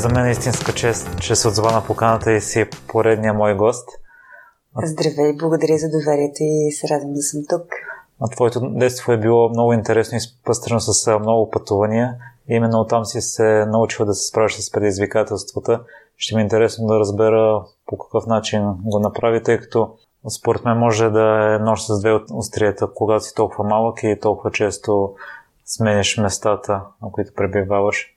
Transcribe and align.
за 0.00 0.08
мен 0.08 0.26
е 0.26 0.30
истинска 0.30 0.72
чест, 0.72 1.20
че 1.20 1.36
се 1.36 1.48
отзова 1.48 1.72
на 1.72 1.84
поканата 1.84 2.32
и 2.32 2.40
си 2.40 2.60
е 2.60 2.70
поредния 2.88 3.34
мой 3.34 3.54
гост. 3.54 3.88
Здравей, 4.84 5.32
благодаря 5.38 5.78
за 5.78 5.88
доверието 5.90 6.38
и 6.40 6.72
се 6.72 6.88
радвам 6.88 7.12
да 7.12 7.22
съм 7.22 7.40
тук. 7.48 7.62
А 8.20 8.28
твоето 8.28 8.60
детство 8.60 9.12
е 9.12 9.18
било 9.18 9.48
много 9.48 9.72
интересно 9.72 10.16
и 10.16 10.20
спъстрено 10.20 10.80
с 10.80 11.18
много 11.18 11.50
пътувания. 11.50 12.14
И 12.48 12.54
именно 12.54 12.80
оттам 12.80 13.04
си 13.04 13.20
се 13.20 13.66
научила 13.66 14.06
да 14.06 14.14
се 14.14 14.28
справиш 14.28 14.52
с 14.52 14.72
предизвикателствата. 14.72 15.80
Ще 16.16 16.34
ми 16.34 16.40
е 16.40 16.44
интересно 16.44 16.86
да 16.86 16.98
разбера 16.98 17.64
по 17.86 17.98
какъв 17.98 18.26
начин 18.26 18.74
го 18.84 18.98
направи, 18.98 19.42
тъй 19.42 19.58
като 19.58 19.94
според 20.38 20.64
мен 20.64 20.78
може 20.78 21.10
да 21.10 21.54
е 21.54 21.58
нож 21.58 21.82
с 21.82 22.00
две 22.00 22.20
острията, 22.32 22.88
когато 22.94 23.24
си 23.24 23.34
толкова 23.34 23.64
малък 23.64 24.02
и 24.02 24.18
толкова 24.20 24.50
често 24.50 25.14
сменяш 25.64 26.16
местата, 26.16 26.72
на 27.02 27.12
които 27.12 27.34
пребиваваш. 27.34 28.16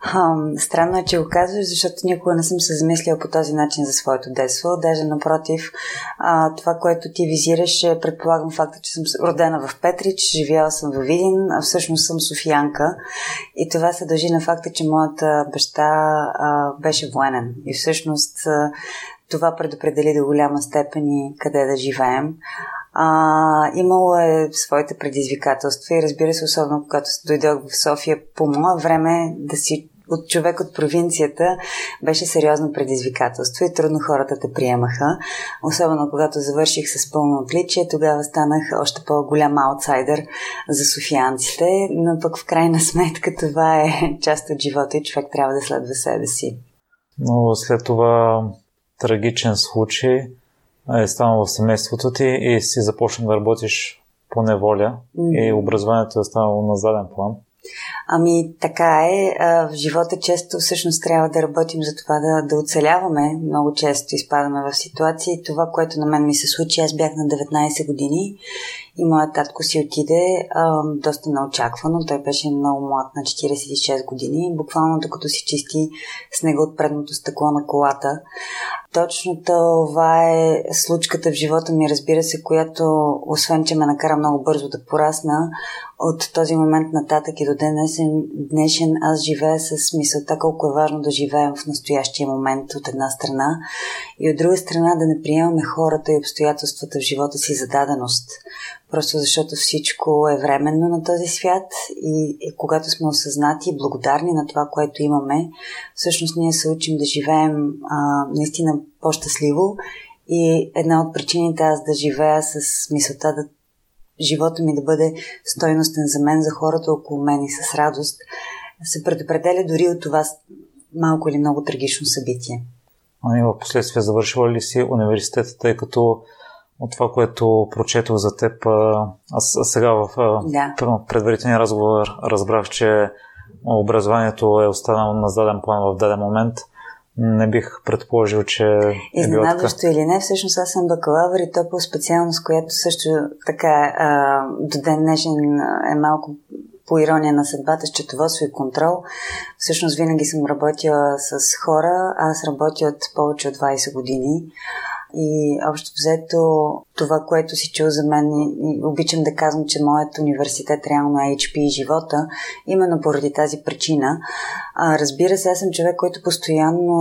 Хм, 0.00 0.56
странно 0.58 0.98
е, 0.98 1.04
че 1.04 1.18
го 1.18 1.28
казваш, 1.30 1.68
защото 1.68 1.94
никога 2.04 2.34
не 2.34 2.42
съм 2.42 2.60
се 2.60 2.76
замислила 2.76 3.18
по 3.18 3.28
този 3.28 3.54
начин 3.54 3.84
за 3.84 3.92
своето 3.92 4.32
детство. 4.32 4.68
Даже 4.82 5.04
напротив, 5.04 5.72
а, 6.18 6.54
това, 6.54 6.78
което 6.80 7.08
ти 7.14 7.26
визираш, 7.26 7.82
е, 7.82 8.00
предполагам 8.00 8.50
факта, 8.50 8.78
че 8.82 8.92
съм 8.92 9.02
родена 9.22 9.68
в 9.68 9.80
Петрич, 9.80 10.20
живяла 10.20 10.70
съм 10.70 10.92
в 10.92 11.00
Видин, 11.00 11.50
а 11.50 11.62
всъщност 11.62 12.06
съм 12.06 12.20
софиянка. 12.20 12.96
И 13.56 13.68
това 13.68 13.92
се 13.92 14.06
дължи 14.06 14.30
на 14.30 14.40
факта, 14.40 14.70
че 14.72 14.88
моята 14.88 15.46
баща 15.52 15.82
а, 16.34 16.72
беше 16.80 17.10
военен. 17.14 17.54
И 17.66 17.74
всъщност 17.74 18.46
а, 18.46 18.70
това 19.30 19.56
предопредели 19.56 20.18
до 20.18 20.24
голяма 20.24 20.62
степен 20.62 21.06
и 21.06 21.34
къде 21.38 21.66
да 21.66 21.76
живеем. 21.76 22.34
А, 23.00 23.70
имало 23.74 24.16
е 24.16 24.48
своите 24.52 24.98
предизвикателства 24.98 25.96
и 25.96 26.02
разбира 26.02 26.34
се, 26.34 26.44
особено 26.44 26.82
когато 26.82 27.10
дойдох 27.26 27.62
в 27.68 27.82
София 27.82 28.18
по 28.36 28.46
мое 28.46 28.82
време 28.82 29.34
да 29.38 29.56
си 29.56 29.90
от 30.10 30.28
човек 30.28 30.60
от 30.60 30.74
провинцията 30.74 31.44
беше 32.04 32.26
сериозно 32.26 32.72
предизвикателство 32.72 33.64
и 33.64 33.74
трудно 33.74 33.98
хората 34.06 34.38
те 34.40 34.52
приемаха. 34.52 35.18
Особено 35.64 36.10
когато 36.10 36.38
завърших 36.38 36.84
с 36.88 37.10
пълно 37.10 37.38
отличие, 37.38 37.88
тогава 37.90 38.24
станах 38.24 38.62
още 38.82 39.02
по-голям 39.06 39.58
аутсайдер 39.58 40.22
за 40.68 40.84
софианците, 40.84 41.88
но 41.90 42.18
пък 42.22 42.38
в 42.38 42.46
крайна 42.46 42.80
сметка 42.80 43.34
това 43.40 43.82
е 43.82 44.18
част 44.22 44.50
от 44.50 44.62
живота 44.62 44.96
и 44.96 45.02
човек 45.02 45.28
трябва 45.32 45.54
да 45.54 45.60
следва 45.60 45.94
себе 45.94 46.26
си. 46.26 46.58
Но 47.18 47.54
след 47.54 47.84
това 47.84 48.42
трагичен 49.00 49.56
случай 49.56 50.28
е 50.96 51.06
станал 51.06 51.44
в 51.44 51.50
семейството 51.50 52.12
ти 52.12 52.24
и 52.40 52.60
си 52.60 52.80
започна 52.80 53.26
да 53.26 53.36
работиш 53.36 54.02
по 54.30 54.42
неволя 54.42 54.96
mm-hmm. 55.18 55.48
и 55.48 55.52
образованието 55.52 56.20
е 56.20 56.24
станало 56.24 56.66
на 56.66 56.76
заден 56.76 57.06
план. 57.14 57.32
Ами 58.08 58.54
така 58.60 59.08
е. 59.12 59.34
В 59.70 59.74
живота 59.74 60.18
често 60.20 60.58
всъщност 60.58 61.02
трябва 61.02 61.28
да 61.28 61.42
работим 61.42 61.82
за 61.82 61.96
това 62.02 62.14
да, 62.20 62.46
да 62.46 62.56
оцеляваме. 62.56 63.36
Много 63.42 63.74
често 63.74 64.14
изпадаме 64.14 64.70
в 64.70 64.76
ситуации. 64.76 65.42
Това, 65.46 65.70
което 65.72 66.00
на 66.00 66.06
мен 66.06 66.26
ми 66.26 66.34
се 66.34 66.46
случи, 66.46 66.80
аз 66.80 66.96
бях 66.96 67.12
на 67.16 67.24
19 67.24 67.86
години 67.86 68.38
и 68.98 69.04
моят 69.04 69.34
татко 69.34 69.62
си 69.62 69.84
отиде 69.86 70.48
а, 70.50 70.82
доста 70.84 71.30
неочаквано. 71.30 72.04
Той 72.06 72.18
беше 72.18 72.50
много 72.50 72.88
млад, 72.88 73.06
на 73.16 73.22
46 73.22 74.04
години. 74.04 74.56
Буквално 74.56 74.98
докато 74.98 75.28
си 75.28 75.44
чисти 75.46 75.90
снега 76.32 76.62
от 76.62 76.76
предното 76.76 77.14
стъкло 77.14 77.50
на 77.50 77.66
колата. 77.66 78.20
Точно 78.92 79.42
това 79.46 80.30
е 80.30 80.64
случката 80.72 81.30
в 81.30 81.34
живота 81.34 81.72
ми, 81.72 81.90
разбира 81.90 82.22
се, 82.22 82.42
която, 82.42 83.14
освен 83.26 83.64
че 83.64 83.74
ме 83.74 83.86
накара 83.86 84.16
много 84.16 84.42
бързо 84.42 84.68
да 84.68 84.84
порасна, 84.84 85.50
от 85.98 86.32
този 86.34 86.56
момент 86.56 86.92
нататък 86.92 87.40
и 87.40 87.44
до 87.44 87.54
днешен, 87.54 88.24
днешен 88.34 88.92
аз 89.02 89.20
живея 89.20 89.60
с 89.60 89.92
мисълта 89.92 90.38
колко 90.38 90.66
е 90.66 90.72
важно 90.72 91.00
да 91.00 91.10
живеем 91.10 91.54
в 91.56 91.66
настоящия 91.66 92.28
момент 92.28 92.74
от 92.74 92.88
една 92.88 93.10
страна 93.10 93.58
и 94.18 94.30
от 94.30 94.36
друга 94.36 94.56
страна 94.56 94.94
да 94.94 95.06
не 95.06 95.22
приемаме 95.22 95.62
хората 95.62 96.12
и 96.12 96.18
обстоятелствата 96.18 96.98
в 96.98 97.02
живота 97.02 97.38
си 97.38 97.54
за 97.54 97.66
даденост. 97.66 98.30
Просто 98.90 99.18
защото 99.18 99.54
всичко 99.54 100.28
е 100.28 100.42
временно 100.42 100.88
на 100.88 101.02
този 101.02 101.26
свят 101.26 101.66
и, 102.02 102.38
и 102.40 102.56
когато 102.56 102.90
сме 102.90 103.08
осъзнати 103.08 103.70
и 103.70 103.76
благодарни 103.76 104.32
на 104.32 104.46
това, 104.46 104.68
което 104.72 105.02
имаме, 105.02 105.50
всъщност 105.94 106.36
ние 106.36 106.52
се 106.52 106.68
учим 106.68 106.98
да 106.98 107.04
живеем 107.04 107.72
а, 107.90 108.26
наистина 108.34 108.78
по-щастливо 109.00 109.76
и 110.28 110.72
една 110.76 111.02
от 111.02 111.14
причините 111.14 111.62
аз 111.62 111.84
да 111.84 111.94
живея 111.94 112.42
с 112.42 112.90
мисълта 112.90 113.34
да 113.34 113.48
живота 114.20 114.62
ми 114.62 114.74
да 114.74 114.82
бъде 114.82 115.14
стойностен 115.44 116.04
за 116.06 116.24
мен, 116.24 116.42
за 116.42 116.50
хората 116.50 116.92
около 116.92 117.24
мен 117.24 117.44
и 117.44 117.50
с 117.50 117.74
радост, 117.74 118.20
се 118.82 119.04
предопределя 119.04 119.64
дори 119.68 119.88
от 119.88 120.00
това 120.00 120.24
малко 120.94 121.28
или 121.28 121.38
много 121.38 121.64
трагично 121.64 122.06
събитие. 122.06 122.64
Ами 123.22 123.42
в 123.42 123.58
последствие 123.58 124.02
завършила 124.02 124.52
ли 124.52 124.60
си 124.60 124.82
университета, 124.90 125.58
тъй 125.58 125.76
като 125.76 126.22
от 126.80 126.92
това, 126.92 127.12
което 127.12 127.68
прочетох 127.70 128.16
за 128.16 128.36
теб, 128.36 128.66
аз 129.32 129.58
сега 129.62 129.90
в 129.90 130.08
да. 130.44 130.74
предварителния 131.08 131.58
разговор 131.58 132.06
разбрах, 132.30 132.68
че 132.68 133.10
образованието 133.64 134.60
е 134.62 134.66
останало 134.66 135.14
на 135.14 135.28
заден 135.28 135.60
план 135.62 135.82
в 135.82 135.96
даден 135.96 136.18
момент. 136.18 136.54
Не 137.16 137.46
бих 137.46 137.70
предположил, 137.84 138.42
че. 138.42 138.64
Е 138.64 139.20
Изненадващо 139.20 139.86
или 139.86 140.06
не, 140.06 140.20
всъщност 140.20 140.58
аз 140.58 140.70
съм 140.70 140.86
бакалавър 140.86 141.38
и 141.38 141.52
то 141.52 141.68
по 141.70 141.80
специалност, 141.80 142.44
която 142.44 142.66
също 142.70 143.08
така 143.46 143.94
а, 143.98 144.42
до 144.60 144.80
ден 144.82 145.02
днешен 145.02 145.60
е 145.92 145.94
малко 145.94 146.36
по 146.88 146.98
ирония 146.98 147.32
на 147.32 147.44
съдбата, 147.44 147.86
счетоводство 147.86 148.46
и 148.46 148.52
контрол. 148.52 149.02
Всъщност 149.58 149.96
винаги 149.96 150.24
съм 150.24 150.46
работила 150.46 151.14
с 151.18 151.56
хора. 151.64 152.14
Аз 152.18 152.44
работя 152.46 152.86
от 152.86 153.14
повече 153.14 153.48
от 153.48 153.54
20 153.54 153.92
години. 153.92 154.44
И 155.14 155.58
общо 155.70 155.90
взето 155.98 156.38
това, 156.96 157.24
което 157.28 157.56
си 157.56 157.72
чул 157.72 157.86
за 157.88 158.02
мен, 158.02 158.30
и 158.62 158.80
обичам 158.84 159.22
да 159.22 159.34
казвам, 159.34 159.64
че 159.66 159.84
моят 159.84 160.18
университет 160.18 160.86
реално 160.86 161.18
е 161.18 161.36
HP 161.36 161.58
и 161.58 161.70
живота, 161.70 162.26
именно 162.66 163.00
поради 163.00 163.32
тази 163.32 163.62
причина. 163.64 164.18
А, 164.74 164.98
разбира 164.98 165.36
се, 165.36 165.48
аз 165.48 165.58
съм 165.58 165.70
човек, 165.70 165.96
който 165.96 166.22
постоянно 166.24 166.96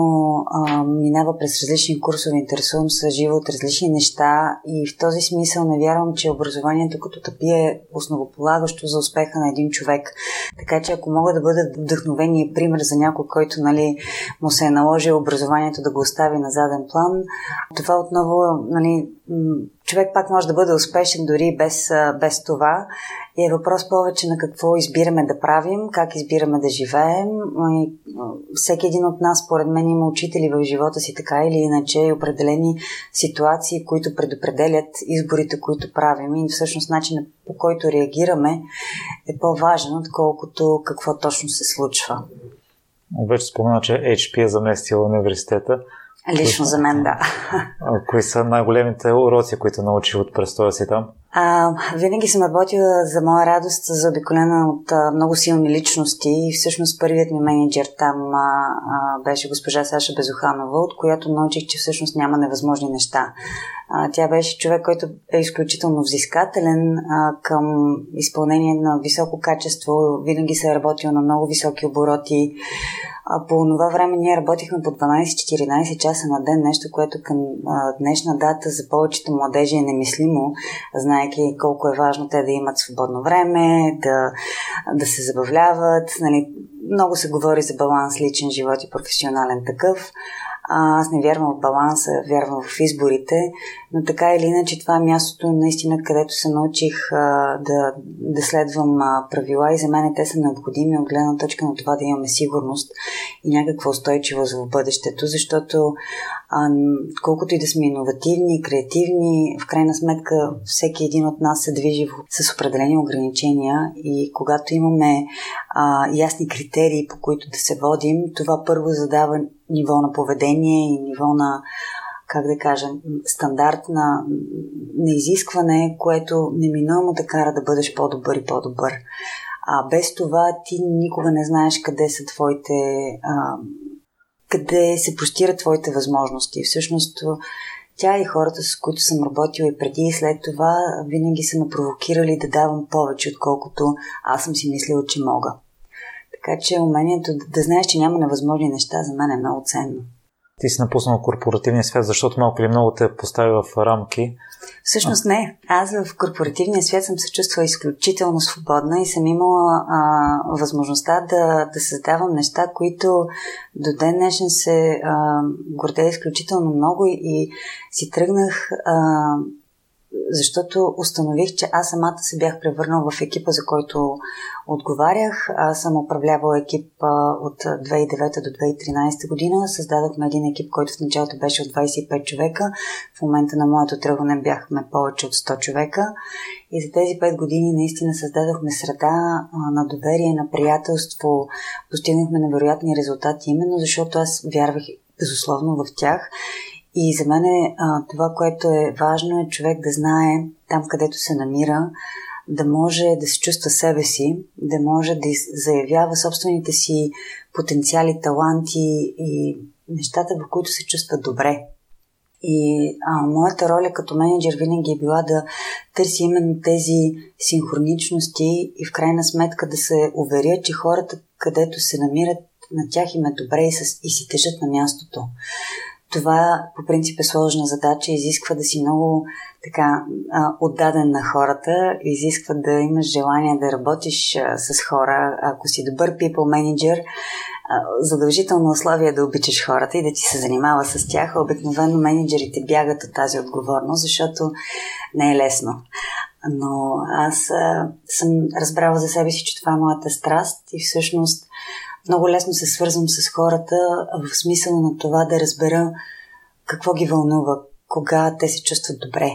а, 0.52 0.84
минава 0.84 1.38
през 1.38 1.64
различни 1.64 2.00
курсове, 2.00 2.38
интересувам 2.38 2.90
се 2.90 3.10
живо 3.10 3.36
от 3.36 3.50
различни 3.50 3.90
неща 3.90 4.60
и 4.68 4.90
в 4.90 4.98
този 4.98 5.22
смисъл 5.22 5.64
не 5.66 5.80
вярвам, 5.80 6.14
че 6.14 6.32
образованието 6.32 7.00
като 7.00 7.22
тъпи 7.22 7.50
е 7.50 7.82
основополагащо 7.94 8.88
за 8.88 8.98
успеха 8.98 9.40
на 9.40 9.50
един 9.50 9.70
човек. 9.70 10.14
Така 10.60 10.82
че 10.82 10.92
ако 10.92 11.12
мога 11.12 11.34
да 11.34 11.42
бъда 11.42 11.62
вдъхновение 11.78 12.46
и 12.46 12.54
пример 12.54 12.80
за 12.82 12.96
някой, 12.96 13.26
който 13.28 13.62
нали, 13.62 13.98
му 14.42 14.52
се 14.52 14.66
е 14.66 14.70
наложил 14.70 15.18
образованието 15.18 15.82
да 15.82 15.92
го 15.92 16.00
остави 16.00 16.38
на 16.38 16.50
заден 16.50 16.86
план, 16.92 17.24
това 17.76 17.97
отново 18.00 18.66
нали, 18.70 19.10
човек 19.86 20.10
пак 20.14 20.30
може 20.30 20.48
да 20.48 20.54
бъде 20.54 20.74
успешен 20.74 21.26
дори 21.26 21.56
без, 21.58 21.90
без 22.20 22.44
това. 22.44 22.88
И 23.38 23.46
е 23.46 23.52
въпрос 23.52 23.90
повече 23.90 24.28
на 24.28 24.38
какво 24.38 24.76
избираме 24.76 25.26
да 25.26 25.40
правим, 25.40 25.90
как 25.92 26.16
избираме 26.16 26.60
да 26.60 26.70
живеем. 26.70 27.28
И 27.72 27.92
всеки 28.54 28.88
един 28.88 29.06
от 29.06 29.22
нас, 29.22 29.44
според 29.46 29.68
мен, 29.68 29.90
има 29.90 30.08
учители 30.08 30.50
в 30.50 30.64
живота 30.64 31.00
си 31.00 31.14
така 31.14 31.46
или 31.46 31.56
иначе 31.56 32.00
и 32.00 32.12
определени 32.12 32.76
ситуации, 33.14 33.86
които 33.86 34.16
предопределят 34.16 34.90
изборите, 35.08 35.60
които 35.60 35.94
правим. 35.94 36.36
И 36.36 36.50
всъщност 36.50 36.90
начинът 36.90 37.28
по 37.48 37.58
който 37.58 37.92
реагираме 37.92 38.62
е 39.28 39.38
по-важен, 39.38 39.98
отколкото 39.98 40.82
какво 40.86 41.18
точно 41.18 41.50
се 41.50 41.64
случва. 41.64 42.24
Вече 43.30 43.46
спомена, 43.46 43.82
че 43.82 43.94
HP 43.94 44.44
е 44.44 44.48
заместила 44.48 45.06
университета. 45.06 45.80
Лично 46.34 46.66
за 46.66 46.78
мен, 46.78 47.04
да. 47.04 47.20
Кои 48.08 48.22
са 48.22 48.44
най-големите 48.44 49.12
уроци, 49.12 49.60
които 49.60 49.84
научи 49.84 50.18
от 50.18 50.34
престоя 50.34 50.72
си 50.72 50.88
там? 50.88 51.10
А, 51.32 51.74
винаги 51.96 52.28
съм 52.28 52.42
работила 52.44 53.06
за 53.06 53.22
моя 53.22 53.46
радост, 53.46 53.84
заобиколена 53.86 54.70
от 54.70 54.92
а, 54.92 55.12
много 55.12 55.36
силни 55.36 55.70
личности 55.70 56.30
и 56.30 56.54
всъщност 56.54 57.00
първият 57.00 57.32
ми 57.32 57.40
менеджер 57.40 57.88
там 57.98 58.34
а, 58.34 58.68
а, 58.94 59.24
беше 59.24 59.50
госпожа 59.50 59.84
Саша 59.84 60.14
Безоханова, 60.16 60.80
от 60.80 60.98
която 60.98 61.34
научих, 61.34 61.68
че 61.68 61.78
всъщност 61.78 62.16
няма 62.16 62.38
невъзможни 62.38 62.90
неща. 62.90 63.34
А, 63.90 64.10
тя 64.12 64.28
беше 64.28 64.58
човек, 64.58 64.82
който 64.86 65.08
е 65.34 65.40
изключително 65.40 66.02
взискателен 66.02 66.98
а, 66.98 67.32
към 67.42 67.96
изпълнение 68.14 68.82
на 68.82 69.00
високо 69.04 69.40
качество, 69.40 69.94
винаги 70.24 70.56
се 70.56 70.68
е 70.72 70.76
работил 70.76 71.12
на 71.12 71.22
много 71.22 71.48
високи 71.48 71.86
обороти. 71.86 72.56
А 73.30 73.46
по 73.48 73.66
това 73.66 73.90
време 73.90 74.18
ние 74.18 74.38
работихме 74.38 74.78
по 74.84 74.90
12-14 74.90 75.98
часа 75.98 76.28
на 76.28 76.44
ден, 76.44 76.62
нещо, 76.64 76.88
което 76.92 77.18
към 77.24 77.38
а, 77.68 77.98
днешна 78.00 78.38
дата 78.38 78.70
за 78.70 78.90
повечето 78.90 79.32
младежи 79.32 79.76
е 79.76 79.82
немислимо, 79.82 80.54
знаеки 80.96 81.58
колко 81.60 81.88
е 81.88 81.98
важно 81.98 82.30
те 82.30 82.44
да 82.44 82.52
имат 82.52 82.78
свободно 82.78 83.24
време, 83.24 83.98
да, 84.02 84.32
да 84.94 85.06
се 85.06 85.22
забавляват. 85.22 86.10
Нали, 86.22 86.48
много 86.92 87.16
се 87.16 87.30
говори 87.30 87.62
за 87.62 87.74
баланс 87.74 88.22
личен 88.22 88.52
живот 88.52 88.84
и 88.84 88.90
професионален 88.90 89.62
такъв. 89.66 90.12
А, 90.70 91.00
аз 91.00 91.12
не 91.12 91.22
вярвам 91.22 91.56
в 91.56 91.60
баланса, 91.60 92.12
вярвам 92.30 92.62
в 92.64 92.80
изборите, 92.80 93.36
но 93.98 94.04
така 94.04 94.36
или 94.36 94.46
иначе 94.46 94.80
това 94.80 94.96
е 94.96 95.00
мястото 95.00 95.52
наистина, 95.52 95.98
където 96.04 96.34
се 96.34 96.50
научих 96.50 97.12
а, 97.12 97.58
да, 97.58 97.94
да 98.06 98.42
следвам 98.42 99.02
а, 99.02 99.28
правила. 99.32 99.74
И 99.74 99.78
за 99.78 99.88
мен 99.88 100.14
те 100.16 100.26
са 100.26 100.40
необходими 100.40 100.98
от 100.98 101.10
гледна 101.10 101.38
точка 101.38 101.66
на 101.66 101.76
това 101.76 101.96
да 101.96 102.04
имаме 102.04 102.28
сигурност 102.28 102.92
и 103.44 103.58
някаква 103.58 103.92
устойчивост 103.92 104.54
в 104.54 104.70
бъдещето, 104.70 105.26
защото 105.26 105.94
а, 106.50 106.70
колкото 107.24 107.56
и 107.56 107.60
да 107.60 107.68
сме 107.68 107.86
иновативни, 107.86 108.62
креативни, 108.62 109.58
в 109.62 109.68
крайна 109.68 109.94
сметка 109.94 110.36
всеки 110.66 111.06
един 111.06 111.28
от 111.28 111.42
нас 111.42 111.64
се 111.64 111.72
движи 111.72 112.08
с 112.30 112.54
определени 112.54 112.98
ограничения 112.98 113.92
и 113.96 114.32
когато 114.34 114.74
имаме 114.74 115.26
а, 115.70 116.10
ясни 116.14 116.48
критерии, 116.48 117.08
по 117.08 117.16
които 117.22 117.50
да 117.50 117.58
се 117.58 117.80
водим, 117.82 118.18
това 118.36 118.64
първо 118.66 118.86
задава 118.88 119.40
ниво 119.70 120.02
на 120.02 120.12
поведение 120.12 120.88
и 120.88 121.02
ниво 121.02 121.34
на 121.34 121.62
как 122.28 122.46
да 122.48 122.58
кажа, 122.58 122.88
стандарт 123.26 123.90
на, 123.90 124.26
на 124.98 125.12
изискване, 125.12 125.96
което 126.00 126.52
неминуемо 126.56 127.14
те 127.14 127.26
кара 127.26 127.54
да 127.54 127.62
бъдеш 127.62 127.94
по-добър 127.94 128.36
и 128.36 128.46
по-добър. 128.46 128.94
А 129.68 129.88
без 129.88 130.16
това 130.16 130.58
ти 130.66 130.80
никога 130.84 131.32
не 131.32 131.46
знаеш 131.46 131.82
къде 131.84 132.10
са 132.10 132.26
твоите. 132.26 132.74
А, 133.24 133.58
къде 134.50 134.98
се 134.98 135.16
простират 135.16 135.58
твоите 135.58 135.92
възможности. 135.92 136.64
Всъщност, 136.64 137.18
тя 137.98 138.18
и 138.18 138.26
хората, 138.26 138.64
с 138.64 138.80
които 138.80 139.02
съм 139.02 139.24
работила 139.24 139.68
и 139.68 139.78
преди 139.78 140.02
и 140.02 140.14
след 140.14 140.38
това, 140.44 140.76
винаги 141.08 141.44
са 141.44 141.60
ме 141.60 141.70
провокирали 141.70 142.38
да 142.42 142.48
давам 142.48 142.88
повече, 142.92 143.32
отколкото 143.36 143.96
аз 144.24 144.44
съм 144.44 144.56
си 144.56 144.70
мислила, 144.70 145.06
че 145.08 145.24
мога. 145.24 145.56
Така 146.32 146.60
че 146.62 146.80
умението 146.80 147.32
да, 147.32 147.46
да 147.54 147.62
знаеш, 147.64 147.86
че 147.86 148.00
няма 148.00 148.20
невъзможни 148.20 148.70
неща, 148.70 149.04
за 149.04 149.14
мен 149.14 149.32
е 149.32 149.38
много 149.38 149.62
ценно. 149.66 150.02
Ти 150.62 150.70
си 150.70 150.82
напуснал 150.82 151.22
корпоративния 151.22 151.84
свят, 151.84 152.06
защото 152.06 152.40
малко 152.40 152.62
или 152.62 152.68
много 152.68 152.92
те 152.92 153.16
постави 153.16 153.52
в 153.52 153.78
рамки. 153.78 154.36
Всъщност 154.84 155.26
не. 155.26 155.58
Аз 155.68 155.92
в 155.92 156.18
корпоративния 156.18 156.84
свят 156.84 157.04
съм 157.04 157.20
се 157.20 157.32
чувствала 157.32 157.66
изключително 157.66 158.40
свободна 158.40 159.02
и 159.02 159.06
съм 159.06 159.28
имала 159.28 159.86
а, 159.90 160.00
възможността 160.60 161.22
да, 161.30 161.70
да 161.74 161.80
създавам 161.80 162.34
неща, 162.34 162.68
които 162.74 163.28
до 163.76 163.90
ден 164.00 164.16
днешен 164.18 164.50
се 164.50 165.02
а, 165.04 165.42
гордея 165.70 166.10
изключително 166.10 166.74
много 166.74 167.06
и, 167.06 167.20
и 167.24 167.50
си 167.92 168.10
тръгнах 168.10 168.70
а, 168.86 168.94
защото 170.30 170.94
установих, 170.98 171.56
че 171.56 171.70
аз 171.72 171.90
самата 171.90 172.18
се 172.18 172.38
бях 172.38 172.60
превърнал 172.60 173.10
в 173.12 173.22
екипа, 173.22 173.52
за 173.52 173.66
който 173.66 174.18
отговарях. 174.68 175.50
Аз 175.58 175.82
съм 175.82 175.96
управлявала 175.96 176.60
екип 176.60 176.92
от 177.42 177.58
2009 177.64 178.44
до 178.44 178.50
2013 178.50 179.30
година. 179.30 179.68
Създадохме 179.68 180.26
един 180.26 180.46
екип, 180.46 180.70
който 180.72 180.94
в 180.94 181.00
началото 181.02 181.38
беше 181.40 181.62
от 181.62 181.68
25 181.68 182.24
човека. 182.24 182.72
В 183.18 183.22
момента 183.22 183.56
на 183.56 183.66
моето 183.66 184.00
тръгване 184.00 184.42
бяхме 184.42 184.88
повече 184.92 185.26
от 185.26 185.34
100 185.34 185.60
човека. 185.60 186.14
И 186.72 186.82
за 186.86 186.92
тези 186.92 187.20
5 187.20 187.38
години 187.38 187.74
наистина 187.74 188.14
създадохме 188.14 188.72
среда 188.72 189.48
на 189.72 189.86
доверие, 189.88 190.34
на 190.34 190.50
приятелство. 190.52 191.48
Постигнахме 191.92 192.40
невероятни 192.40 192.96
резултати, 192.96 193.50
именно 193.50 193.78
защото 193.78 194.20
аз 194.20 194.46
вярвах 194.54 194.84
безусловно 195.20 195.76
в 195.76 195.86
тях 195.98 196.30
и 197.00 197.14
за 197.14 197.26
мен 197.26 197.44
е, 197.46 197.76
а, 197.78 198.06
това, 198.10 198.34
което 198.36 198.68
е 198.68 198.96
важно 199.00 199.40
е 199.40 199.50
човек 199.50 199.80
да 199.84 199.92
знае 199.92 200.46
там, 200.70 200.84
където 200.88 201.18
се 201.18 201.36
намира, 201.36 201.90
да 202.48 202.66
може 202.66 203.04
да 203.20 203.28
се 203.28 203.40
чувства 203.40 203.70
себе 203.70 204.04
си, 204.04 204.40
да 204.58 204.80
може 204.80 205.16
да 205.16 205.30
заявява 205.54 206.16
собствените 206.16 206.72
си 206.72 207.12
потенциали, 207.54 208.20
таланти 208.24 209.14
и 209.18 209.58
нещата, 209.90 210.36
в 210.36 210.50
които 210.50 210.72
се 210.72 210.86
чувства 210.86 211.18
добре. 211.18 211.64
И 212.42 212.90
а, 213.08 213.28
моята 213.28 213.70
роля 213.70 213.94
като 213.94 214.16
менеджер 214.16 214.58
винаги 214.58 214.92
е 214.92 214.98
била 214.98 215.22
да 215.22 215.44
търси 215.96 216.24
именно 216.24 216.62
тези 216.64 217.18
синхроничности 217.40 218.74
и 218.78 218.86
в 218.86 218.92
крайна 218.92 219.24
сметка 219.24 219.68
да 219.70 219.78
се 219.78 220.12
уверя, 220.16 220.62
че 220.64 220.74
хората, 220.74 221.20
където 221.38 221.80
се 221.80 221.98
намират, 221.98 222.38
на 222.72 222.84
тях 222.92 223.16
им 223.16 223.26
е 223.26 223.44
добре 223.44 223.62
и, 223.68 223.72
с, 223.72 224.00
и 224.04 224.10
си 224.10 224.28
тежат 224.28 224.62
на 224.62 224.68
мястото. 224.68 225.22
Това 226.12 226.64
по 226.76 226.86
принцип 226.86 227.20
е 227.20 227.24
сложна 227.24 227.66
задача, 227.66 228.12
изисква 228.12 228.56
да 228.56 228.64
си 228.64 228.82
много 228.82 229.26
така 229.64 230.04
отдаден 230.60 231.12
на 231.12 231.24
хората, 231.24 231.98
изисква 232.04 232.56
да 232.56 232.72
имаш 232.72 233.06
желание 233.06 233.60
да 233.60 233.72
работиш 233.72 234.38
с 234.58 234.84
хора. 234.90 235.40
Ако 235.42 235.68
си 235.68 235.84
добър 235.92 236.12
people 236.12 236.36
manager, 236.36 237.04
задължително 238.00 238.70
условие 238.70 239.08
е 239.08 239.14
да 239.14 239.26
обичаш 239.26 239.66
хората 239.66 239.98
и 239.98 240.04
да 240.04 240.14
ти 240.14 240.22
се 240.22 240.38
занимава 240.38 240.86
с 240.86 241.08
тях. 241.08 241.34
Обикновено 241.36 241.98
менеджерите 241.98 242.64
бягат 242.68 243.04
от 243.04 243.14
тази 243.14 243.40
отговорност, 243.40 244.02
защото 244.02 244.52
не 245.14 245.34
е 245.34 245.38
лесно. 245.38 245.72
Но 246.50 246.96
аз 247.18 247.50
а, 247.52 247.92
съм 248.08 248.30
разбрала 248.62 249.00
за 249.00 249.08
себе 249.08 249.32
си, 249.32 249.46
че 249.46 249.60
това 249.60 249.72
е 249.72 249.76
моята 249.76 250.10
страст 250.10 250.64
и 250.74 250.84
всъщност 250.84 251.48
много 252.08 252.30
лесно 252.30 252.54
се 252.54 252.66
свързвам 252.66 253.10
с 253.10 253.30
хората 253.30 253.76
в 254.24 254.38
смисъл 254.38 254.82
на 254.82 254.98
това 254.98 255.26
да 255.26 255.40
разбера 255.40 255.92
какво 256.66 256.94
ги 256.94 257.06
вълнува, 257.06 257.62
кога 257.88 258.36
те 258.40 258.48
се 258.48 258.64
чувстват 258.64 259.00
добре 259.00 259.32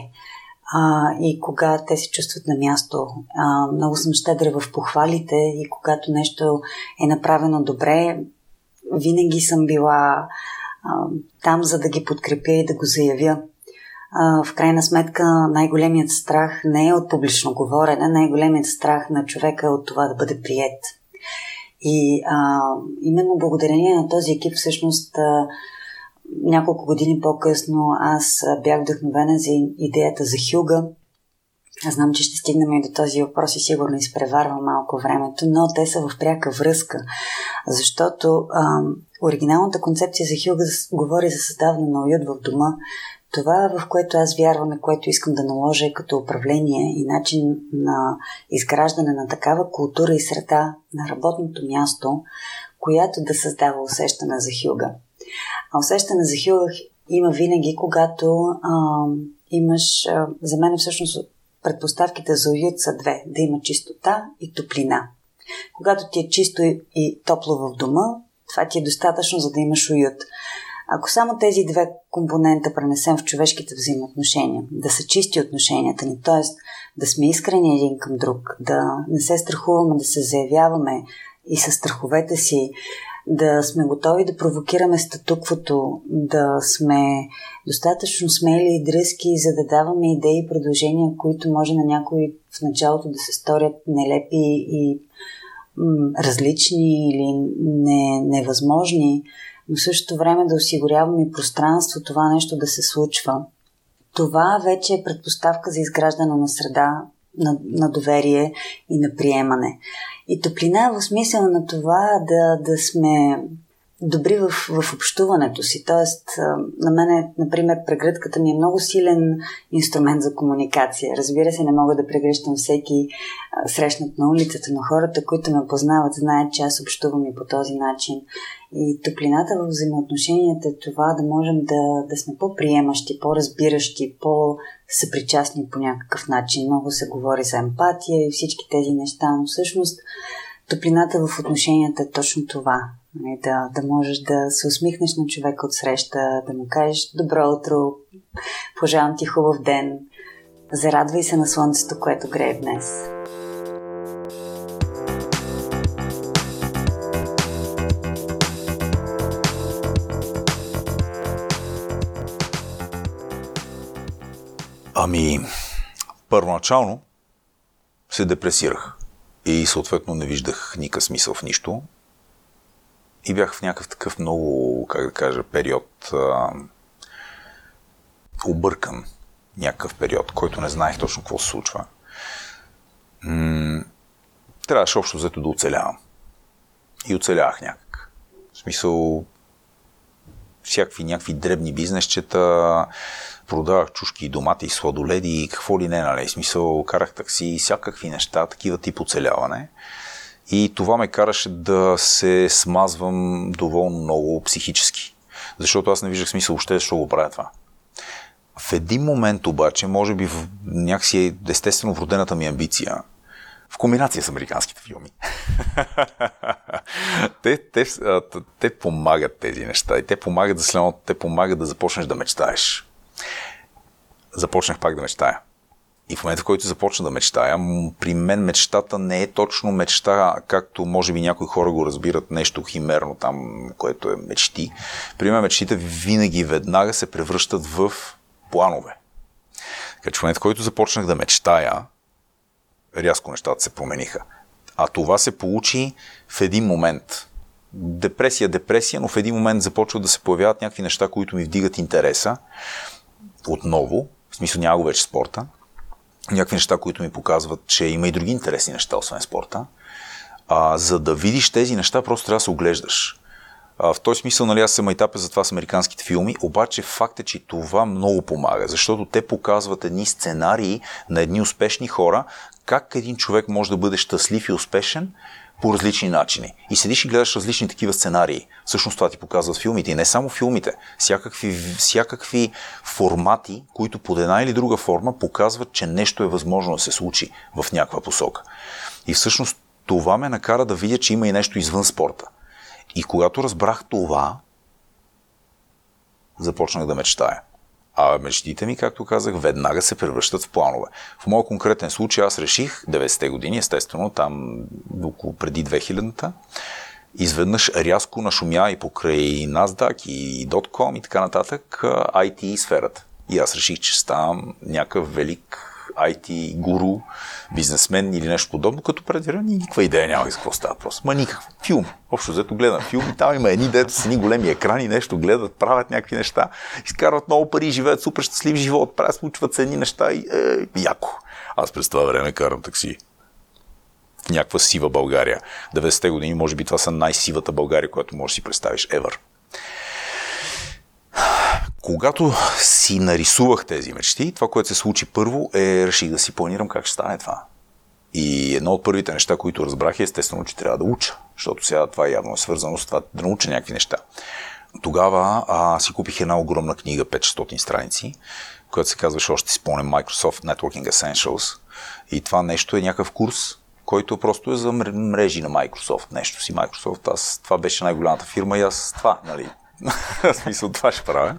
а, 0.74 1.12
и 1.20 1.40
кога 1.40 1.84
те 1.86 1.96
се 1.96 2.10
чувстват 2.10 2.46
на 2.46 2.54
място. 2.58 3.06
А, 3.36 3.72
много 3.72 3.96
съм 3.96 4.12
щедра 4.12 4.60
в 4.60 4.72
похвалите 4.72 5.34
и 5.34 5.68
когато 5.70 6.12
нещо 6.12 6.60
е 7.04 7.06
направено 7.06 7.62
добре, 7.62 8.20
винаги 8.92 9.40
съм 9.40 9.66
била 9.66 10.28
а, 10.84 11.06
там, 11.42 11.64
за 11.64 11.78
да 11.78 11.88
ги 11.88 12.04
подкрепя 12.04 12.52
и 12.52 12.66
да 12.66 12.74
го 12.74 12.84
заявя. 12.84 13.38
А, 14.12 14.44
в 14.44 14.54
крайна 14.54 14.82
сметка, 14.82 15.48
най-големият 15.48 16.10
страх 16.10 16.60
не 16.64 16.88
е 16.88 16.94
от 16.94 17.10
публично 17.10 17.54
говорене, 17.54 18.08
най-големият 18.08 18.66
страх 18.66 19.10
на 19.10 19.24
човека 19.24 19.66
е 19.66 19.70
от 19.70 19.86
това 19.86 20.08
да 20.08 20.14
бъде 20.14 20.42
прият. 20.42 21.01
И 21.82 22.22
а, 22.26 22.60
именно 23.02 23.36
благодарение 23.38 23.94
на 23.94 24.08
този 24.08 24.32
екип, 24.32 24.52
всъщност, 24.56 25.18
а, 25.18 25.46
няколко 26.42 26.86
години 26.86 27.20
по-късно 27.20 27.88
аз 28.00 28.42
бях 28.64 28.80
вдъхновена 28.80 29.38
за 29.38 29.50
идеята 29.78 30.24
за 30.24 30.36
Хюга. 30.50 30.84
Аз 31.86 31.94
знам, 31.94 32.12
че 32.12 32.22
ще 32.22 32.36
стигнем 32.36 32.72
и 32.72 32.82
до 32.82 32.88
този 32.94 33.22
въпрос 33.22 33.56
и 33.56 33.60
сигурно 33.60 33.96
изпреварвам 33.96 34.64
малко 34.64 35.00
времето, 35.02 35.44
но 35.48 35.68
те 35.74 35.86
са 35.86 36.00
в 36.00 36.18
пряка 36.18 36.50
връзка, 36.50 36.98
защото 37.66 38.46
а, 38.50 38.82
оригиналната 39.22 39.80
концепция 39.80 40.26
за 40.26 40.34
Хюга 40.44 40.64
говори 40.92 41.30
за 41.30 41.38
създаване 41.38 41.86
на 41.88 42.00
уют 42.02 42.22
в 42.26 42.50
дома, 42.50 42.76
това, 43.32 43.70
в 43.78 43.88
което 43.88 44.16
аз 44.16 44.36
вярвам 44.36 44.72
и 44.72 44.80
което 44.80 45.10
искам 45.10 45.34
да 45.34 45.44
наложа 45.44 45.86
е 45.86 45.92
като 45.92 46.16
управление 46.16 46.92
и 46.96 47.04
начин 47.04 47.56
на 47.72 48.16
изграждане 48.50 49.12
на 49.12 49.28
такава 49.28 49.70
култура 49.70 50.14
и 50.14 50.20
среда 50.20 50.74
на 50.94 51.08
работното 51.08 51.66
място, 51.66 52.24
която 52.78 53.20
да 53.22 53.34
създава 53.34 53.82
усещане 53.82 54.34
за 54.38 54.50
хюга. 54.62 54.90
А 55.72 55.78
усещане 55.78 56.24
за 56.24 56.34
хюга 56.44 56.72
има 57.08 57.30
винаги, 57.30 57.76
когато 57.76 58.44
а, 58.62 59.04
имаш, 59.50 60.06
а, 60.06 60.26
за 60.42 60.56
мен 60.56 60.78
всъщност 60.78 61.28
предпоставките 61.62 62.34
за 62.34 62.50
уют 62.50 62.80
са 62.80 62.96
две. 62.96 63.24
Да 63.26 63.40
има 63.40 63.60
чистота 63.60 64.24
и 64.40 64.52
топлина. 64.52 65.08
Когато 65.74 66.04
ти 66.12 66.20
е 66.20 66.28
чисто 66.28 66.62
и 66.94 67.22
топло 67.26 67.56
в 67.56 67.76
дома, 67.76 68.02
това 68.52 68.68
ти 68.68 68.78
е 68.78 68.82
достатъчно, 68.82 69.38
за 69.38 69.50
да 69.50 69.60
имаш 69.60 69.90
уют. 69.90 70.16
Ако 70.98 71.10
само 71.10 71.38
тези 71.38 71.64
две 71.64 71.90
компонента 72.10 72.74
пренесем 72.74 73.16
в 73.16 73.24
човешките 73.24 73.74
взаимоотношения, 73.74 74.62
да 74.70 74.90
са 74.90 75.02
чисти 75.06 75.40
отношенията 75.40 76.06
ни, 76.06 76.20
т.е. 76.24 76.42
да 76.96 77.06
сме 77.06 77.28
искрени 77.28 77.76
един 77.76 77.98
към 77.98 78.16
друг, 78.16 78.56
да 78.60 79.04
не 79.08 79.20
се 79.20 79.38
страхуваме 79.38 79.94
да 79.98 80.04
се 80.04 80.22
заявяваме 80.22 81.02
и 81.46 81.56
с 81.56 81.72
страховете 81.72 82.36
си, 82.36 82.70
да 83.26 83.62
сме 83.62 83.84
готови 83.84 84.24
да 84.24 84.36
провокираме 84.36 84.98
статуквото, 84.98 86.00
да 86.06 86.58
сме 86.60 87.28
достатъчно 87.66 88.28
смели 88.30 88.68
и 88.68 88.84
дръзки, 88.84 89.38
за 89.38 89.50
да 89.54 89.76
даваме 89.76 90.12
идеи 90.12 90.38
и 90.38 90.48
предложения, 90.48 91.16
които 91.18 91.52
може 91.52 91.74
на 91.74 91.84
някои 91.84 92.34
в 92.58 92.62
началото 92.62 93.08
да 93.08 93.18
се 93.18 93.32
сторят 93.32 93.74
нелепи 93.86 94.66
и 94.68 95.00
м- 95.76 96.10
различни 96.24 97.10
или 97.10 97.50
не, 97.58 98.20
невъзможни, 98.20 99.22
но 99.68 99.76
в 99.76 99.82
същото 99.82 100.18
време 100.18 100.44
да 100.46 100.54
осигуряваме 100.54 101.30
пространство 101.30 102.00
това 102.02 102.34
нещо 102.34 102.56
да 102.56 102.66
се 102.66 102.82
случва. 102.82 103.44
Това 104.14 104.62
вече 104.64 104.94
е 104.94 105.04
предпоставка 105.04 105.70
за 105.70 105.80
изграждане 105.80 106.34
на 106.34 106.48
среда 106.48 107.02
на, 107.38 107.56
на 107.64 107.90
доверие 107.90 108.52
и 108.90 108.98
на 108.98 109.08
приемане. 109.16 109.78
И 110.28 110.40
топлина 110.40 110.92
в 110.92 111.02
смисъл 111.02 111.42
на 111.42 111.66
това 111.66 112.10
да, 112.28 112.62
да 112.62 112.78
сме 112.78 113.42
добри 114.02 114.38
в, 114.38 114.48
в 114.82 114.94
общуването 114.94 115.62
си. 115.62 115.84
Тоест, 115.84 116.28
на 116.78 116.90
мен, 116.90 117.32
например, 117.38 117.78
прегръдката 117.86 118.40
ми 118.40 118.50
е 118.50 118.54
много 118.54 118.78
силен 118.78 119.38
инструмент 119.72 120.22
за 120.22 120.34
комуникация. 120.34 121.16
Разбира 121.16 121.52
се, 121.52 121.64
не 121.64 121.72
мога 121.72 121.96
да 121.96 122.06
прегръщам 122.06 122.56
всеки 122.56 123.08
срещнат 123.66 124.18
на 124.18 124.30
улицата, 124.30 124.70
но 124.72 124.80
хората, 124.88 125.24
които 125.24 125.50
ме 125.50 125.66
познават, 125.68 126.14
знаят, 126.14 126.52
че 126.52 126.62
аз 126.62 126.80
общувам 126.80 127.26
и 127.26 127.34
по 127.34 127.44
този 127.44 127.74
начин. 127.74 128.20
И 128.74 129.00
топлината 129.04 129.54
в 129.58 129.68
взаимоотношенията 129.68 130.68
е 130.68 130.78
това 130.84 131.14
да 131.18 131.22
можем 131.22 131.64
да, 131.64 132.06
да 132.10 132.16
сме 132.16 132.34
по-приемащи, 132.38 133.18
по-разбиращи, 133.20 134.16
по-съпричастни 134.20 135.68
по 135.70 135.78
някакъв 135.78 136.28
начин. 136.28 136.66
Много 136.66 136.90
се 136.90 137.08
говори 137.08 137.44
за 137.44 137.56
емпатия 137.56 138.26
и 138.26 138.30
всички 138.30 138.68
тези 138.70 138.90
неща, 138.90 139.36
но 139.36 139.46
всъщност 139.46 140.00
топлината 140.70 141.26
в 141.26 141.38
отношенията 141.38 142.02
е 142.02 142.10
точно 142.10 142.46
това. 142.46 142.80
Нали, 143.14 143.38
да, 143.42 143.70
да 143.74 143.86
можеш 143.86 144.18
да 144.18 144.50
се 144.50 144.66
усмихнеш 144.66 145.10
на 145.16 145.26
човека 145.26 145.66
от 145.66 145.74
среща, 145.74 146.42
да 146.46 146.54
му 146.54 146.66
кажеш 146.68 147.10
добро 147.14 147.48
утро, 147.48 147.76
пожелавам 148.80 149.16
ти 149.18 149.26
хубав 149.26 149.62
ден, 149.62 149.98
зарадвай 150.72 151.22
се 151.22 151.36
на 151.36 151.46
слънцето, 151.46 152.00
което 152.00 152.28
грее 152.28 152.60
днес. 152.60 153.08
Ами, 164.94 165.38
първоначално 166.28 167.00
се 168.10 168.24
депресирах 168.24 168.98
и 169.46 169.66
съответно 169.66 170.14
не 170.14 170.26
виждах 170.26 170.74
никакъв 170.78 171.04
смисъл 171.04 171.34
в 171.34 171.42
нищо. 171.42 171.82
И 173.24 173.34
бях 173.34 173.54
в 173.54 173.62
някакъв 173.62 173.88
такъв 173.88 174.18
много, 174.18 174.86
как 174.86 175.06
да 175.06 175.12
кажа, 175.12 175.42
период 175.42 176.10
а, 176.12 176.50
объркан. 178.46 179.04
Някакъв 179.56 179.94
период, 179.94 180.32
който 180.32 180.60
не 180.60 180.68
знаех 180.68 180.98
точно 180.98 181.22
какво 181.22 181.38
се 181.38 181.48
случва. 181.48 181.84
М- 183.22 183.84
трябваше 184.66 184.98
общо 184.98 185.16
взето 185.16 185.40
да 185.40 185.48
оцелявам. 185.48 185.98
И 187.08 187.14
оцелявах 187.14 187.60
някак. 187.60 188.10
В 188.52 188.58
смисъл, 188.58 189.24
всякакви 190.62 191.04
някакви 191.04 191.34
дребни 191.34 191.72
бизнесчета, 191.72 192.86
продавах 193.46 193.92
чушки, 193.92 194.28
домати, 194.28 194.68
сладоледи 194.68 195.42
и 195.42 195.48
какво 195.48 195.80
ли 195.80 195.88
не, 195.88 196.02
нали? 196.02 196.26
В 196.26 196.30
смисъл, 196.30 196.84
карах 196.84 197.14
такси, 197.14 197.58
всякакви 197.58 198.10
неща, 198.10 198.46
такива 198.46 198.78
тип 198.78 199.00
оцеляване. 199.00 199.68
И 200.50 200.72
това 200.74 200.96
ме 200.96 201.08
караше 201.08 201.48
да 201.48 201.94
се 201.98 202.48
смазвам 202.48 203.52
доволно 203.52 203.98
много 203.98 204.42
психически. 204.42 205.14
Защото 205.58 205.90
аз 205.90 206.02
не 206.02 206.10
виждах 206.10 206.28
смисъл 206.28 206.54
въобще 206.54 206.74
защо 206.74 206.96
го 206.96 207.08
правя 207.08 207.30
това. 207.30 207.50
В 208.58 208.72
един 208.72 209.04
момент 209.04 209.46
обаче, 209.46 209.86
може 209.86 210.14
би 210.14 210.26
в 210.26 210.48
някакси 210.64 211.34
естествено 211.48 211.94
вродената 211.94 212.34
ми 212.34 212.46
амбиция, 212.46 213.02
в 213.70 213.78
комбинация 213.78 214.22
с 214.22 214.28
американските 214.28 214.80
филми. 214.80 215.08
те, 217.42 217.70
те, 217.70 217.84
те 218.58 218.78
помагат 218.78 219.38
тези 219.38 219.66
неща 219.66 219.98
и 219.98 220.06
те 220.06 220.16
помагат 220.16 220.58
за 220.58 220.64
следното, 220.64 220.98
те 221.06 221.14
помагат 221.14 221.58
да 221.58 221.66
започнеш 221.66 222.06
да 222.06 222.14
мечтаеш. 222.14 222.88
Започнах 224.32 224.78
пак 224.78 224.94
да 224.94 225.02
мечтая. 225.02 225.40
И 226.08 226.16
в 226.16 226.24
момента, 226.24 226.42
в 226.42 226.44
който 226.44 226.66
започна 226.66 227.04
да 227.04 227.10
мечтая, 227.10 227.58
при 228.00 228.14
мен 228.14 228.44
мечтата 228.44 228.98
не 228.98 229.22
е 229.22 229.26
точно 229.26 229.72
мечта, 229.72 230.36
както 230.46 230.84
може 230.84 231.12
би 231.12 231.20
някои 231.20 231.46
хора 231.46 231.70
го 231.72 231.86
разбират, 231.86 232.30
нещо 232.30 232.62
химерно 232.62 233.14
там, 233.14 233.68
което 233.78 234.10
е 234.10 234.16
мечти. 234.16 234.72
При 235.18 235.30
мен 235.30 235.42
мечтите 235.42 235.76
винаги 235.76 236.44
веднага 236.44 236.94
се 236.94 237.10
превръщат 237.10 237.66
в 237.66 237.92
планове. 238.50 238.96
Така 239.94 240.10
че 240.10 240.18
в 240.18 240.22
момента, 240.22 240.38
в 240.38 240.42
който 240.42 240.62
започнах 240.62 241.06
да 241.06 241.14
мечтая, 241.14 241.84
рязко 242.96 243.30
нещата 243.30 243.62
се 243.62 243.70
промениха. 243.70 244.24
А 244.76 244.86
това 244.86 245.18
се 245.18 245.38
получи 245.38 245.94
в 246.28 246.40
един 246.40 246.66
момент. 246.66 247.28
Депресия, 247.72 248.48
депресия, 248.48 249.00
но 249.00 249.08
в 249.08 249.16
един 249.16 249.34
момент 249.34 249.62
започват 249.62 250.02
да 250.02 250.08
се 250.08 250.20
появяват 250.20 250.62
някакви 250.62 250.82
неща, 250.82 251.08
които 251.08 251.36
ми 251.36 251.44
вдигат 251.44 251.78
интереса. 251.78 252.36
Отново, 253.48 254.08
в 254.30 254.36
смисъл 254.36 254.60
няма 254.60 254.76
го 254.76 254.84
вече 254.84 255.02
спорта 255.02 255.46
някакви 256.30 256.56
неща, 256.56 256.76
които 256.76 257.02
ми 257.02 257.10
показват, 257.10 257.60
че 257.66 257.84
има 257.84 258.08
и 258.08 258.12
други 258.12 258.30
интересни 258.30 258.72
неща, 258.72 258.96
освен 258.96 259.20
спорта. 259.20 259.66
А, 260.48 260.78
за 260.78 260.98
да 260.98 261.14
видиш 261.14 261.50
тези 261.50 261.76
неща, 261.76 262.02
просто 262.02 262.26
трябва 262.26 262.36
да 262.36 262.40
се 262.40 262.50
оглеждаш. 262.50 263.16
А, 263.78 263.94
в 263.94 264.00
този 264.00 264.20
смисъл, 264.20 264.46
нали, 264.46 264.60
аз 264.60 264.72
съм 264.72 264.84
майтапе 264.84 265.18
за 265.18 265.30
това 265.30 265.44
с 265.44 265.52
американските 265.52 266.04
филми, 266.04 266.36
обаче 266.42 266.82
факт 266.82 267.20
е, 267.20 267.22
че 267.22 267.46
това 267.46 267.84
много 267.84 268.22
помага, 268.22 268.68
защото 268.68 269.04
те 269.04 269.26
показват 269.26 269.84
едни 269.84 270.06
сценарии 270.06 270.80
на 271.10 271.20
едни 271.20 271.40
успешни 271.40 271.88
хора, 271.88 272.24
как 272.66 272.92
един 272.94 273.16
човек 273.16 273.48
може 273.48 273.70
да 273.70 273.76
бъде 273.76 273.96
щастлив 273.96 274.48
и 274.48 274.52
успешен, 274.52 275.12
по 275.62 275.74
различни 275.74 276.08
начини. 276.08 276.54
И 276.70 276.76
седиш 276.76 277.04
и 277.04 277.08
гледаш 277.08 277.36
различни 277.36 277.68
такива 277.68 277.92
сценарии. 277.92 278.46
Всъщност 278.64 278.96
това 278.96 279.10
ти 279.10 279.16
показват 279.16 279.58
филмите. 279.58 279.90
И 279.90 279.94
не 279.94 280.04
само 280.04 280.28
филмите. 280.28 280.72
Всякакви, 280.98 281.52
всякакви 281.78 282.52
формати, 282.84 283.64
които 283.74 283.98
под 283.98 284.18
една 284.18 284.42
или 284.42 284.52
друга 284.52 284.76
форма 284.76 285.18
показват, 285.18 285.72
че 285.72 285.86
нещо 285.86 286.22
е 286.22 286.28
възможно 286.28 286.72
да 286.72 286.78
се 286.78 286.92
случи 286.92 287.30
в 287.56 287.72
някаква 287.72 288.00
посока. 288.00 288.42
И 289.06 289.14
всъщност 289.14 289.56
това 289.86 290.18
ме 290.18 290.28
накара 290.28 290.64
да 290.64 290.74
видя, 290.74 290.98
че 290.98 291.12
има 291.12 291.28
и 291.28 291.32
нещо 291.32 291.58
извън 291.58 291.84
спорта. 291.84 292.24
И 292.94 293.02
когато 293.02 293.44
разбрах 293.44 293.84
това, 293.88 294.36
започнах 296.38 296.86
да 296.86 296.94
мечтая. 296.94 297.40
А 297.96 298.18
мечтите 298.18 298.66
ми, 298.66 298.76
както 298.76 299.04
казах, 299.04 299.34
веднага 299.38 299.82
се 299.82 299.94
превръщат 299.94 300.44
в 300.44 300.48
планове. 300.48 300.86
В 301.18 301.26
моят 301.26 301.46
конкретен 301.46 301.90
случай 301.90 302.24
аз 302.24 302.38
реших, 302.38 302.84
90-те 302.84 303.28
години, 303.28 303.58
естествено, 303.58 304.10
там 304.10 304.58
около 305.04 305.32
преди 305.32 305.64
2000-та, 305.64 306.32
изведнъж 307.18 307.70
рязко 307.76 308.22
нашумя 308.22 308.70
и 308.70 308.78
покрай 308.78 309.46
NASDAQ 309.46 310.06
и 310.06 310.48
.com 310.48 310.98
и 310.98 311.02
така 311.02 311.20
нататък 311.20 311.80
IT 312.14 312.56
сферата. 312.56 313.04
И 313.30 313.38
аз 313.38 313.54
реших, 313.54 313.78
че 313.78 313.98
ставам 313.98 314.54
някакъв 314.62 315.14
велик 315.14 315.71
IT 315.92 316.56
гуру, 316.56 317.00
бизнесмен 317.54 318.14
или 318.14 318.28
нещо 318.28 318.50
подобно, 318.50 318.82
като 318.82 319.02
предвира 319.02 319.42
никаква 319.42 319.84
идея 319.84 320.08
няма 320.08 320.30
за 320.30 320.36
какво 320.36 320.52
става 320.52 320.74
просто. 320.74 321.06
Ма 321.06 321.14
никакво. 321.14 321.48
Филм. 321.64 321.84
Общо 322.10 322.32
взето 322.32 322.54
гледам 322.54 322.80
филм 322.80 323.10
и 323.10 323.16
там 323.16 323.34
има 323.34 323.50
едни 323.50 323.68
дето 323.68 323.92
с 323.92 324.04
едни 324.04 324.16
големи 324.16 324.48
екрани, 324.48 324.88
нещо 324.88 325.18
гледат, 325.18 325.54
правят 325.54 325.90
някакви 325.90 326.16
неща, 326.16 326.48
изкарват 326.86 327.28
много 327.28 327.50
пари, 327.50 327.70
живеят 327.70 328.02
супер 328.02 328.22
щастлив 328.22 328.56
живот, 328.56 328.96
правят, 328.96 329.14
случват 329.14 329.54
се 329.54 329.62
едни 329.62 329.76
неща 329.76 330.12
и 330.12 330.18
е, 330.18 330.80
яко. 330.80 331.18
Аз 331.56 331.72
през 331.72 331.88
това 331.88 332.04
време 332.04 332.32
карам 332.32 332.62
такси 332.62 332.96
в 334.26 334.30
някаква 334.30 334.58
сива 334.58 334.90
България. 334.90 335.40
90-те 335.76 336.10
години, 336.10 336.34
може 336.34 336.54
би 336.54 336.64
това 336.64 336.78
са 336.78 336.90
най-сивата 336.90 337.52
България, 337.52 337.90
която 337.90 338.16
можеш 338.16 338.32
да 338.32 338.34
си 338.34 338.42
представиш 338.42 338.88
ever. 338.88 339.16
Когато 341.82 342.32
си 342.58 342.98
нарисувах 342.98 343.66
тези 343.66 343.92
мечти, 343.92 344.32
това, 344.32 344.48
което 344.48 344.68
се 344.68 344.74
случи 344.74 345.06
първо, 345.06 345.50
е 345.54 345.86
реших 345.86 346.10
да 346.10 346.18
си 346.18 346.32
планирам 346.32 346.68
как 346.68 346.86
ще 346.86 346.94
стане 346.94 347.18
това. 347.18 347.44
И 348.14 348.56
едно 348.56 348.72
от 348.72 348.82
първите 348.82 349.12
неща, 349.12 349.36
които 349.36 349.66
разбрах 349.66 350.00
е 350.00 350.02
естествено, 350.02 350.44
че 350.44 350.56
трябва 350.56 350.78
да 350.78 350.84
уча, 350.84 351.16
защото 351.36 351.66
сега 351.66 351.86
това 351.86 352.08
явно 352.08 352.34
е 352.34 352.36
свързано 352.36 352.78
с 352.78 352.86
това 352.86 353.02
да 353.14 353.22
науча 353.22 353.50
някакви 353.50 353.72
неща. 353.72 353.96
Тогава 354.82 355.44
а, 355.48 355.80
си 355.80 355.92
купих 355.92 356.20
една 356.20 356.38
огромна 356.38 356.74
книга, 356.74 357.04
500 357.04 357.56
страници, 357.56 358.14
която 358.70 358.90
се 358.90 358.96
казваше, 358.96 359.32
още 359.32 359.52
си 359.52 359.58
спомням, 359.58 359.90
Microsoft 359.90 360.54
Networking 360.54 360.90
Essentials. 360.90 361.58
И 362.10 362.20
това 362.20 362.42
нещо 362.42 362.76
е 362.76 362.80
някакъв 362.80 363.10
курс, 363.10 363.36
който 363.84 364.16
просто 364.16 364.52
е 364.52 364.56
за 364.56 364.72
мрежи 364.72 365.42
на 365.42 365.48
Microsoft. 365.48 366.12
Нещо 366.12 366.42
си 366.42 366.54
Microsoft. 366.54 367.12
Аз, 367.14 367.40
това 367.44 367.58
беше 367.58 367.84
най-голямата 367.84 368.24
фирма 368.24 368.58
и 368.58 368.62
аз 368.62 368.94
това, 368.96 369.20
нали, 369.24 369.50
в 370.22 370.34
смисъл, 370.34 370.72
това 370.72 370.92
ще 370.92 371.02
правя. 371.02 371.36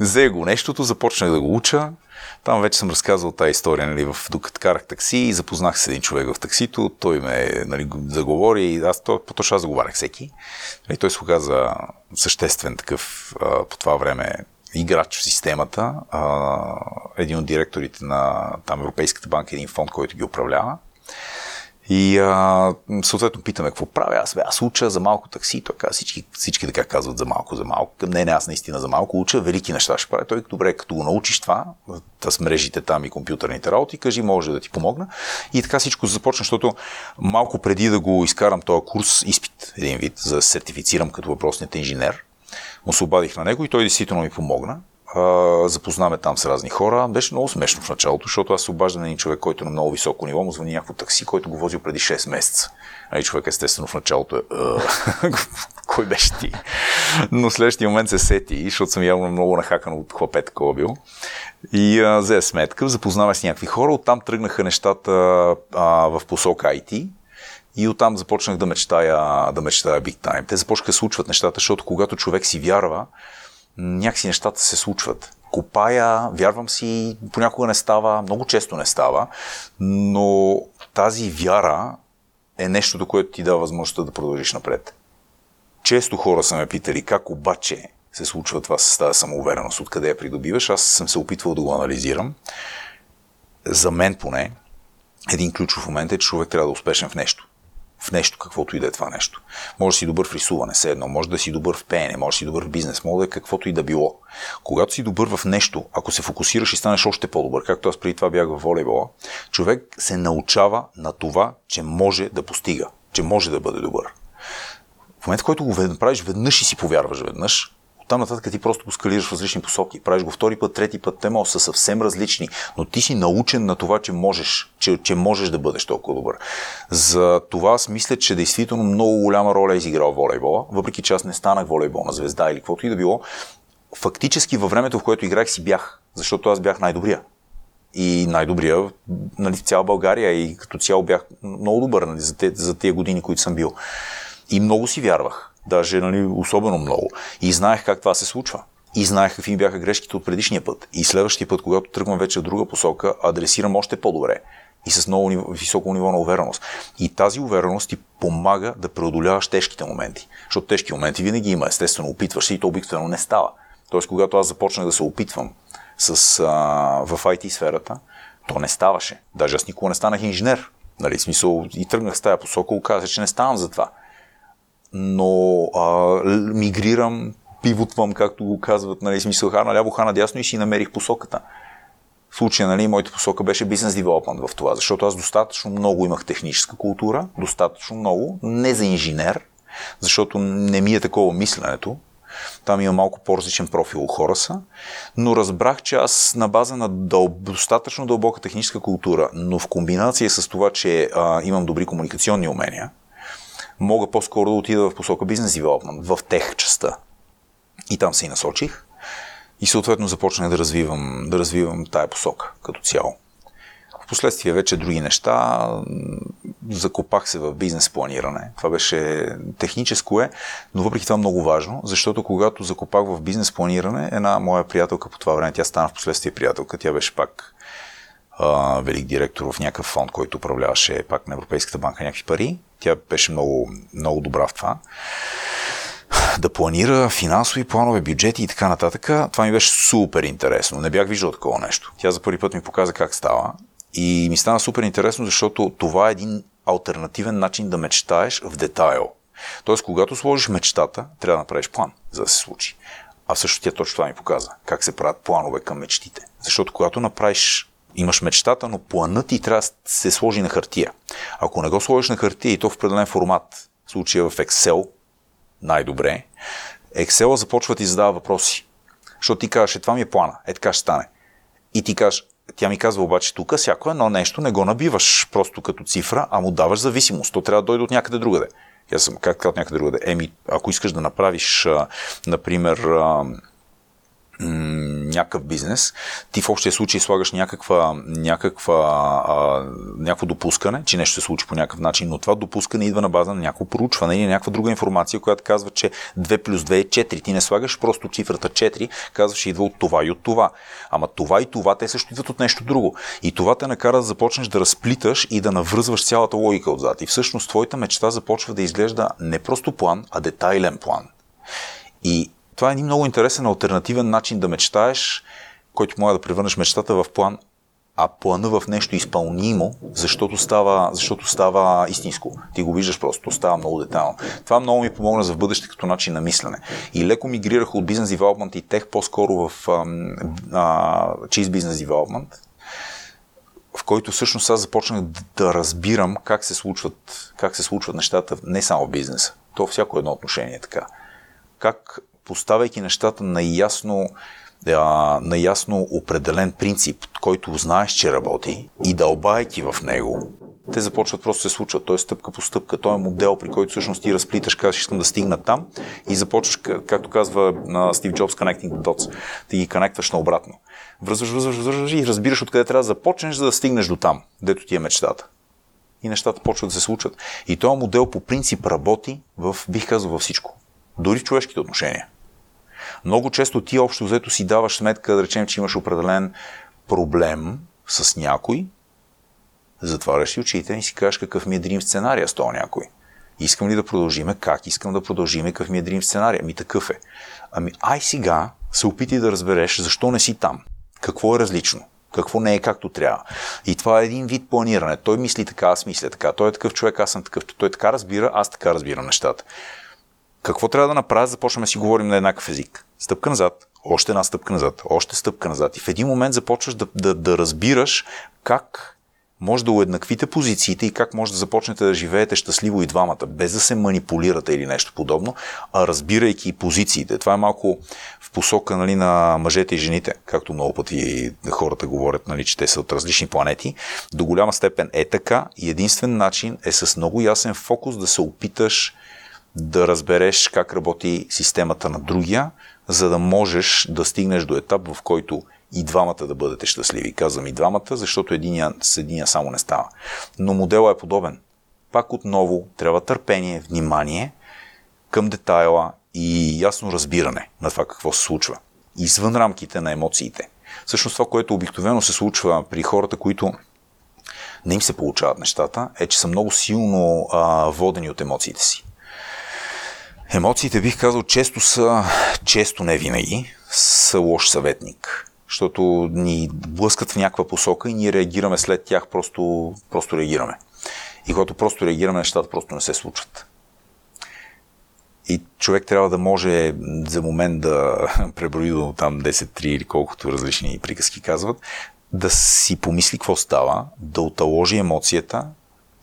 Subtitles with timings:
[0.00, 1.90] Взе го нещото, започнах да го уча.
[2.44, 6.00] Там вече съм разказал тази история, нали, в, докато карах такси и запознах с един
[6.00, 6.90] човек в таксито.
[7.00, 10.30] Той ме нали, заговори и аз то, по-точно аз заговарях всеки.
[10.90, 11.74] И той се оказа
[12.14, 14.34] съществен такъв а, по това време
[14.74, 16.56] играч в системата, а,
[17.16, 20.78] един от директорите на там Европейската банка, един фонд, който ги управлява.
[21.88, 24.20] И а, съответно питаме какво правя.
[24.22, 25.60] Аз, бе, аз уча за малко такси.
[25.60, 28.06] Той казва, всички, всички така казват за малко, за малко.
[28.06, 30.24] Не, не, аз наистина за малко уча, велики неща ще правя.
[30.24, 31.64] Той добре, като го научиш това,
[32.30, 35.06] с мрежите там и компютърните работи, кажи, може да ти помогна.
[35.52, 36.74] И така всичко започна, защото
[37.18, 42.24] малко преди да го изкарам този курс, изпит, един вид, за сертифицирам като въпросният инженер,
[42.86, 44.80] му се обадих на него и той действително ми помогна
[45.66, 47.08] запознаме там с разни хора.
[47.08, 49.70] Беше много смешно в началото, защото аз се обаждам на един човек, който е на
[49.70, 52.70] много високо ниво, му звъни някакво такси, който го возил преди 6 месеца.
[53.10, 54.40] А и човек естествено в началото е
[55.86, 56.52] кой беше ти?
[57.32, 60.96] Но следващия момент се сети, защото съм явно много нахакан от хлапе такова бил.
[61.72, 65.10] И взе сметка, запознаваме с някакви хора, оттам тръгнаха нещата
[65.74, 67.08] а, в посока IT,
[67.76, 70.46] и оттам започнах да мечтая, да мечтая Big Time.
[70.46, 73.06] Те започнаха да случват нещата, защото когато човек си вярва,
[73.78, 75.36] някакси нещата се случват.
[75.50, 79.26] Копая, вярвам си, понякога не става, много често не става,
[79.80, 80.60] но
[80.94, 81.96] тази вяра
[82.58, 84.94] е нещото, което ти дава възможността да продължиш напред.
[85.82, 90.16] Често хора са ме питали как обаче се случва това с тази самоувереност, откъде я
[90.16, 90.70] придобиваш.
[90.70, 92.34] Аз съм се опитвал да го анализирам.
[93.66, 94.52] За мен поне,
[95.32, 97.48] един ключов момент е, че човек трябва да е успешен в нещо
[98.04, 99.42] в нещо, каквото и да е това нещо.
[99.80, 102.34] Може да си добър в рисуване, все едно, може да си добър в пеене, може
[102.34, 104.20] да си добър в бизнес, може да е каквото и да било.
[104.64, 108.14] Когато си добър в нещо, ако се фокусираш и станеш още по-добър, както аз преди
[108.14, 109.08] това бях в волейбола,
[109.50, 114.04] човек се научава на това, че може да постига, че може да бъде добър.
[115.20, 118.84] В момента, в който го направиш веднъж и си повярваш веднъж, Оттам нататък ти просто
[118.84, 120.00] го скалираш в различни посоки.
[120.00, 123.76] Правиш го втори път, трети път, те са съвсем различни, но ти си научен на
[123.76, 126.36] това, че можеш, че, че можеш да бъдеш толкова добър.
[126.90, 131.24] За това аз мисля, че действително много голяма роля е изиграл волейбола, въпреки че аз
[131.24, 133.20] не станах волейболна звезда или каквото и да било.
[133.96, 137.20] Фактически във времето, в което играх си бях, защото аз бях най-добрия
[137.94, 138.90] и най-добрия
[139.38, 142.92] нали, в цяла България и като цяло бях много добър нали, за, те, за тези
[142.92, 143.72] години, които съм бил.
[144.50, 147.10] И много си вярвах даже нали, особено много.
[147.40, 148.62] И знаех как това се случва.
[148.96, 150.88] И знаех какви бяха грешките от предишния път.
[150.92, 154.40] И следващия път, когато тръгвам вече в друга посока, адресирам още по-добре
[154.86, 156.62] и с много ниво, високо ниво на увереност.
[156.98, 160.28] И тази увереност ти помага да преодоляваш тежките моменти.
[160.44, 161.66] Защото тежки моменти винаги има.
[161.66, 163.50] Естествено, опитваш се и то обикновено не става.
[163.90, 165.52] Тоест, когато аз започнах да се опитвам
[165.98, 166.44] с, а,
[167.06, 167.98] в IT сферата,
[168.48, 169.20] то не ставаше.
[169.34, 170.70] Даже аз никога не станах инженер.
[171.00, 173.90] Нали, смисъл, и тръгнах с тази посока, оказа, че не ставам за това
[174.94, 176.20] но а,
[176.54, 181.40] мигрирам, пивотвам, както го казват, нали, смисъл хана ляво, хана дясно и си намерих посоката.
[182.30, 186.24] В случая, нали, моята посока беше бизнес девелопмент в това, защото аз достатъчно много имах
[186.24, 189.40] техническа култура, достатъчно много, не за инженер,
[190.00, 191.96] защото не ми е такова мисленето.
[192.64, 194.60] Там има малко по-различен профил у хора са,
[195.16, 197.28] но разбрах, че аз на база на дъл...
[197.40, 202.90] достатъчно дълбока техническа култура, но в комбинация с това, че а, имам добри комуникационни умения,
[203.80, 206.96] мога по-скоро да отида в посока бизнес девелопмент, в тех частта.
[207.90, 208.84] И там се и насочих.
[209.60, 213.16] И съответно започнах да развивам, да развивам тая посока като цяло.
[214.04, 215.68] Впоследствие вече други неща.
[216.70, 218.50] Закопах се в бизнес планиране.
[218.56, 220.30] Това беше техническо е,
[220.74, 225.18] но въпреки това много важно, защото когато закопах в бизнес планиране, една моя приятелка по
[225.18, 227.54] това време, тя стана в последствие приятелка, тя беше пак
[228.38, 232.58] а, велик директор в някакъв фонд, който управляваше пак на Европейската банка някакви пари.
[232.84, 234.78] Тя беше много, много добра в това.
[236.38, 239.10] Да планира финансови планове, бюджети и така нататък.
[239.32, 240.80] Това ми беше супер интересно.
[240.80, 241.92] Не бях виждал такова нещо.
[241.98, 243.52] Тя за първи път ми показа как става.
[243.94, 249.10] И ми стана супер интересно, защото това е един альтернативен начин да мечтаеш в детайл.
[249.64, 252.76] Тоест, когато сложиш мечтата, трябва да направиш план, за да се случи.
[253.28, 254.50] А също тя точно това ми показа.
[254.66, 256.20] Как се правят планове към мечтите.
[256.40, 260.92] Защото когато направиш имаш мечтата, но планът ти трябва да се сложи на хартия.
[261.40, 264.88] Ако не го сложиш на хартия и то в определен формат, в случая в Excel,
[265.62, 266.24] най-добре,
[266.96, 268.66] Excel започва да ти задава въпроси.
[269.16, 271.08] Защото ти кажеш, е, това ми е плана, е така ще стане.
[271.74, 272.24] И ти кажеш,
[272.56, 276.40] тя ми казва обаче, тук всяко едно нещо не го набиваш просто като цифра, а
[276.40, 277.32] му даваш зависимост.
[277.32, 278.46] То трябва да дойде от някъде другаде.
[278.94, 279.98] Аз съм как от някъде другаде.
[280.02, 281.68] Еми, ако искаш да направиш,
[282.26, 282.76] например,
[284.40, 285.94] някакъв бизнес,
[286.32, 288.74] ти в общия случай слагаш някаква, някаква,
[289.26, 289.64] а,
[289.98, 293.34] някакво допускане, че нещо се случи по някакъв начин, но това допускане идва на база
[293.34, 297.22] на някакво проучване или някаква друга информация, която казва, че 2 плюс 2 е 4.
[297.22, 300.50] Ти не слагаш просто цифрата 4, казваш идва от това и от това.
[300.90, 302.96] Ама това и това, те също идват от нещо друго.
[303.22, 307.02] И това те накара да започнеш да разплиташ и да навръзваш цялата логика отзад.
[307.02, 311.08] И всъщност твоята мечта започва да изглежда не просто план, а детайлен план.
[312.04, 315.24] И това е един много интересен альтернативен начин да мечтаеш,
[315.74, 317.38] който може да превърнеш мечтата в план
[317.96, 322.38] а плана в нещо изпълнимо, защото става, защото става истинско.
[322.54, 324.16] Ти го виждаш просто, става много детайлно.
[324.44, 326.58] Това много ми помогна за в бъдеще като начин на мислене.
[326.94, 329.68] И леко мигрирах от бизнес девелопмент и тех по-скоро в
[331.30, 332.40] чиз бизнес девелопмент,
[333.76, 335.02] в който всъщност аз започнах
[335.36, 339.98] да разбирам как се случват, как се случват нещата не само в бизнеса, то всяко
[339.98, 340.86] едно отношение е така.
[341.58, 344.08] Как поставяйки нещата на ясно
[344.66, 350.32] а, на ясно определен принцип, който знаеш, че работи и дълбайки в него,
[350.72, 351.84] те започват просто се случват.
[351.84, 352.78] Той е стъпка по стъпка.
[352.78, 355.66] Той е модел, при който всъщност ти разплиташ, казваш, искам да стигна там
[356.08, 356.56] и започваш,
[356.86, 357.54] както казва
[357.94, 359.14] Стив Джобс, connecting the dots.
[359.48, 360.54] Ти ги конектваш наобратно.
[361.02, 364.66] Връзваш, връзваш, връзваш и разбираш откъде трябва да започнеш, за да стигнеш до там, дето
[364.66, 365.26] ти е мечтата.
[366.02, 367.16] И нещата почват да се случват.
[367.46, 370.56] И този модел по принцип работи в, бих казал, във всичко.
[370.98, 372.06] Дори в човешките отношения.
[373.04, 376.34] Много често ти общо взето си даваш сметка, да речем, че имаш определен
[376.88, 378.66] проблем с някой,
[379.82, 382.84] затваряш си очите и си кажеш какъв ми е дрим сценария с този някой.
[383.40, 384.34] Искам ли да продължиме?
[384.40, 385.52] Как искам да продължиме?
[385.52, 386.40] Какъв ми е дрим сценария?
[386.42, 386.98] Ами такъв е.
[387.52, 390.60] Ами ай сега се опитай да разбереш защо не си там.
[391.00, 391.84] Какво е различно?
[392.14, 393.22] Какво не е както трябва.
[393.66, 394.96] И това е един вид планиране.
[394.96, 396.32] Той мисли така, аз мисля така.
[396.32, 397.44] Той е такъв човек, аз съм такъв.
[397.58, 399.44] Той така разбира, аз така разбирам нещата.
[400.44, 401.26] Какво трябва да направя?
[401.26, 402.86] Започваме да си говорим на еднакъв език.
[402.98, 405.76] Стъпка назад, още една стъпка назад, още стъпка назад.
[405.76, 408.04] И в един момент започваш да, да, да разбираш
[408.42, 408.96] как
[409.40, 413.52] може да уеднаквите позициите и как може да започнете да живеете щастливо и двамата, без
[413.52, 415.34] да се манипулирате или нещо подобно,
[415.72, 417.18] а разбирайки позициите.
[417.18, 417.78] Това е малко
[418.20, 422.66] в посока нали, на мъжете и жените, както много пъти хората говорят, нали, че те
[422.66, 423.74] са от различни планети.
[424.12, 428.20] До голяма степен е така и единствен начин е с много ясен фокус да се
[428.20, 428.94] опиташ
[429.56, 432.50] да разбереш как работи системата на другия,
[432.88, 435.42] за да можеш да стигнеш до етап, в който
[435.74, 437.12] и двамата да бъдете щастливи.
[437.12, 439.88] Казвам и двамата, защото единия, с единия само не става.
[440.38, 441.40] Но моделът е подобен.
[441.92, 444.32] Пак отново трябва търпение, внимание
[445.10, 448.58] към детайла и ясно разбиране на това какво се случва.
[448.98, 450.48] Извън рамките на емоциите.
[450.86, 453.52] Всъщност това, което обикновено се случва при хората, които
[454.66, 458.83] не им се получават нещата, е, че са много силно а, водени от емоциите си.
[460.34, 462.04] Емоциите, бих казал, често са,
[462.44, 465.30] често не винаги, са лош съветник.
[465.48, 470.58] Защото ни блъскат в някаква посока и ние реагираме след тях, просто, просто реагираме.
[471.28, 473.46] И когато просто реагираме, нещата просто не се случват.
[475.28, 476.74] И човек трябва да може
[477.06, 481.56] за момент да преброи до там 10-3 или колкото различни приказки казват,
[482.12, 485.46] да си помисли какво става, да оталожи емоцията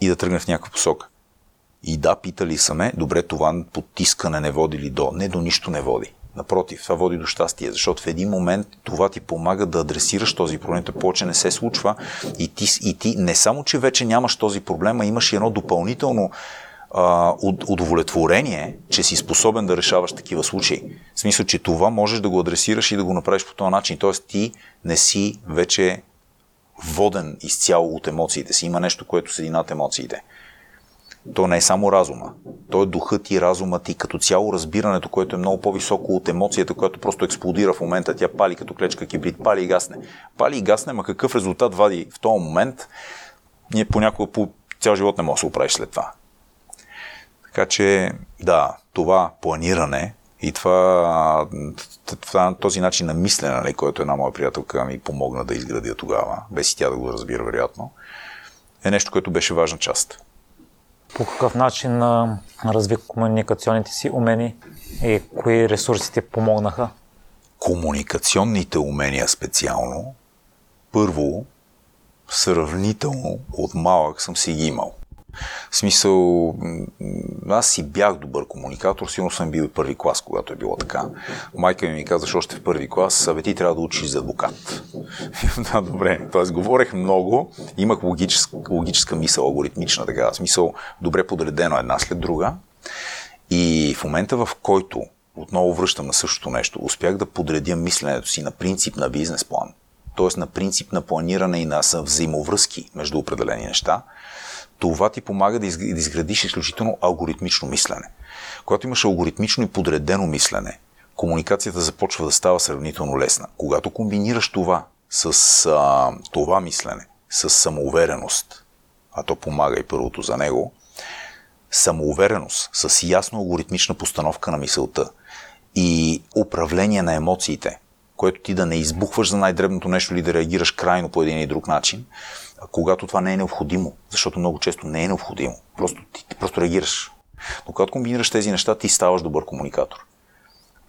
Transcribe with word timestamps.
и 0.02 0.08
да 0.08 0.16
тръгне 0.16 0.40
в 0.40 0.48
някаква 0.48 0.72
посока. 0.72 1.08
И 1.84 1.98
да, 1.98 2.16
питали 2.16 2.58
са 2.58 2.74
ме, 2.74 2.94
добре, 2.98 3.24
това 3.24 3.64
потискане 3.74 4.40
не 4.40 4.52
води 4.52 4.80
ли 4.80 4.90
до? 4.90 5.12
Не, 5.12 5.28
до 5.28 5.42
нищо 5.42 5.72
не 5.72 5.82
води. 5.82 6.14
Напротив, 6.36 6.84
това 6.84 6.96
води 6.96 7.18
до 7.18 7.26
щастие, 7.26 7.72
защото 7.72 8.04
в 8.04 8.08
един 8.08 8.30
момент 8.30 8.68
това 8.84 9.10
ти 9.10 9.20
помага 9.20 9.66
да 9.66 9.80
адресираш 9.80 10.34
този 10.34 10.58
проблем, 10.58 10.84
той 10.84 10.96
повече 10.96 11.26
не 11.26 11.34
се 11.34 11.52
случва 11.52 11.96
и 12.40 12.48
ти, 12.48 12.68
и 12.82 12.98
ти 12.98 13.16
не 13.18 13.36
само, 13.36 13.64
че 13.64 13.78
вече 13.78 14.06
нямаш 14.06 14.36
този 14.36 14.60
проблем, 14.60 15.02
а 15.02 15.06
имаш 15.06 15.34
едно 15.34 15.50
допълнително 15.50 16.32
а, 16.94 17.34
удовлетворение, 17.68 18.78
че 18.90 19.04
си 19.04 19.16
способен 19.16 19.66
да 19.66 19.78
решаваш 19.78 20.12
такива 20.12 20.44
случаи. 20.44 20.84
В 21.16 21.20
смисъл, 21.20 21.46
че 21.46 21.60
това 21.60 21.90
можеш 21.90 22.20
да 22.20 22.30
го 22.30 22.40
адресираш 22.40 22.92
и 22.92 22.98
да 22.98 23.04
го 23.04 23.14
направиш 23.14 23.46
по 23.46 23.54
този 23.54 23.72
начин. 23.72 23.98
Тоест 23.98 24.26
ти 24.28 24.52
не 24.86 24.98
си 24.98 25.40
вече 25.48 26.02
воден 26.86 27.38
изцяло 27.42 27.96
от 27.96 28.08
емоциите 28.08 28.54
си. 28.54 28.66
Има 28.66 28.80
нещо, 28.80 29.06
което 29.06 29.34
седи 29.34 29.50
над 29.50 29.72
емоциите 29.72 30.24
то 31.34 31.48
не 31.48 31.58
е 31.58 31.62
само 31.62 31.92
разума. 31.92 32.34
То 32.70 32.84
е 32.84 32.86
духът 32.86 33.32
и 33.32 33.42
разумът 33.42 33.90
и 33.90 33.96
като 33.96 34.18
цяло 34.18 34.54
разбирането, 34.54 35.10
което 35.10 35.36
е 35.36 35.40
много 35.40 35.62
по-високо 35.62 36.16
от 36.16 36.30
емоцията, 36.30 36.74
която 36.74 37.00
просто 37.00 37.26
експлодира 37.26 37.74
в 37.74 37.82
момента. 37.82 38.16
Тя 38.16 38.28
пали 38.28 38.56
като 38.56 38.74
клечка 38.74 39.06
кибрид, 39.06 39.44
пали 39.44 39.64
и 39.64 39.68
гасне. 39.68 39.98
Пали 40.38 40.58
и 40.58 40.62
гасне, 40.62 40.94
ма 40.94 41.04
какъв 41.04 41.36
резултат 41.36 41.76
вади 41.76 42.08
в 42.14 42.20
този 42.20 42.44
момент, 42.44 42.88
ние 43.74 43.86
понякога 43.86 44.32
по 44.32 44.50
цял 44.80 44.96
живот 44.96 45.18
не 45.18 45.24
може 45.24 45.36
да 45.36 45.40
се 45.40 45.46
оправиш 45.46 45.72
след 45.72 45.90
това. 45.90 46.12
Така 47.44 47.66
че, 47.66 48.12
да, 48.40 48.78
това 48.94 49.32
планиране 49.42 50.14
и 50.42 50.52
това, 50.52 51.48
това 52.22 52.56
този 52.56 52.82
начин 52.82 53.08
на 53.08 53.14
мислене, 53.14 53.56
нали, 53.56 53.74
който 53.74 54.02
една 54.02 54.16
моя 54.16 54.34
приятелка 54.34 54.86
ми 54.86 55.00
помогна 55.00 55.46
да 55.46 55.56
изградя 55.56 55.96
тогава, 55.96 56.44
без 56.52 56.72
и 56.72 56.78
тя 56.78 56.90
да 56.90 56.98
го 56.98 57.14
разбира 57.14 57.44
вероятно, 57.44 57.92
е 58.84 58.92
нещо, 58.92 59.12
което 59.12 59.32
беше 59.32 59.54
важна 59.54 59.78
част 59.78 60.20
по 61.16 61.26
какъв 61.26 61.56
начин 61.56 62.02
разви 62.66 62.98
комуникационните 63.08 63.92
си 63.92 64.10
умения 64.10 64.56
и 65.04 65.22
кои 65.44 65.70
ресурси 65.70 66.12
ти 66.12 66.22
помогнаха? 66.22 66.90
Комуникационните 67.60 68.80
умения 68.80 69.28
специално, 69.28 70.16
първо, 70.92 71.46
сравнително 72.30 73.40
от 73.54 73.74
малък 73.74 74.22
съм 74.22 74.36
си 74.36 74.54
ги 74.54 74.66
имал. 74.66 74.94
В 75.72 75.76
смисъл, 75.76 76.56
аз 77.50 77.68
си 77.68 77.84
бях 77.84 78.16
добър 78.16 78.48
комуникатор, 78.48 79.08
сигурно 79.08 79.32
съм 79.32 79.52
бил 79.52 79.64
и 79.64 79.68
първи 79.68 79.96
клас, 79.96 80.22
когато 80.22 80.54
е 80.54 80.56
било 80.56 80.76
така. 80.76 81.06
Майка 81.58 81.86
ми 81.86 81.94
ми 81.94 82.06
казваше 82.06 82.38
още 82.38 82.56
в 82.56 82.64
първи 82.64 82.90
клас, 82.90 83.28
абе 83.28 83.42
ти 83.42 83.56
трябва 83.56 83.76
да 83.76 83.82
учиш 83.82 84.08
за 84.08 84.20
адвокат. 84.20 84.84
да, 85.72 85.82
добре. 85.82 86.28
Тоест, 86.32 86.52
говорех 86.52 86.94
много, 86.94 87.52
имах 87.78 88.04
логическа, 88.04 88.58
логическа 88.70 89.16
мисъл, 89.16 89.46
алгоритмична 89.46 90.06
така, 90.06 90.34
смисъл, 90.34 90.74
добре 91.02 91.28
подредено 91.28 91.78
една 91.78 92.00
след 92.00 92.20
друга. 92.20 92.54
И 93.50 93.96
в 93.98 94.04
момента, 94.04 94.38
в 94.38 94.50
който 94.62 95.02
отново 95.36 95.74
връщам 95.74 96.08
на 96.08 96.14
същото 96.14 96.50
нещо, 96.50 96.80
успях 96.82 97.18
да 97.18 97.26
подредя 97.26 97.76
мисленето 97.76 98.28
си 98.28 98.42
на 98.44 98.52
принцип 98.52 98.96
на 98.96 99.10
бизнес 99.10 99.46
план, 99.46 99.74
т.е. 100.18 100.40
на 100.40 100.48
принцип 100.48 100.92
на 100.92 101.02
планиране 101.02 101.60
и 101.60 101.66
на 101.66 101.82
взаимовръзки 101.94 102.90
между 102.96 103.18
определени 103.18 103.66
неща, 103.66 104.02
това 104.82 105.10
ти 105.10 105.22
помага 105.22 105.60
да 105.60 105.66
изградиш 105.68 106.44
изключително 106.44 106.98
алгоритмично 107.02 107.68
мислене. 107.68 108.08
Когато 108.66 108.88
имаш 108.88 109.06
алгоритмично 109.06 109.64
и 109.64 109.68
подредено 109.68 110.28
мислене, 110.28 110.80
комуникацията 111.16 111.82
започва 111.82 112.26
да 112.26 112.32
става 112.32 112.60
сравнително 112.60 113.20
лесна. 113.20 113.48
Когато 113.58 113.90
комбинираш 113.90 114.50
това 114.50 114.86
с 115.10 115.66
а, 115.66 116.12
това 116.32 116.60
мислене, 116.60 117.06
с 117.30 117.50
самоувереност, 117.50 118.66
а 119.14 119.24
то 119.24 119.36
помага 119.36 119.80
и 119.80 119.84
първото 119.84 120.22
за 120.22 120.38
него, 120.38 120.74
самоувереност, 121.72 122.70
с 122.74 123.04
ясно 123.04 123.40
алгоритмична 123.40 123.96
постановка 123.96 124.52
на 124.52 124.58
мисълта 124.58 125.10
и 125.76 126.22
управление 126.36 127.02
на 127.02 127.14
емоциите, 127.14 127.80
което 128.16 128.42
ти 128.42 128.54
да 128.54 128.66
не 128.66 128.76
избухваш 128.76 129.30
за 129.30 129.38
най-дребното 129.38 129.90
нещо 129.90 130.14
или 130.14 130.22
да 130.22 130.34
реагираш 130.34 130.72
крайно 130.72 131.10
по 131.10 131.24
един 131.24 131.38
или 131.38 131.48
друг 131.48 131.68
начин, 131.68 132.06
когато 132.72 133.08
това 133.08 133.22
не 133.22 133.34
е 133.34 133.38
необходимо, 133.38 133.94
защото 134.10 134.40
много 134.40 134.60
често 134.60 134.88
не 134.88 135.04
е 135.04 135.08
необходимо. 135.08 135.56
Просто, 135.78 136.02
ти, 136.14 136.28
ти 136.28 136.36
просто 136.36 136.62
реагираш. 136.62 137.12
Но 137.68 137.74
когато 137.74 137.92
комбинираш 137.92 138.30
тези 138.30 138.52
неща, 138.52 138.76
ти 138.76 138.90
ставаш 138.90 139.22
добър 139.22 139.46
комуникатор. 139.46 140.06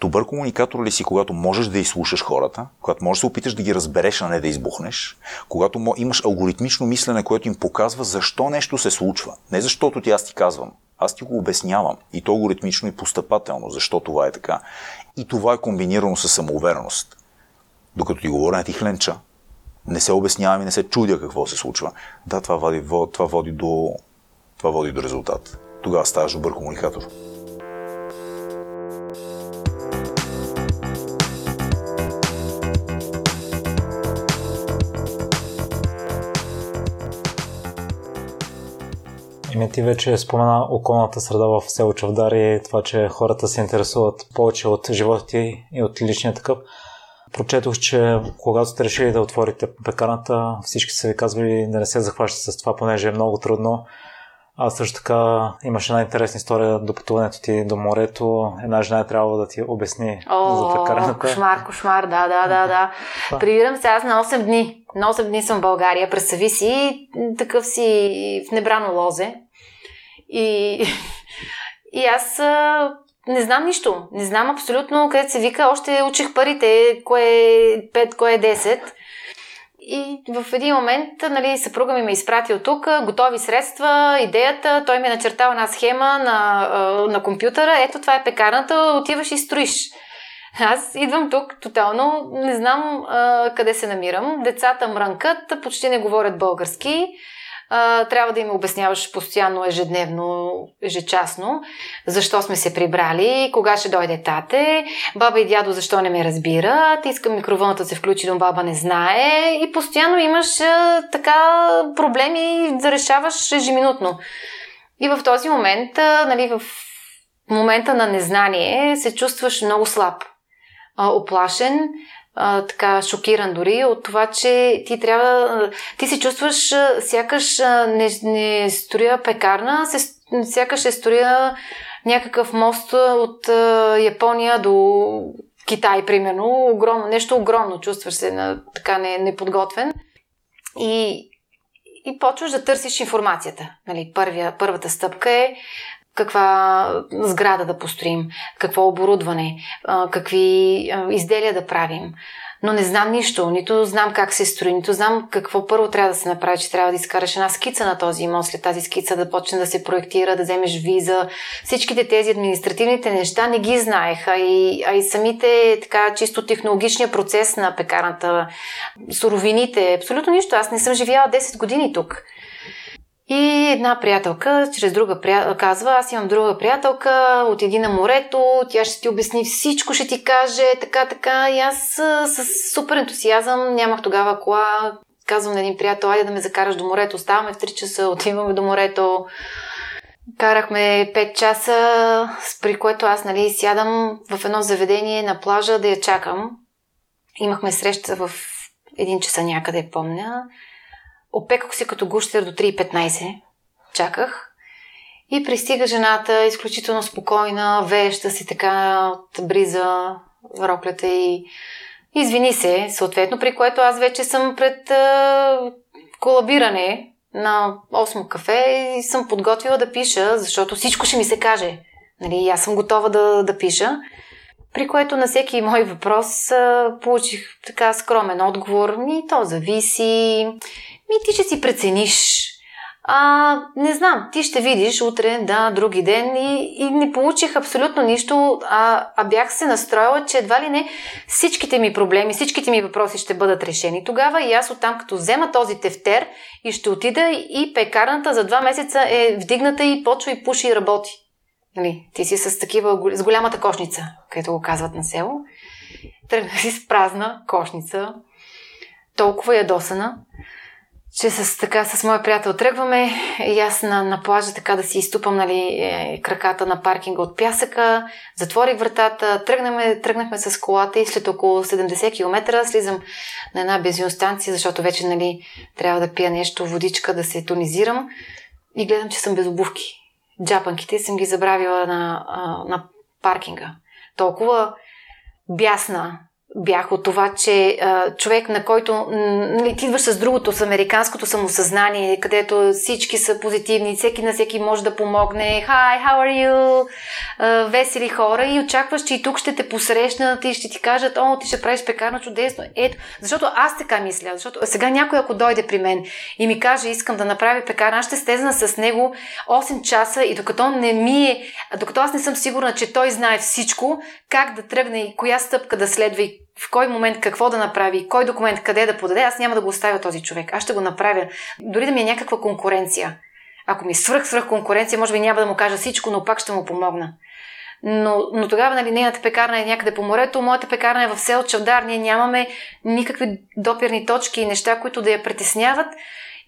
Добър 0.00 0.26
комуникатор 0.26 0.84
ли 0.84 0.90
си, 0.90 1.04
когато 1.04 1.32
можеш 1.32 1.66
да 1.66 1.78
изслушаш 1.78 2.24
хората, 2.24 2.66
когато 2.80 3.04
можеш 3.04 3.18
да 3.18 3.20
се 3.20 3.26
опиташ 3.26 3.54
да 3.54 3.62
ги 3.62 3.74
разбереш, 3.74 4.22
а 4.22 4.28
не 4.28 4.40
да 4.40 4.48
избухнеш, 4.48 5.16
когато 5.48 5.94
имаш 5.96 6.24
алгоритмично 6.24 6.86
мислене, 6.86 7.22
което 7.22 7.48
им 7.48 7.54
показва 7.54 8.04
защо 8.04 8.50
нещо 8.50 8.78
се 8.78 8.90
случва. 8.90 9.36
Не 9.52 9.60
защото 9.60 10.00
ти 10.00 10.10
аз 10.10 10.24
ти 10.24 10.34
казвам, 10.34 10.72
аз 10.98 11.14
ти 11.14 11.24
го 11.24 11.38
обяснявам 11.38 11.96
и 12.12 12.22
то 12.22 12.32
алгоритмично 12.32 12.88
и 12.88 12.96
постъпателно, 12.96 13.70
защо 13.70 14.00
това 14.00 14.26
е 14.26 14.32
така. 14.32 14.60
И 15.16 15.28
това 15.28 15.54
е 15.54 15.58
комбинирано 15.58 16.16
с 16.16 16.28
самоувереност. 16.28 17.16
Докато 17.96 18.20
ти 18.20 18.28
говоря 18.28 18.56
на 18.56 18.64
ти 18.64 18.72
хленча, 18.72 19.16
не 19.86 20.00
се 20.00 20.12
обяснявам 20.12 20.62
и 20.62 20.64
не 20.64 20.70
се 20.70 20.82
чудя 20.82 21.20
какво 21.20 21.46
се 21.46 21.56
случва. 21.56 21.92
Да, 22.26 22.40
това 22.40 22.56
води, 22.56 22.82
това 23.12 23.26
води, 23.26 23.52
до, 23.52 23.94
това 24.58 24.70
води 24.70 24.92
до 24.92 25.02
резултат. 25.02 25.58
Тогава 25.82 26.06
ставаш 26.06 26.32
добър 26.32 26.54
комуникатор. 26.54 27.02
Еми 39.54 39.70
ти 39.70 39.82
вече 39.82 40.18
спомена 40.18 40.66
околната 40.70 41.20
среда 41.20 41.46
в 41.46 41.62
село 41.68 41.92
Чавдар 41.92 42.32
и 42.32 42.60
това, 42.64 42.82
че 42.82 43.08
хората 43.08 43.48
се 43.48 43.60
интересуват 43.60 44.26
повече 44.34 44.68
от 44.68 44.90
живота 44.90 45.26
ти 45.26 45.64
и 45.72 45.82
от 45.82 46.02
личния 46.02 46.34
такъв. 46.34 46.58
Прочетох, 47.32 47.78
че 47.78 48.18
когато 48.38 48.66
сте 48.66 48.84
решили 48.84 49.12
да 49.12 49.20
отворите 49.20 49.68
пекарната, 49.84 50.56
всички 50.62 50.92
са 50.92 51.08
ви 51.08 51.16
казвали 51.16 51.66
да 51.68 51.78
не 51.78 51.86
се 51.86 52.00
захващате 52.00 52.52
с 52.52 52.58
това, 52.58 52.76
понеже 52.76 53.08
е 53.08 53.12
много 53.12 53.38
трудно. 53.38 53.84
А 54.56 54.70
също 54.70 54.98
така 54.98 55.52
имаше 55.64 55.92
една 55.92 56.02
интересна 56.02 56.38
история 56.38 56.78
до 56.78 56.94
пътуването 56.94 57.40
ти 57.42 57.64
до 57.64 57.76
морето. 57.76 58.52
Една 58.64 58.82
жена 58.82 59.00
е 59.00 59.06
трябвало 59.06 59.36
да 59.36 59.48
ти 59.48 59.62
обясни 59.68 60.24
О, 60.30 60.56
за 60.56 60.74
пекарната. 60.74 61.18
Кошмар, 61.18 61.64
кошмар, 61.64 62.06
да, 62.06 62.28
да, 62.28 62.48
да, 62.48 62.66
да. 62.66 62.92
Прибирам 63.38 63.76
се 63.76 63.88
аз 63.88 64.04
на 64.04 64.24
8 64.24 64.42
дни. 64.42 64.84
На 64.94 65.12
8 65.12 65.24
дни 65.24 65.42
съм 65.42 65.58
в 65.58 65.60
България. 65.60 66.10
Представи 66.10 66.48
си, 66.48 66.98
такъв 67.38 67.66
си 67.66 68.44
в 68.48 68.52
небрано 68.52 68.94
лозе. 68.94 69.34
И, 70.28 70.74
и 71.92 72.04
аз 72.04 72.40
не 73.26 73.42
знам 73.42 73.66
нищо. 73.66 74.08
Не 74.12 74.24
знам 74.24 74.50
абсолютно 74.50 75.08
къде 75.08 75.28
се 75.28 75.40
вика. 75.40 75.68
Още 75.72 76.02
учих 76.02 76.34
парите, 76.34 77.00
кое 77.04 77.22
е 77.22 77.90
5, 77.92 78.16
кое 78.16 78.32
е 78.32 78.40
10. 78.40 78.80
И 79.80 80.22
в 80.28 80.52
един 80.52 80.74
момент, 80.74 81.22
нали, 81.30 81.58
съпруга 81.58 81.92
ми 81.92 82.02
ме 82.02 82.12
изпрати 82.12 82.52
от 82.52 82.62
тук, 82.62 82.88
готови 83.04 83.38
средства, 83.38 84.18
идеята, 84.20 84.82
той 84.86 84.98
ми 84.98 85.06
е 85.06 85.10
начертал 85.10 85.50
една 85.50 85.66
схема 85.66 86.18
на, 86.18 86.68
на 87.10 87.22
компютъра, 87.22 87.78
ето 87.78 88.00
това 88.00 88.14
е 88.14 88.24
пекарната, 88.24 88.74
отиваш 89.02 89.32
и 89.32 89.38
строиш. 89.38 89.90
Аз 90.60 90.92
идвам 90.94 91.30
тук 91.30 91.60
тотално, 91.60 92.30
не 92.32 92.56
знам 92.56 93.04
а, 93.08 93.50
къде 93.56 93.74
се 93.74 93.86
намирам. 93.86 94.42
Децата 94.44 94.88
мрънкат, 94.88 95.38
почти 95.62 95.88
не 95.88 95.98
говорят 95.98 96.38
български 96.38 97.08
трябва 98.10 98.32
да 98.32 98.40
им 98.40 98.50
обясняваш 98.50 99.12
постоянно, 99.12 99.64
ежедневно, 99.64 100.52
ежечасно, 100.82 101.62
защо 102.06 102.42
сме 102.42 102.56
се 102.56 102.74
прибрали, 102.74 103.50
кога 103.52 103.76
ще 103.76 103.88
дойде 103.88 104.22
тате, 104.22 104.84
баба 105.16 105.40
и 105.40 105.46
дядо 105.46 105.72
защо 105.72 106.00
не 106.00 106.10
ме 106.10 106.24
разбират, 106.24 107.06
искам 107.06 107.34
микровълната 107.34 107.82
да 107.82 107.88
се 107.88 107.94
включи, 107.94 108.26
но 108.26 108.38
баба 108.38 108.62
не 108.62 108.74
знае 108.74 109.58
и 109.62 109.72
постоянно 109.72 110.18
имаш 110.18 110.56
така 111.12 111.68
проблеми 111.96 112.70
да 112.72 112.92
решаваш 112.92 113.52
ежеминутно. 113.52 114.18
И 115.00 115.08
в 115.08 115.20
този 115.24 115.48
момент, 115.48 115.96
нали, 116.26 116.48
в 116.48 116.62
момента 117.50 117.94
на 117.94 118.06
незнание 118.06 118.96
се 118.96 119.14
чувстваш 119.14 119.62
много 119.62 119.86
слаб, 119.86 120.24
оплашен, 120.98 121.88
а, 122.34 122.66
така 122.66 123.02
шокиран 123.02 123.54
дори 123.54 123.84
от 123.84 124.04
това, 124.04 124.26
че 124.26 124.82
ти 124.86 125.00
трябва. 125.00 125.70
Ти 125.98 126.06
се 126.06 126.20
чувстваш 126.20 126.74
сякаш 127.00 127.58
не, 127.88 128.08
не 128.22 128.70
строя 128.70 129.22
пекарна, 129.22 129.86
се, 129.86 130.14
сякаш 130.44 130.80
се 130.80 130.92
строя 130.92 131.56
някакъв 132.06 132.52
мост 132.52 132.92
от 132.92 133.48
а, 133.48 133.98
Япония 133.98 134.58
до 134.58 135.34
Китай, 135.66 136.06
примерно. 136.06 136.68
Огромно, 136.72 137.06
нещо 137.06 137.36
огромно. 137.36 137.80
Чувстваш 137.80 138.14
се 138.14 138.32
на, 138.32 138.62
така 138.74 138.98
не, 138.98 139.18
неподготвен. 139.18 139.92
И, 140.78 141.30
и 142.04 142.18
почваш 142.18 142.50
да 142.50 142.64
търсиш 142.64 143.00
информацията. 143.00 143.70
Нали, 143.88 144.12
първия, 144.14 144.54
първата 144.58 144.90
стъпка 144.90 145.30
е 145.30 145.54
каква 146.14 147.04
сграда 147.10 147.64
да 147.64 147.78
построим, 147.78 148.28
какво 148.58 148.86
оборудване, 148.86 149.56
какви 150.10 150.90
изделия 151.10 151.54
да 151.54 151.66
правим. 151.66 152.12
Но 152.64 152.72
не 152.72 152.82
знам 152.82 153.10
нищо, 153.10 153.50
нито 153.50 153.84
знам 153.84 154.12
как 154.12 154.32
се 154.32 154.44
строи, 154.44 154.72
нито 154.72 154.92
знам 154.92 155.28
какво 155.30 155.66
първо 155.66 155.90
трябва 155.90 156.08
да 156.08 156.18
се 156.18 156.28
направи, 156.28 156.58
че 156.58 156.70
трябва 156.70 156.92
да 156.92 156.96
изкараш 156.96 157.36
една 157.36 157.48
скица 157.48 157.86
на 157.86 157.98
този 157.98 158.22
имот, 158.22 158.46
след 158.46 158.62
тази 158.62 158.80
скица 158.80 159.16
да 159.16 159.30
почне 159.30 159.58
да 159.58 159.66
се 159.66 159.84
проектира, 159.84 160.36
да 160.36 160.42
вземеш 160.42 160.82
виза. 160.82 161.28
Всичките 161.64 162.08
тези 162.08 162.30
административните 162.30 163.10
неща 163.10 163.46
не 163.46 163.58
ги 163.58 163.78
знаеха, 163.78 164.36
и, 164.36 164.84
а 164.86 164.94
и 164.94 165.02
самите 165.02 165.78
така 165.82 166.14
чисто 166.16 166.46
технологичния 166.46 167.12
процес 167.12 167.56
на 167.56 167.76
пекарната, 167.76 168.48
суровините, 169.12 169.94
абсолютно 169.94 170.32
нищо. 170.32 170.56
Аз 170.56 170.70
не 170.70 170.78
съм 170.78 170.94
живяла 170.94 171.30
10 171.32 171.58
години 171.58 171.92
тук. 171.92 172.22
И 173.34 173.68
една 173.68 174.00
приятелка, 174.00 174.70
чрез 174.74 174.92
друга 174.92 175.20
приятелка, 175.20 175.56
казва, 175.56 175.90
аз 175.98 176.12
имам 176.12 176.28
друга 176.28 176.58
приятелка, 176.58 177.44
отиди 177.48 177.78
на 177.78 177.88
морето, 177.88 178.44
тя 178.70 178.84
ще 178.84 179.00
ти 179.00 179.08
обясни 179.08 179.44
всичко, 179.44 179.94
ще 179.94 180.06
ти 180.06 180.24
каже, 180.24 180.62
така, 180.80 181.08
така. 181.08 181.50
И 181.50 181.60
аз 181.60 182.00
с 182.26 182.44
супер 182.74 182.96
ентусиазъм, 182.96 183.74
нямах 183.74 184.02
тогава 184.02 184.40
кола, 184.40 184.92
казвам 185.26 185.54
на 185.54 185.60
един 185.60 185.76
приятел, 185.76 186.10
айде 186.10 186.24
да 186.24 186.32
ме 186.32 186.40
закараш 186.40 186.76
до 186.76 186.84
морето, 186.84 187.16
оставаме 187.16 187.52
в 187.52 187.56
3 187.56 187.74
часа, 187.74 188.08
отиваме 188.08 188.54
до 188.54 188.62
морето. 188.62 189.26
Карахме 190.38 191.12
5 191.14 191.34
часа, 191.34 192.28
при 192.62 192.78
което 192.78 193.06
аз 193.06 193.24
нали, 193.24 193.50
сядам 193.50 194.20
в 194.30 194.44
едно 194.44 194.62
заведение 194.62 195.22
на 195.22 195.40
плажа 195.40 195.78
да 195.78 195.88
я 195.88 196.00
чакам. 196.00 196.50
Имахме 197.40 197.72
среща 197.72 198.16
в 198.16 198.30
един 198.98 199.20
часа 199.20 199.42
някъде, 199.42 199.88
помня. 199.92 200.44
Опеках 201.32 201.74
се 201.74 201.86
като 201.86 202.06
гущер 202.06 202.42
до 202.42 202.50
3.15. 202.50 203.40
Чаках. 203.94 204.52
И 205.30 205.44
пристига 205.44 205.86
жената, 205.86 206.44
изключително 206.44 207.02
спокойна, 207.02 207.82
веща 207.86 208.30
си 208.30 208.46
така 208.46 209.08
от 209.08 209.48
бриза, 209.48 210.16
роклята 210.58 211.06
и 211.06 211.44
извини 212.14 212.52
се, 212.52 212.86
съответно, 212.90 213.38
при 213.38 213.54
което 213.54 213.80
аз 213.80 213.98
вече 213.98 214.24
съм 214.24 214.56
пред 214.56 214.90
а, 214.90 215.72
колабиране 216.20 217.12
на 217.34 217.76
8 217.92 218.28
кафе 218.28 218.94
и 218.98 219.02
съм 219.02 219.28
подготвила 219.28 219.78
да 219.78 219.92
пиша, 219.92 220.38
защото 220.38 220.76
всичко 220.76 221.06
ще 221.06 221.16
ми 221.16 221.24
се 221.24 221.38
каже. 221.38 221.78
Нали, 222.20 222.48
аз 222.48 222.64
съм 222.64 222.74
готова 222.74 223.08
да, 223.08 223.42
да 223.42 223.58
пиша. 223.58 223.98
При 224.74 224.88
което 224.88 225.16
на 225.16 225.26
всеки 225.26 225.62
мой 225.62 225.84
въпрос 225.84 226.50
а, 226.50 226.96
получих 227.02 227.46
така 227.66 227.92
скромен 227.92 228.40
отговор. 228.40 228.96
Ми 228.96 229.22
то 229.28 229.44
зависи. 229.44 230.48
Ми 231.12 231.18
ти 231.24 231.32
ще 231.32 231.42
си 231.42 231.60
прецениш. 231.60 232.48
А, 233.04 233.60
не 233.76 233.94
знам, 233.94 234.28
ти 234.32 234.42
ще 234.42 234.60
видиш 234.60 235.02
утре, 235.02 235.38
да, 235.42 235.70
други 235.70 236.02
ден 236.02 236.36
и, 236.36 236.76
и 236.78 236.90
не 236.90 237.12
получих 237.12 237.56
абсолютно 237.56 238.02
нищо, 238.02 238.60
а, 238.70 239.08
а 239.16 239.24
бях 239.24 239.52
се 239.52 239.66
настроила, 239.66 240.24
че 240.26 240.38
едва 240.38 240.62
ли 240.62 240.70
не 240.70 240.88
всичките 241.28 241.78
ми 241.78 241.92
проблеми, 241.92 242.32
всичките 242.32 242.70
ми 242.70 242.82
въпроси 242.82 243.18
ще 243.18 243.34
бъдат 243.34 243.62
решени. 243.62 244.04
Тогава 244.04 244.42
и 244.42 244.52
аз 244.52 244.70
оттам, 244.70 244.98
като 244.98 245.16
взема 245.16 245.52
този 245.52 245.80
тефтер 245.80 246.26
и 246.64 246.72
ще 246.72 246.90
отида 246.90 247.20
и 247.30 247.72
пекарната 247.74 248.34
за 248.34 248.44
два 248.44 248.60
месеца 248.60 249.04
е 249.08 249.36
вдигната 249.40 249.84
и 249.84 250.04
почва 250.04 250.30
и 250.30 250.44
пуши 250.44 250.68
и 250.68 250.76
работи. 250.76 251.10
Нали, 251.76 252.08
ти 252.14 252.24
си 252.24 252.36
с 252.36 252.58
такива, 252.58 252.98
с 253.12 253.22
голямата 253.22 253.60
кошница, 253.60 254.02
където 254.30 254.52
го 254.52 254.60
казват 254.60 254.94
на 254.94 255.04
село. 255.04 255.32
Тръгнах 256.28 256.60
си 256.60 256.70
с 256.70 256.88
празна 256.88 257.42
кошница, 257.46 258.14
толкова 259.16 259.56
ядосана, 259.56 260.16
че 261.20 261.30
с, 261.30 261.58
така, 261.58 261.84
с 261.84 262.04
моя 262.04 262.22
приятел 262.22 262.56
тръгваме 262.56 263.10
и 263.46 263.60
аз 263.60 263.82
на, 263.82 264.02
на 264.02 264.22
плажа 264.22 264.54
така 264.54 264.76
да 264.76 264.82
си 264.82 264.98
изтупам 264.98 265.36
нали, 265.36 265.58
е, 265.58 266.20
краката 266.22 266.66
на 266.66 266.82
паркинга 266.82 267.22
от 267.22 267.36
пясъка, 267.36 268.06
затворих 268.36 268.78
вратата, 268.78 269.44
тръгнахме, 269.44 270.00
тръгнахме 270.00 270.38
с 270.38 270.60
колата 270.60 271.00
и 271.00 271.06
след 271.06 271.28
около 271.28 271.64
70 271.64 272.12
км 272.16 272.64
слизам 272.64 273.00
на 273.54 273.60
една 273.60 273.78
бензиностанция, 273.78 274.54
защото 274.54 274.82
вече 274.82 275.06
нали, 275.06 275.46
трябва 275.78 276.00
да 276.00 276.14
пия 276.14 276.30
нещо, 276.30 276.66
водичка, 276.66 277.14
да 277.14 277.24
се 277.24 277.44
тонизирам 277.44 278.08
и 278.76 278.86
гледам, 278.86 279.08
че 279.08 279.18
съм 279.18 279.34
без 279.34 279.46
обувки. 279.46 279.94
Джапанките 280.44 280.98
съм 280.98 281.16
ги 281.16 281.24
забравила 281.24 281.86
на, 281.86 282.24
на 282.68 282.84
паркинга. 283.22 283.74
Толкова 284.16 284.74
бясна, 285.48 286.18
бях 286.56 286.92
от 286.92 287.02
това, 287.02 287.32
че 287.34 287.78
а, 287.82 288.16
човек, 288.16 288.48
на 288.48 288.64
който 288.64 289.06
нали, 289.10 289.76
ти 289.76 289.84
идваш 289.86 290.00
с 290.00 290.18
другото, 290.18 290.52
с 290.52 290.60
американското 290.60 291.26
самосъзнание, 291.26 292.20
където 292.20 292.72
всички 292.72 293.18
са 293.18 293.40
позитивни, 293.40 293.96
всеки 293.96 294.22
на 294.22 294.32
всеки 294.32 294.58
може 294.58 294.84
да 294.84 294.96
помогне. 294.96 295.66
Hi, 295.68 296.06
how 296.06 296.18
are 296.18 296.48
you? 296.48 296.86
А, 297.38 297.64
весели 297.64 298.08
хора 298.08 298.46
и 298.46 298.60
очакваш, 298.60 299.04
че 299.04 299.14
и 299.14 299.22
тук 299.22 299.38
ще 299.38 299.54
те 299.54 299.68
посрещнат 299.68 300.44
и 300.44 300.54
ще 300.54 300.68
ти 300.68 300.80
кажат, 300.80 301.16
о, 301.16 301.38
ти 301.38 301.46
ще 301.48 301.62
правиш 301.62 301.84
пекарна 301.84 302.20
чудесно. 302.20 302.64
Ето, 302.76 302.96
защото 303.20 303.46
аз 303.54 303.78
така 303.78 304.00
мисля, 304.00 304.30
защото 304.32 304.58
сега 304.64 304.90
някой, 304.90 305.18
ако 305.18 305.34
дойде 305.34 305.66
при 305.66 305.78
мен 305.78 306.04
и 306.38 306.46
ми 306.46 306.60
каже, 306.60 306.88
искам 306.88 307.16
да 307.16 307.24
направя 307.24 307.62
пекарна, 307.66 307.98
аз 307.98 308.06
ще 308.06 308.16
стезна 308.16 308.52
с 308.52 308.76
него 308.76 309.14
8 309.48 309.82
часа 309.82 310.24
и 310.24 310.34
докато 310.34 310.70
не 310.70 310.92
ми 310.92 311.24
е, 311.24 311.44
докато 311.78 312.00
аз 312.00 312.12
не 312.12 312.20
съм 312.20 312.36
сигурна, 312.36 312.74
че 312.74 312.92
той 312.92 313.10
знае 313.10 313.38
всичко, 313.38 314.02
как 314.28 314.54
да 314.54 314.62
тръгне 314.62 315.00
и 315.00 315.16
коя 315.16 315.38
стъпка 315.38 315.76
да 315.76 315.88
следва 315.88 316.22
и 316.22 316.41
в 316.58 316.70
кой 316.70 316.88
момент 316.88 317.20
какво 317.20 317.50
да 317.50 317.58
направи, 317.58 318.08
кой 318.08 318.24
документ 318.24 318.62
къде 318.62 318.86
да 318.86 318.96
подаде, 318.96 319.20
аз 319.20 319.38
няма 319.38 319.54
да 319.54 319.60
го 319.60 319.68
оставя 319.68 320.00
този 320.00 320.22
човек. 320.22 320.54
Аз 320.54 320.62
ще 320.62 320.72
го 320.72 320.80
направя. 320.80 321.28
Дори 321.60 321.86
да 321.86 321.92
ми 321.92 322.00
е 322.00 322.04
някаква 322.04 322.40
конкуренция. 322.40 323.18
Ако 323.66 323.84
ми 323.84 323.94
свръх, 323.94 324.26
свръх 324.26 324.48
конкуренция, 324.48 324.98
може 324.98 325.12
би 325.12 325.20
няма 325.20 325.40
да 325.40 325.46
му 325.46 325.56
кажа 325.56 325.76
всичко, 325.76 326.10
но 326.10 326.24
пак 326.24 326.38
ще 326.38 326.52
му 326.52 326.64
помогна. 326.64 327.14
Но, 327.82 328.28
но 328.32 328.48
тогава 328.48 328.74
нали, 328.74 328.90
нейната 328.90 329.22
пекарна 329.22 329.60
е 329.60 329.64
някъде 329.64 329.94
по 329.94 330.02
морето, 330.02 330.42
моята 330.42 330.68
пекарна 330.68 331.04
е 331.04 331.08
в 331.08 331.18
сел 331.18 331.44
Чавдар, 331.44 331.82
ние 331.82 331.98
нямаме 331.98 332.48
никакви 332.84 333.38
допирни 333.56 334.06
точки 334.06 334.40
и 334.40 334.46
неща, 334.46 334.80
които 334.80 335.02
да 335.02 335.10
я 335.10 335.22
притесняват. 335.22 335.86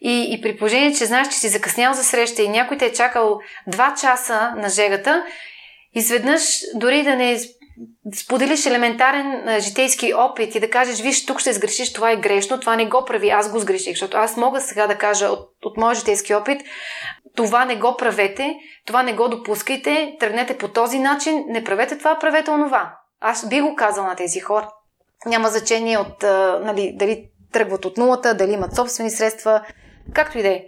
И, 0.01 0.35
и 0.35 0.41
при 0.43 0.57
положение, 0.57 0.93
че 0.93 1.05
знаеш, 1.05 1.29
че 1.29 1.39
си 1.39 1.49
закъснял 1.49 1.93
за 1.93 2.05
среща 2.05 2.43
и 2.43 2.49
някой 2.49 2.79
те 2.79 2.87
е 2.87 2.93
чакал 2.93 3.41
2 3.69 4.01
часа 4.01 4.53
на 4.57 4.69
жегата, 4.69 5.25
изведнъж 5.95 6.61
дори 6.75 7.03
да 7.03 7.17
не 7.17 7.39
споделиш 8.15 8.67
елементарен 8.67 9.49
а, 9.49 9.61
житейски 9.61 10.15
опит 10.15 10.55
и 10.55 10.61
да 10.61 10.71
кажеш, 10.71 11.01
виж, 11.01 11.27
тук 11.27 11.41
ще 11.41 11.53
сгрешиш, 11.53 11.93
това 11.93 12.11
е 12.11 12.17
грешно, 12.17 12.61
това 12.61 12.77
не 12.77 12.87
го 12.87 13.05
прави, 13.05 13.31
аз 13.31 13.53
го 13.53 13.59
сгреших, 13.59 13.93
защото 13.93 14.17
аз 14.17 14.37
мога 14.37 14.61
сега 14.61 14.87
да 14.87 14.99
кажа 14.99 15.27
от, 15.27 15.49
от 15.65 15.77
моя 15.77 15.95
житейски 15.95 16.35
опит, 16.35 16.61
това 17.37 17.65
не 17.65 17.77
го 17.77 17.97
правете, 17.97 18.55
това 18.87 19.03
не 19.03 19.13
го 19.13 19.29
допускайте, 19.29 20.17
тръгнете 20.21 20.59
по 20.59 20.69
този 20.69 20.99
начин, 20.99 21.45
не 21.49 21.65
правете 21.65 21.99
това, 21.99 22.19
правете 22.19 22.51
онова. 22.51 22.97
Аз 23.21 23.49
би 23.49 23.61
го 23.61 23.75
казал 23.77 24.05
на 24.05 24.17
тези 24.17 24.41
хора. 24.41 24.71
Няма 25.27 25.49
значение 25.49 25.99
от, 25.99 26.25
а, 26.25 26.61
нали, 26.65 26.93
дали 26.95 27.25
тръгват 27.53 27.85
от 27.85 27.97
нулата, 27.97 28.35
дали 28.35 28.53
имат 28.53 28.77
собствени 28.77 29.11
средства, 29.11 29.65
както 30.15 30.39
и 30.39 30.43
да 30.43 30.49
е. 30.49 30.65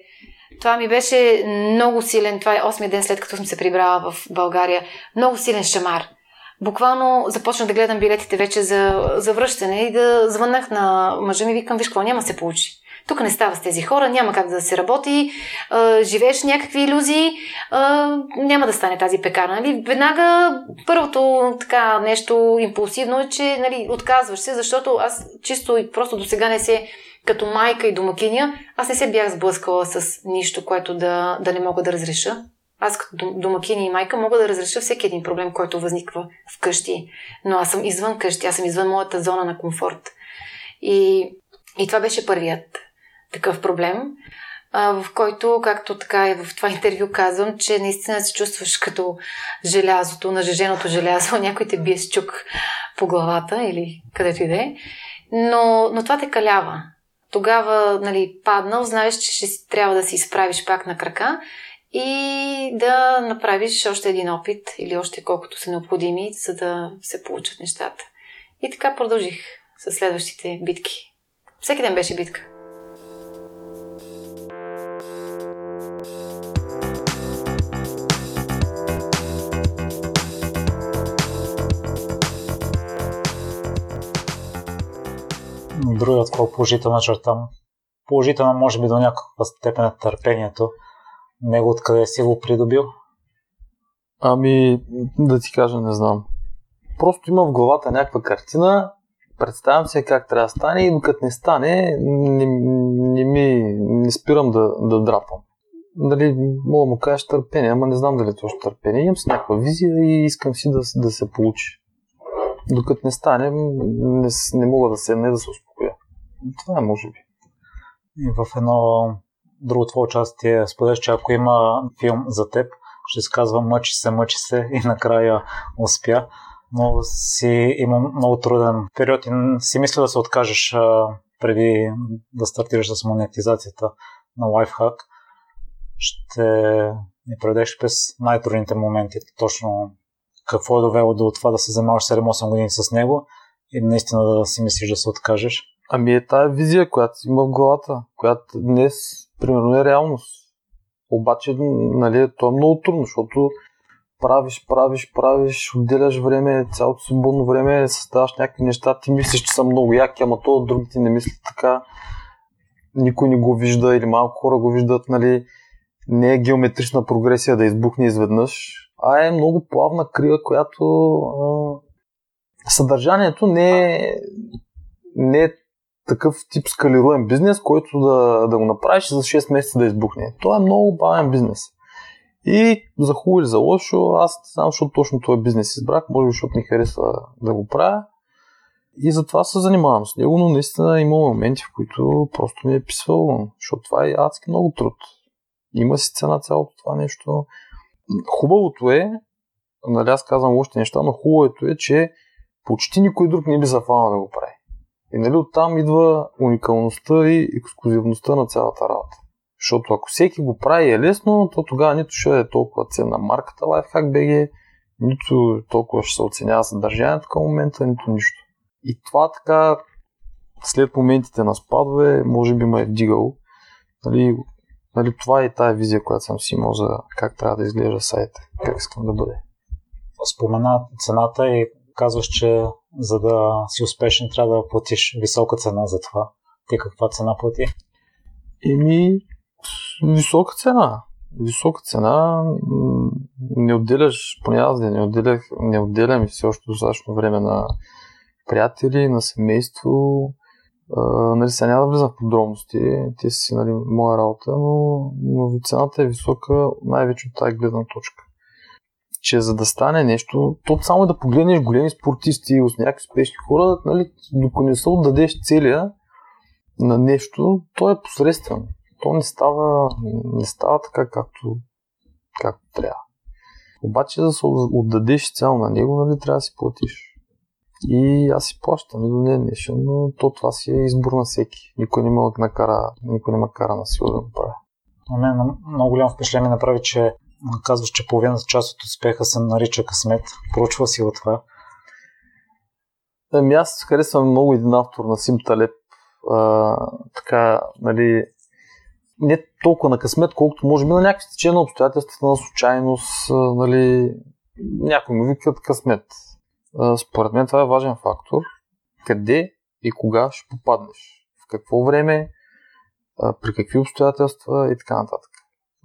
Това 0.61 0.77
ми 0.77 0.89
беше 0.89 1.45
много 1.47 2.03
силен, 2.03 2.41
това 2.41 2.55
е 2.55 2.61
8 2.61 2.89
ден 2.89 3.03
след 3.03 3.21
като 3.21 3.37
съм 3.37 3.47
се 3.47 3.57
прибрала 3.57 4.11
в 4.11 4.27
България, 4.31 4.83
много 5.17 5.37
силен 5.37 5.65
шамар 5.65 6.16
буквално 6.61 7.25
започнах 7.29 7.69
да 7.69 7.75
гледам 7.75 7.99
билетите 7.99 8.37
вече 8.37 8.63
за, 8.63 9.11
за 9.17 9.33
връщане 9.33 9.83
и 9.83 9.93
да 9.93 10.31
звънах 10.31 10.71
на 10.71 11.17
мъжа 11.21 11.47
ми, 11.47 11.55
викам, 11.55 11.77
виж 11.77 11.89
какво, 11.89 12.03
няма 12.03 12.23
се 12.23 12.37
получи. 12.37 12.73
Тук 13.09 13.21
не 13.21 13.31
става 13.31 13.57
с 13.57 13.61
тези 13.61 13.83
хора, 13.83 14.09
няма 14.09 14.33
как 14.33 14.49
да 14.49 14.61
се 14.61 14.77
работи, 14.77 15.31
а, 15.71 16.03
живееш 16.03 16.43
някакви 16.43 16.83
иллюзии, 16.83 17.31
а, 17.71 18.11
няма 18.37 18.67
да 18.67 18.73
стане 18.73 18.99
тази 18.99 19.19
пекарна. 19.19 19.55
Нали? 19.55 19.83
Веднага 19.87 20.59
първото 20.87 21.53
така 21.61 21.99
нещо 21.99 22.57
импулсивно 22.61 23.21
е, 23.21 23.29
че 23.29 23.57
нали, 23.57 23.89
отказваш 23.91 24.39
се, 24.39 24.55
защото 24.55 24.97
аз 25.01 25.27
чисто 25.43 25.77
и 25.77 25.91
просто 25.91 26.17
до 26.17 26.25
сега 26.25 26.49
не 26.49 26.59
се 26.59 26.89
като 27.27 27.47
майка 27.47 27.87
и 27.87 27.95
домакиня, 27.95 28.55
аз 28.77 28.89
не 28.89 28.95
се 28.95 29.11
бях 29.11 29.33
сблъскала 29.33 29.87
с 29.87 30.21
нищо, 30.25 30.65
което 30.65 30.95
да, 30.95 31.39
да 31.41 31.53
не 31.53 31.61
мога 31.61 31.83
да 31.83 31.93
разреша. 31.93 32.37
Аз 32.81 32.99
като 32.99 33.33
домакини 33.37 33.87
и 33.87 33.91
майка 33.91 34.17
мога 34.17 34.39
да 34.39 34.49
разреша 34.49 34.81
всеки 34.81 35.07
един 35.07 35.23
проблем, 35.23 35.53
който 35.53 35.81
възниква 35.81 36.29
вкъщи. 36.57 37.11
Но 37.45 37.59
аз 37.59 37.71
съм 37.71 37.85
извън 37.85 38.19
къщи, 38.19 38.47
аз 38.47 38.57
съм 38.57 38.65
извън 38.65 38.89
моята 38.89 39.23
зона 39.23 39.45
на 39.45 39.59
комфорт. 39.59 40.13
И, 40.83 41.31
и 41.79 41.87
това 41.87 42.01
беше 42.01 42.27
първият 42.27 42.79
такъв 43.33 43.61
проблем, 43.61 44.03
а, 44.73 45.03
в 45.03 45.15
който, 45.15 45.61
както 45.65 45.99
така 45.99 46.31
и 46.31 46.35
в 46.35 46.57
това 46.57 46.71
интервю 46.71 47.13
казвам, 47.13 47.59
че 47.59 47.79
наистина 47.79 48.21
се 48.21 48.33
чувстваш 48.33 48.79
като 48.79 49.17
желязото, 49.65 50.33
нажеженото 50.33 50.89
желязо, 50.89 51.39
някой 51.41 51.67
те 51.67 51.79
бие 51.81 51.99
с 51.99 52.09
чук 52.09 52.45
по 52.97 53.07
главата 53.07 53.63
или 53.63 54.03
където 54.15 54.43
и 54.43 54.49
да 54.49 54.55
е. 54.55 54.77
Но, 55.33 55.91
но 55.93 56.03
това 56.03 56.19
те 56.19 56.31
калява. 56.31 56.83
Тогава, 57.31 58.01
нали, 58.03 58.35
паднал, 58.45 58.85
знаеш, 58.85 59.19
че 59.19 59.35
ще 59.35 59.47
трябва 59.71 59.95
да 59.95 60.03
се 60.03 60.15
изправиш 60.15 60.65
пак 60.65 60.87
на 60.87 60.97
крака 60.97 61.41
и 61.99 62.71
да 62.75 63.21
направиш 63.21 63.87
още 63.87 64.09
един 64.09 64.31
опит 64.31 64.75
или 64.79 64.97
още 64.97 65.25
колкото 65.25 65.61
са 65.61 65.71
необходими, 65.71 66.33
за 66.33 66.55
да 66.55 66.93
се 67.03 67.23
получат 67.23 67.61
нещата. 67.61 68.05
И 68.63 68.71
така 68.71 68.97
продължих 68.97 69.45
с 69.79 69.93
следващите 69.93 70.61
битки. 70.63 71.13
Всеки 71.61 71.83
ден 71.83 71.95
беше 71.95 72.17
битка. 72.17 72.47
Другата 85.99 86.31
такова 86.31 86.53
положителна 86.53 87.01
черта, 87.01 87.37
положителна 88.07 88.53
може 88.53 88.81
би 88.81 88.87
до 88.87 88.99
някаква 88.99 89.45
степен 89.45 89.85
е 89.85 89.93
търпението, 90.01 90.71
него 91.43 91.71
откъде 91.71 92.07
си 92.07 92.23
го 92.23 92.41
придобил? 92.41 92.85
Ами, 94.21 94.85
да 95.19 95.41
ти 95.41 95.53
кажа, 95.53 95.81
не 95.81 95.93
знам. 95.93 96.25
Просто 96.99 97.31
имам 97.31 97.49
в 97.49 97.53
главата 97.53 97.91
някаква 97.91 98.23
картина, 98.23 98.93
представям 99.39 99.87
се 99.87 100.05
как 100.05 100.29
трябва 100.29 100.45
да 100.45 100.49
стане 100.49 100.83
и 100.83 100.91
докато 100.91 101.19
не 101.23 101.31
стане, 101.31 101.97
не, 102.01 102.47
не, 102.47 103.25
ми, 103.25 103.77
не 103.79 104.11
спирам 104.11 104.51
да, 104.51 104.73
да 104.81 105.03
драпам. 105.03 105.39
Дали 105.97 106.37
мога 106.65 106.87
да 106.87 106.91
му 106.91 106.99
кажеш 106.99 107.27
търпение, 107.27 107.71
ама 107.71 107.87
не 107.87 107.97
знам 107.97 108.17
дали 108.17 108.29
е 108.29 108.35
точно 108.35 108.59
търпение. 108.63 109.03
Имам 109.03 109.17
си 109.17 109.29
някаква 109.29 109.57
визия 109.57 110.05
и 110.05 110.25
искам 110.25 110.55
си 110.55 110.71
да, 110.71 110.81
да 110.97 111.11
се 111.11 111.31
получи. 111.31 111.83
Докато 112.71 113.01
не 113.05 113.11
стане, 113.11 113.51
не, 113.51 114.29
не 114.55 114.67
мога 114.67 114.91
да 114.91 114.97
седна 114.97 115.29
и 115.29 115.31
да 115.31 115.37
се 115.37 115.51
успокоя. 115.51 115.95
Това 116.65 116.79
е 116.79 116.83
може 116.83 117.09
би. 117.09 117.19
И 118.19 118.31
в 118.37 118.57
едно 118.57 119.09
друго 119.61 119.87
твое 119.87 120.03
участие 120.03 120.67
споделяш, 120.67 120.99
че 120.99 121.11
ако 121.11 121.33
има 121.33 121.83
филм 122.01 122.25
за 122.29 122.51
теб, 122.51 122.67
ще 123.07 123.21
се 123.21 123.31
казва 123.33 123.61
Мъчи 123.61 123.95
се, 123.95 124.11
мъчи 124.11 124.37
се 124.39 124.69
и 124.73 124.89
накрая 124.89 125.43
успя. 125.79 126.27
Но 126.73 127.03
си 127.03 127.75
имам 127.79 128.13
много 128.15 128.41
труден 128.41 128.87
период 128.97 129.27
и 129.27 129.31
си 129.59 129.79
мисля 129.79 130.03
да 130.03 130.09
се 130.09 130.19
откажеш 130.19 130.75
а, 130.75 131.07
преди 131.41 131.91
да 132.33 132.47
стартираш 132.47 132.93
с 132.93 133.05
монетизацията 133.05 133.91
на 134.37 134.47
Lifehack. 134.47 134.95
Ще 135.99 136.43
ни 137.27 137.37
предеш 137.41 137.79
през 137.81 137.93
най-трудните 138.21 138.75
моменти, 138.75 139.19
точно 139.39 139.91
какво 140.47 140.79
е 140.79 140.83
довело 140.83 141.15
до 141.15 141.31
това 141.35 141.51
да 141.51 141.59
се 141.59 141.73
занимаваш 141.73 142.03
7-8 142.03 142.49
години 142.49 142.71
с 142.71 142.93
него 142.93 143.27
и 143.73 143.81
наистина 143.81 144.23
да 144.25 144.45
си 144.45 144.63
мислиш 144.63 144.91
да 144.91 144.97
се 144.97 145.09
откажеш. 145.09 145.63
Ами 145.91 146.15
е 146.15 146.27
тая 146.27 146.49
визия, 146.49 146.91
която 146.91 147.15
има 147.27 147.45
в 147.45 147.51
главата, 147.51 148.03
която 148.17 148.45
днес 148.55 148.95
примерно 149.41 149.77
е 149.77 149.85
реалност. 149.85 150.47
Обаче, 151.11 151.57
нали, 151.59 152.31
то 152.39 152.49
е 152.49 152.57
много 152.57 152.81
трудно, 152.85 153.03
защото 153.03 153.51
правиш, 154.21 154.67
правиш, 154.69 155.13
правиш, 155.15 155.75
отделяш 155.77 156.19
време, 156.19 156.67
цялото 156.73 157.01
свободно 157.01 157.47
време, 157.47 157.89
създаваш 157.89 158.35
някакви 158.39 158.65
неща, 158.65 159.01
ти 159.01 159.13
мислиш, 159.13 159.43
че 159.43 159.53
са 159.53 159.65
много 159.65 159.93
яки, 159.93 160.23
ама 160.23 160.41
то 160.41 160.65
другите 160.65 160.99
не 160.99 161.11
мислят 161.11 161.41
така. 161.47 161.83
Никой 162.95 163.29
не 163.29 163.37
го 163.37 163.55
вижда 163.55 163.97
или 163.97 164.07
малко 164.07 164.41
хора 164.41 164.59
го 164.59 164.71
виждат, 164.71 165.09
нали. 165.09 165.45
Не 166.09 166.35
е 166.35 166.39
геометрична 166.39 167.07
прогресия 167.07 167.57
да 167.57 167.65
избухне 167.65 168.07
изведнъж, 168.07 168.73
а 169.03 169.27
е 169.27 169.31
много 169.31 169.67
плавна 169.71 170.09
крива, 170.13 170.43
която 170.43 170.85
а, 171.19 172.71
съдържанието 172.71 173.47
не 173.47 173.97
е, 173.97 174.13
не 175.17 175.43
е 175.43 175.53
такъв 176.07 176.37
тип 176.51 176.69
скалируем 176.69 177.27
бизнес, 177.27 177.61
който 177.61 178.01
да, 178.01 178.47
да 178.51 178.59
го 178.59 178.65
направиш 178.65 179.09
за 179.09 179.17
6 179.17 179.53
месеца 179.53 179.79
да 179.79 179.87
избухне. 179.87 180.35
Това 180.41 180.57
е 180.57 180.61
много 180.61 180.97
бавен 180.97 181.31
бизнес. 181.31 181.61
И 182.45 182.83
за 182.99 183.15
хубаво 183.15 183.41
или 183.41 183.47
за 183.47 183.59
лошо, 183.59 184.13
аз 184.13 184.39
знам, 184.55 184.69
защото 184.69 184.93
точно 184.93 185.21
този 185.21 185.43
бизнес 185.43 185.77
избрах, 185.77 186.05
може 186.11 186.27
би, 186.27 186.31
защото 186.31 186.53
ми 186.57 186.63
харесва 186.63 187.13
да 187.43 187.55
го 187.55 187.67
правя. 187.67 188.05
И 189.03 189.13
затова 189.13 189.45
се 189.45 189.61
занимавам 189.61 190.07
с 190.07 190.17
него, 190.17 190.39
но 190.39 190.49
наистина 190.49 191.01
има 191.01 191.17
моменти, 191.17 191.63
в 191.63 191.73
които 191.75 192.29
просто 192.33 192.69
ми 192.69 192.75
е 192.75 192.85
писвало, 192.85 193.49
защото 193.61 193.83
това 193.83 194.07
е 194.07 194.15
адски 194.19 194.51
много 194.51 194.73
труд. 194.77 194.95
Има 195.75 195.99
си 195.99 196.13
цена 196.15 196.39
цялото 196.41 196.73
това 196.85 196.97
нещо. 196.97 197.47
Хубавото 198.27 198.91
е, 198.91 199.11
нали 199.89 200.11
аз 200.11 200.25
казвам 200.25 200.59
още 200.59 200.79
неща, 200.79 201.03
но 201.03 201.13
хубавото 201.13 201.67
е, 201.67 201.77
че 201.77 202.13
почти 202.65 203.01
никой 203.01 203.29
друг 203.29 203.47
не 203.47 203.59
би 203.59 203.67
се 203.67 203.81
фанал 203.87 204.11
да 204.11 204.19
го 204.19 204.31
прави. 204.31 204.53
И 205.13 205.19
нали 205.19 205.37
оттам 205.37 205.79
идва 205.79 206.29
уникалността 206.41 207.29
и 207.29 207.49
ексклюзивността 207.57 208.35
на 208.35 208.47
цялата 208.47 208.89
работа. 208.89 209.17
Защото 209.61 209.95
ако 209.95 210.09
всеки 210.09 210.43
го 210.43 210.59
прави 210.59 210.91
е 210.91 211.01
лесно, 211.01 211.51
то 211.55 211.63
тогава 211.63 211.95
нито 211.95 212.09
ще 212.11 212.41
е 212.41 212.49
толкова 212.49 212.87
ценна 212.91 213.19
марката 213.19 213.65
Lifehack 213.65 214.11
BG, 214.11 214.51
нито 215.01 215.63
толкова 215.71 216.03
ще 216.03 216.15
се 216.15 216.23
оценява 216.23 216.65
съдържанието 216.65 217.29
към 217.31 217.43
момента, 217.43 217.87
нито 217.87 218.11
нищо. 218.11 218.43
И 218.85 219.01
това 219.07 219.33
така, 219.33 219.77
след 220.65 220.97
моментите 220.97 221.45
на 221.45 221.55
спадове, 221.55 222.23
може 222.25 222.55
би 222.55 222.65
ме 222.65 222.81
е 222.81 222.85
вдигал. 222.85 223.37
Нали, 224.05 224.37
нали, 224.97 225.17
това 225.21 225.43
е 225.43 225.55
тая 225.55 225.75
визия, 225.75 226.05
която 226.05 226.25
съм 226.25 226.41
си 226.41 226.55
имал 226.55 226.73
за 226.73 226.89
как 227.17 227.37
трябва 227.37 227.57
да 227.57 227.63
изглежда 227.63 228.01
сайта, 228.01 228.41
как 228.65 228.77
искам 228.77 229.07
да 229.07 229.13
бъде. 229.13 229.35
Спомена 230.35 230.81
цената 230.99 231.49
и 231.49 231.67
казваш, 231.97 232.27
че 232.27 232.65
за 232.99 233.21
да 233.21 233.65
си 233.69 233.83
успешен 233.83 234.29
трябва 234.35 234.57
да 234.57 234.69
платиш 234.69 235.19
висока 235.21 235.57
цена 235.57 235.87
за 235.87 236.01
това. 236.01 236.31
Ти 236.69 236.79
каква 236.79 237.09
цена 237.09 237.37
плати? 237.39 237.65
Еми, 238.73 239.19
висока 240.05 240.55
цена. 240.55 241.03
Висока 241.41 241.81
цена. 241.85 242.45
Не 243.57 243.75
отделяш, 243.75 244.41
поне 244.45 244.59
аз 244.59 244.81
не, 244.81 245.03
отделях, 245.03 245.49
не 245.61 245.79
отделям 245.79 246.23
и 246.23 246.27
все 246.27 246.47
още 246.47 246.63
достатъчно 246.69 247.15
време 247.15 247.41
на 247.41 247.67
приятели, 248.47 249.09
на 249.09 249.23
семейство. 249.23 249.91
Uh, 250.91 251.35
нали, 251.35 251.51
сега 251.51 251.71
няма 251.71 251.87
да 251.87 251.91
влизам 251.91 252.09
в 252.09 252.17
подробности, 252.17 252.79
те 253.19 253.31
си 253.31 253.55
нали, 253.55 253.71
моя 253.87 254.19
работа, 254.19 254.51
но, 254.51 255.13
но 255.23 255.59
цената 255.65 256.03
е 256.03 256.07
висока 256.07 256.71
най-вече 256.85 257.29
от 257.29 257.39
тази 257.39 257.57
гледна 257.57 257.85
точка. 257.95 258.26
Че 259.27 259.41
за 259.41 259.55
да 259.55 259.65
стане 259.65 260.05
нещо, 260.05 260.57
то 260.67 260.79
само 260.83 261.07
да 261.07 261.19
погледнеш 261.19 261.61
големи 261.61 261.91
спортисти, 261.91 262.55
с 262.69 262.79
някакви 262.79 263.05
успешни 263.11 263.37
хора, 263.49 263.79
нали, 263.85 264.13
докато 264.33 264.63
не 264.63 264.75
се 264.75 264.89
отдадеш 264.89 265.43
целия 265.43 265.93
на 266.79 266.99
нещо, 266.99 267.63
то 267.77 267.91
е 267.91 268.01
посредствено. 268.03 268.67
То 269.03 269.13
не 269.13 269.23
става, 269.23 269.89
не 270.25 270.45
става 270.45 270.81
така, 270.81 271.11
както, 271.11 271.57
както 272.41 272.63
трябва. 272.75 273.01
Обаче, 273.83 274.21
да 274.21 274.33
се 274.33 274.47
отдадеш 274.47 275.35
цяло 275.35 275.59
на 275.59 275.71
него, 275.71 276.05
нали, 276.05 276.19
трябва 276.19 276.37
да 276.37 276.41
си 276.41 276.53
платиш. 276.57 277.03
И 277.89 278.31
аз 278.35 278.45
си 278.45 278.61
плащам 278.63 279.05
и 279.05 279.09
до 279.11 279.23
ден 279.23 279.43
днешен, 279.43 279.75
но 279.85 280.13
то 280.19 280.31
това 280.31 280.53
си 280.53 280.71
е 280.71 280.85
избор 280.85 281.13
на 281.13 281.25
всеки. 281.25 281.59
Никой 281.79 282.03
не 282.03 282.11
ме 282.11 282.21
накара, 282.39 282.91
никой 283.03 283.33
не 283.33 283.41
ме 283.41 283.47
кара 283.55 283.77
на 283.77 283.87
сила 283.87 284.13
да 284.13 284.21
го 284.21 284.31
правя. 284.35 284.55
На 285.11 285.19
мен 285.19 285.57
много 285.69 285.91
голямо 285.91 286.11
впечатление 286.11 286.51
направи, 286.51 286.81
че 286.83 287.15
казваш, 287.65 287.91
че 287.91 288.07
половината 288.07 288.43
част 288.49 288.75
от 288.75 288.83
успеха 288.85 289.25
се 289.25 289.41
нарича 289.41 289.85
късмет. 289.85 290.23
Проучва 290.55 290.87
си 290.87 291.03
от 291.03 291.15
това. 291.15 291.43
Ами 293.33 293.55
аз 293.55 293.85
харесвам 293.85 294.31
много 294.31 294.53
един 294.53 294.75
автор 294.75 295.05
на 295.05 295.17
Сим 295.17 295.37
Талеп. 295.45 295.75
А, 296.31 296.77
така, 297.15 297.61
нали, 297.81 298.25
не 299.19 299.45
толкова 299.63 299.89
на 299.89 299.99
късмет, 299.99 300.35
колкото 300.35 300.67
може 300.67 300.85
би 300.85 300.91
на 300.91 301.01
някакви 301.01 301.25
стечения 301.25 301.55
на 301.55 301.61
обстоятелствата, 301.61 302.27
на 302.27 302.37
случайност, 302.37 303.31
нали, 303.31 304.15
някой 304.81 305.17
му 305.17 305.25
викат 305.25 305.61
късмет. 305.61 306.05
Според 306.99 307.33
мен 307.33 307.47
това 307.47 307.63
е 307.63 307.67
важен 307.67 307.97
фактор. 307.97 308.43
Къде 309.07 309.53
и 309.83 309.91
кога 309.91 310.29
ще 310.33 310.49
попаднеш? 310.51 311.29
В 311.45 311.49
какво 311.51 311.85
време, 311.85 312.31
при 313.41 313.55
какви 313.55 313.79
обстоятелства 313.79 314.73
и 314.73 314.79
така 314.79 314.97
нататък. 314.97 315.31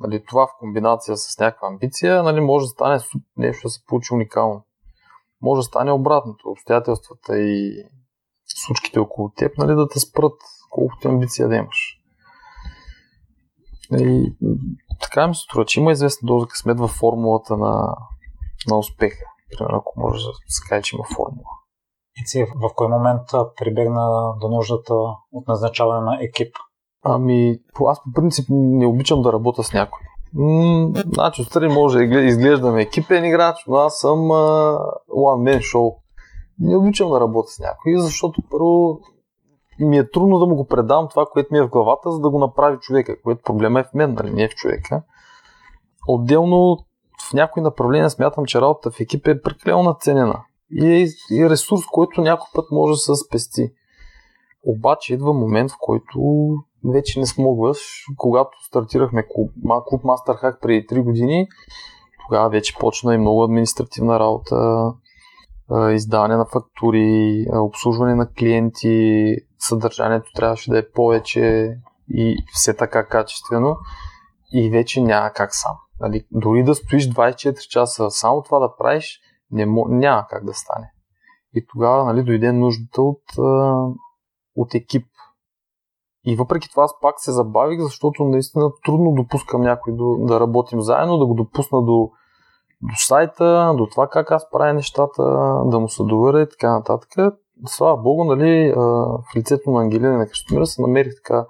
Нали, 0.01 0.23
това 0.25 0.47
в 0.47 0.59
комбинация 0.59 1.17
с 1.17 1.39
някаква 1.39 1.67
амбиция 1.67 2.23
нали, 2.23 2.41
може 2.41 2.63
да 2.63 2.69
стане 2.69 2.99
нещо 3.37 3.67
да 3.67 3.69
се 3.69 3.85
получи 3.85 4.13
уникално. 4.13 4.65
Може 5.41 5.59
да 5.59 5.63
стане 5.63 5.91
обратното. 5.91 6.49
Обстоятелствата 6.49 7.37
и 7.37 7.83
случките 8.45 8.99
около 8.99 9.29
теб 9.29 9.57
нали, 9.57 9.75
да 9.75 9.87
те 9.87 9.99
спрат 9.99 10.37
колкото 10.69 11.07
амбиция 11.07 11.47
да 11.47 11.55
имаш. 11.55 11.97
И 13.99 14.35
така 15.01 15.27
ми 15.27 15.35
се 15.35 15.41
струва, 15.41 15.65
че 15.65 15.79
има 15.79 15.91
известна 15.91 16.25
доза 16.25 16.47
късмет 16.47 16.79
във 16.79 16.91
формулата 16.91 17.57
на, 17.57 17.95
на 18.69 18.77
успеха. 18.77 19.25
Примерно, 19.57 19.77
ако 19.77 19.99
може 19.99 20.25
да 20.25 20.31
се 20.47 20.69
каже, 20.69 20.81
че 20.81 20.95
има 20.95 21.05
формула. 21.15 21.49
И 22.35 22.43
в 22.43 22.69
кой 22.75 22.87
момент 22.87 23.27
прибегна 23.57 24.33
до 24.41 24.47
нуждата 24.47 24.93
от 25.31 25.47
назначаване 25.47 26.01
на 26.01 26.23
екип? 26.23 26.55
Ами, 27.03 27.59
аз 27.87 28.03
по 28.03 28.11
принцип 28.15 28.45
не 28.49 28.85
обичам 28.85 29.21
да 29.21 29.33
работя 29.33 29.63
с 29.63 29.73
някой. 29.73 29.99
М- 30.33 30.91
значи, 31.05 31.41
отстрани 31.41 31.73
може 31.73 31.97
да 31.97 32.19
изглеждаме 32.19 32.81
екипен 32.81 33.25
играч, 33.25 33.55
но 33.67 33.75
аз 33.75 33.99
съм 33.99 34.19
uh, 34.19 34.79
one 35.09 35.57
man 35.57 35.59
show. 35.59 35.95
Не 36.59 36.77
обичам 36.77 37.09
да 37.09 37.19
работя 37.19 37.51
с 37.51 37.59
някой, 37.59 37.97
защото 37.97 38.41
първо 38.51 38.99
ми 39.79 39.97
е 39.97 40.09
трудно 40.09 40.39
да 40.39 40.45
му 40.45 40.55
го 40.55 40.67
предам 40.67 41.07
това, 41.09 41.25
което 41.31 41.53
ми 41.53 41.59
е 41.59 41.63
в 41.63 41.69
главата, 41.69 42.11
за 42.11 42.19
да 42.19 42.29
го 42.29 42.39
направи 42.39 42.77
човека, 42.79 43.21
което 43.21 43.41
проблема 43.43 43.79
е 43.79 43.83
в 43.83 43.93
мен, 43.93 44.13
нали, 44.13 44.31
не 44.31 44.43
е 44.43 44.49
в 44.49 44.55
човека. 44.55 45.03
Отделно 46.07 46.77
в 47.29 47.33
някои 47.33 47.63
направления 47.63 48.09
смятам, 48.09 48.45
че 48.45 48.61
работата 48.61 48.91
в 48.91 48.99
екип 48.99 49.27
е 49.27 49.41
прекалено 49.41 49.83
наценена 49.83 50.43
и 50.71 51.07
е 51.31 51.49
ресурс, 51.49 51.81
който 51.91 52.21
някой 52.21 52.47
път 52.55 52.65
може 52.71 52.91
да 52.91 52.97
се 52.97 53.15
спести. 53.15 53.71
Обаче 54.63 55.13
идва 55.13 55.33
момент, 55.33 55.71
в 55.71 55.75
който 55.79 56.19
вече 56.85 57.19
не 57.19 57.25
смогваш. 57.25 57.77
Когато 58.17 58.51
стартирахме 58.67 59.27
клуб, 59.27 59.51
клуб 59.87 60.03
Master 60.03 60.59
преди 60.61 60.87
3 60.87 61.03
години, 61.03 61.47
тогава 62.27 62.49
вече 62.49 62.77
почна 62.79 63.15
и 63.15 63.17
много 63.17 63.43
административна 63.43 64.19
работа, 64.19 64.91
издаване 65.93 66.35
на 66.35 66.45
фактури, 66.45 67.45
обслужване 67.53 68.15
на 68.15 68.29
клиенти, 68.29 69.35
съдържанието 69.59 70.31
трябваше 70.35 70.71
да 70.71 70.79
е 70.79 70.91
повече 70.95 71.75
и 72.09 72.37
все 72.53 72.73
така 72.73 73.07
качествено 73.07 73.77
и 74.53 74.69
вече 74.69 75.01
няма 75.01 75.31
как 75.31 75.55
сам. 75.55 75.75
Нали, 75.99 76.25
дори 76.31 76.63
да 76.63 76.75
стоиш 76.75 77.09
24 77.09 77.59
часа 77.59 78.11
само 78.11 78.43
това 78.43 78.59
да 78.59 78.75
правиш, 78.75 79.19
не, 79.51 79.65
няма 79.89 80.25
как 80.29 80.45
да 80.45 80.53
стане. 80.53 80.91
И 81.53 81.65
тогава 81.71 82.05
нали, 82.05 82.23
дойде 82.23 82.51
нуждата 82.51 83.01
от, 83.01 83.23
от 84.55 84.75
екип. 84.75 85.07
И 86.25 86.35
въпреки 86.35 86.69
това 86.69 86.83
аз 86.83 86.99
пак 87.01 87.15
се 87.17 87.31
забавих, 87.31 87.79
защото 87.81 88.23
наистина 88.23 88.71
трудно 88.85 89.11
допускам 89.11 89.61
някой 89.61 89.93
до, 89.93 90.17
да 90.19 90.39
работим 90.39 90.81
заедно, 90.81 91.17
да 91.17 91.25
го 91.25 91.33
допусна 91.33 91.81
до, 91.81 92.09
до 92.81 92.95
сайта, 92.95 93.73
до 93.77 93.87
това 93.91 94.07
как 94.07 94.31
аз 94.31 94.49
правя 94.49 94.73
нещата, 94.73 95.23
да 95.65 95.79
му 95.79 95.89
се 95.89 96.03
доверя 96.03 96.41
и 96.41 96.49
така 96.49 96.73
нататък. 96.73 97.09
Слава 97.65 97.97
Богу, 97.97 98.23
нали, 98.23 98.73
в 98.75 99.35
лицето 99.35 99.71
на 99.71 99.81
Ангелина 99.81 100.13
и 100.13 100.17
на 100.17 100.25
Христомира 100.25 100.65
се 100.65 100.81
намерих 100.81 101.13
така 101.15 101.45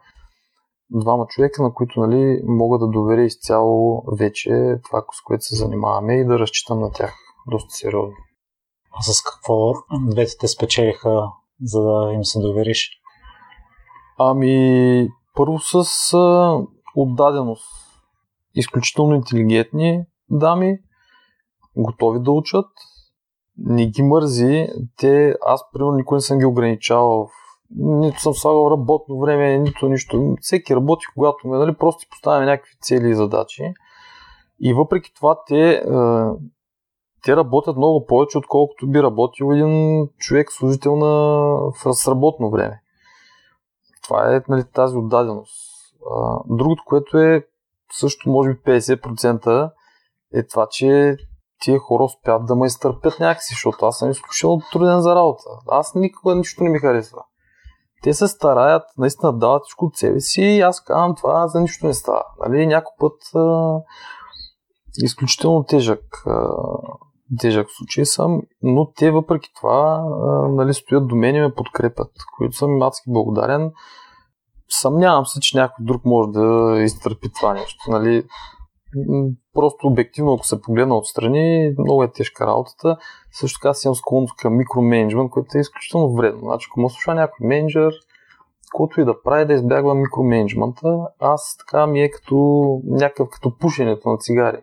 двама 0.89 1.25
човека, 1.27 1.63
на 1.63 1.73
които 1.73 1.99
нали, 1.99 2.41
мога 2.47 2.77
да 2.77 2.87
доверя 2.87 3.23
изцяло 3.23 4.03
вече 4.19 4.79
това, 4.83 5.03
с 5.11 5.23
което 5.25 5.43
се 5.43 5.55
занимаваме 5.55 6.13
и 6.13 6.25
да 6.25 6.39
разчитам 6.39 6.79
на 6.79 6.91
тях 6.91 7.13
доста 7.51 7.69
сериозно. 7.69 8.15
А 8.99 9.01
с 9.01 9.23
какво 9.23 9.73
двете 10.09 10.31
те 10.39 10.47
спечелиха, 10.47 11.23
за 11.63 11.81
да 11.81 12.13
им 12.13 12.23
се 12.23 12.39
довериш? 12.39 13.00
Ами, 14.23 15.09
първо 15.35 15.59
с 15.59 15.73
а, 16.13 16.57
отдаденост. 16.95 17.67
Изключително 18.55 19.15
интелигентни 19.15 20.05
дами, 20.29 20.77
готови 21.77 22.19
да 22.19 22.31
учат, 22.31 22.65
не 23.57 23.85
ги 23.85 24.03
мързи. 24.03 24.67
Те, 24.97 25.35
аз, 25.45 25.71
примерно, 25.71 25.95
никой 25.95 26.15
не 26.15 26.21
съм 26.21 26.37
ги 26.37 26.45
ограничавал 26.45 27.29
нито 27.75 28.21
съм 28.21 28.33
слагал 28.33 28.71
работно 28.71 29.19
време, 29.19 29.57
нито 29.57 29.87
нищо. 29.87 30.35
Всеки 30.41 30.75
работи 30.75 31.05
когато 31.13 31.47
ме, 31.47 31.57
нали, 31.57 31.75
просто 31.75 32.05
поставяме 32.09 32.45
някакви 32.45 32.75
цели 32.81 33.09
и 33.09 33.15
задачи. 33.15 33.73
И 34.59 34.73
въпреки 34.73 35.13
това 35.13 35.37
те, 35.47 35.83
те 37.23 37.35
работят 37.35 37.77
много 37.77 38.05
повече, 38.05 38.37
отколкото 38.37 38.87
би 38.87 39.03
работил 39.03 39.53
един 39.53 40.07
човек 40.17 40.51
служител 40.51 40.95
на, 40.95 41.07
в 41.71 42.07
работно 42.07 42.49
време. 42.49 42.80
Това 44.11 44.35
е 44.35 44.41
нали, 44.47 44.63
тази 44.73 44.97
отдаденост. 44.97 45.53
Другото, 46.49 46.83
което 46.85 47.17
е 47.17 47.45
също 47.99 48.29
може 48.29 48.49
би 48.49 48.59
50% 48.59 49.71
е 50.33 50.47
това, 50.47 50.67
че 50.71 51.17
тия 51.61 51.79
хора 51.79 52.03
успят 52.03 52.45
да 52.45 52.55
ме 52.55 52.65
изтърпят 52.65 53.19
някакси, 53.19 53.53
защото 53.53 53.85
аз 53.85 53.97
съм 53.97 54.11
изключително 54.11 54.61
труден 54.71 55.01
за 55.01 55.15
работа. 55.15 55.43
Аз 55.67 55.95
никога 55.95 56.35
нищо 56.35 56.63
не 56.63 56.69
ми 56.69 56.79
харесва 56.79 57.23
те 58.01 58.13
се 58.13 58.27
стараят, 58.27 58.83
наистина 58.97 59.37
дават 59.37 59.63
всичко 59.63 59.85
от 59.85 59.95
себе 59.95 60.19
си 60.19 60.41
и 60.41 60.61
аз 60.61 60.83
казвам 60.83 61.15
това 61.15 61.47
за 61.47 61.61
нищо 61.61 61.87
не 61.87 61.93
става. 61.93 62.23
Нали, 62.39 62.67
някой 62.67 62.93
път 62.99 63.35
а, 63.35 63.77
изключително 64.97 65.63
тежък, 65.63 66.03
а, 66.25 66.47
тежък 67.39 67.67
случай 67.77 68.05
съм, 68.05 68.41
но 68.61 68.91
те 68.91 69.11
въпреки 69.11 69.49
това 69.55 70.03
а, 70.23 70.47
нали, 70.47 70.73
стоят 70.73 71.07
до 71.07 71.15
мен 71.15 71.35
и 71.35 71.41
ме 71.41 71.53
подкрепят, 71.53 72.11
които 72.37 72.55
съм 72.55 72.81
адски 72.81 73.03
благодарен. 73.07 73.71
Съмнявам 74.73 75.25
се, 75.25 75.39
че 75.39 75.57
някой 75.57 75.85
друг 75.85 76.05
може 76.05 76.29
да 76.31 76.77
изтърпи 76.81 77.29
това 77.39 77.53
нещо. 77.53 77.91
Нали, 77.91 78.23
просто 79.53 79.87
обективно, 79.87 80.33
ако 80.33 80.45
се 80.45 80.61
погледна 80.61 80.97
отстрани, 80.97 81.73
много 81.79 82.03
е 82.03 82.11
тежка 82.11 82.47
работата. 82.47 82.97
Също 83.31 83.59
така 83.59 83.73
си 83.73 83.87
имам 83.87 83.95
склонност 83.95 84.35
към 84.35 84.57
микроменеджмент, 84.57 85.31
което 85.31 85.57
е 85.57 85.61
изключително 85.61 86.15
вредно. 86.15 86.39
Значи, 86.43 86.67
ако 86.71 86.79
му 86.79 86.89
слуша 86.89 87.13
някой 87.13 87.47
менеджер, 87.47 87.93
който 88.73 89.01
и 89.01 89.05
да 89.05 89.21
прави 89.23 89.45
да 89.45 89.53
избягва 89.53 89.95
микроменеджмента, 89.95 90.97
аз 91.19 91.57
така 91.57 91.87
ми 91.87 92.01
е 92.01 92.11
като 92.11 92.35
някакъв 92.85 93.29
като 93.29 93.57
пушенето 93.57 94.09
на 94.09 94.17
цигари. 94.17 94.57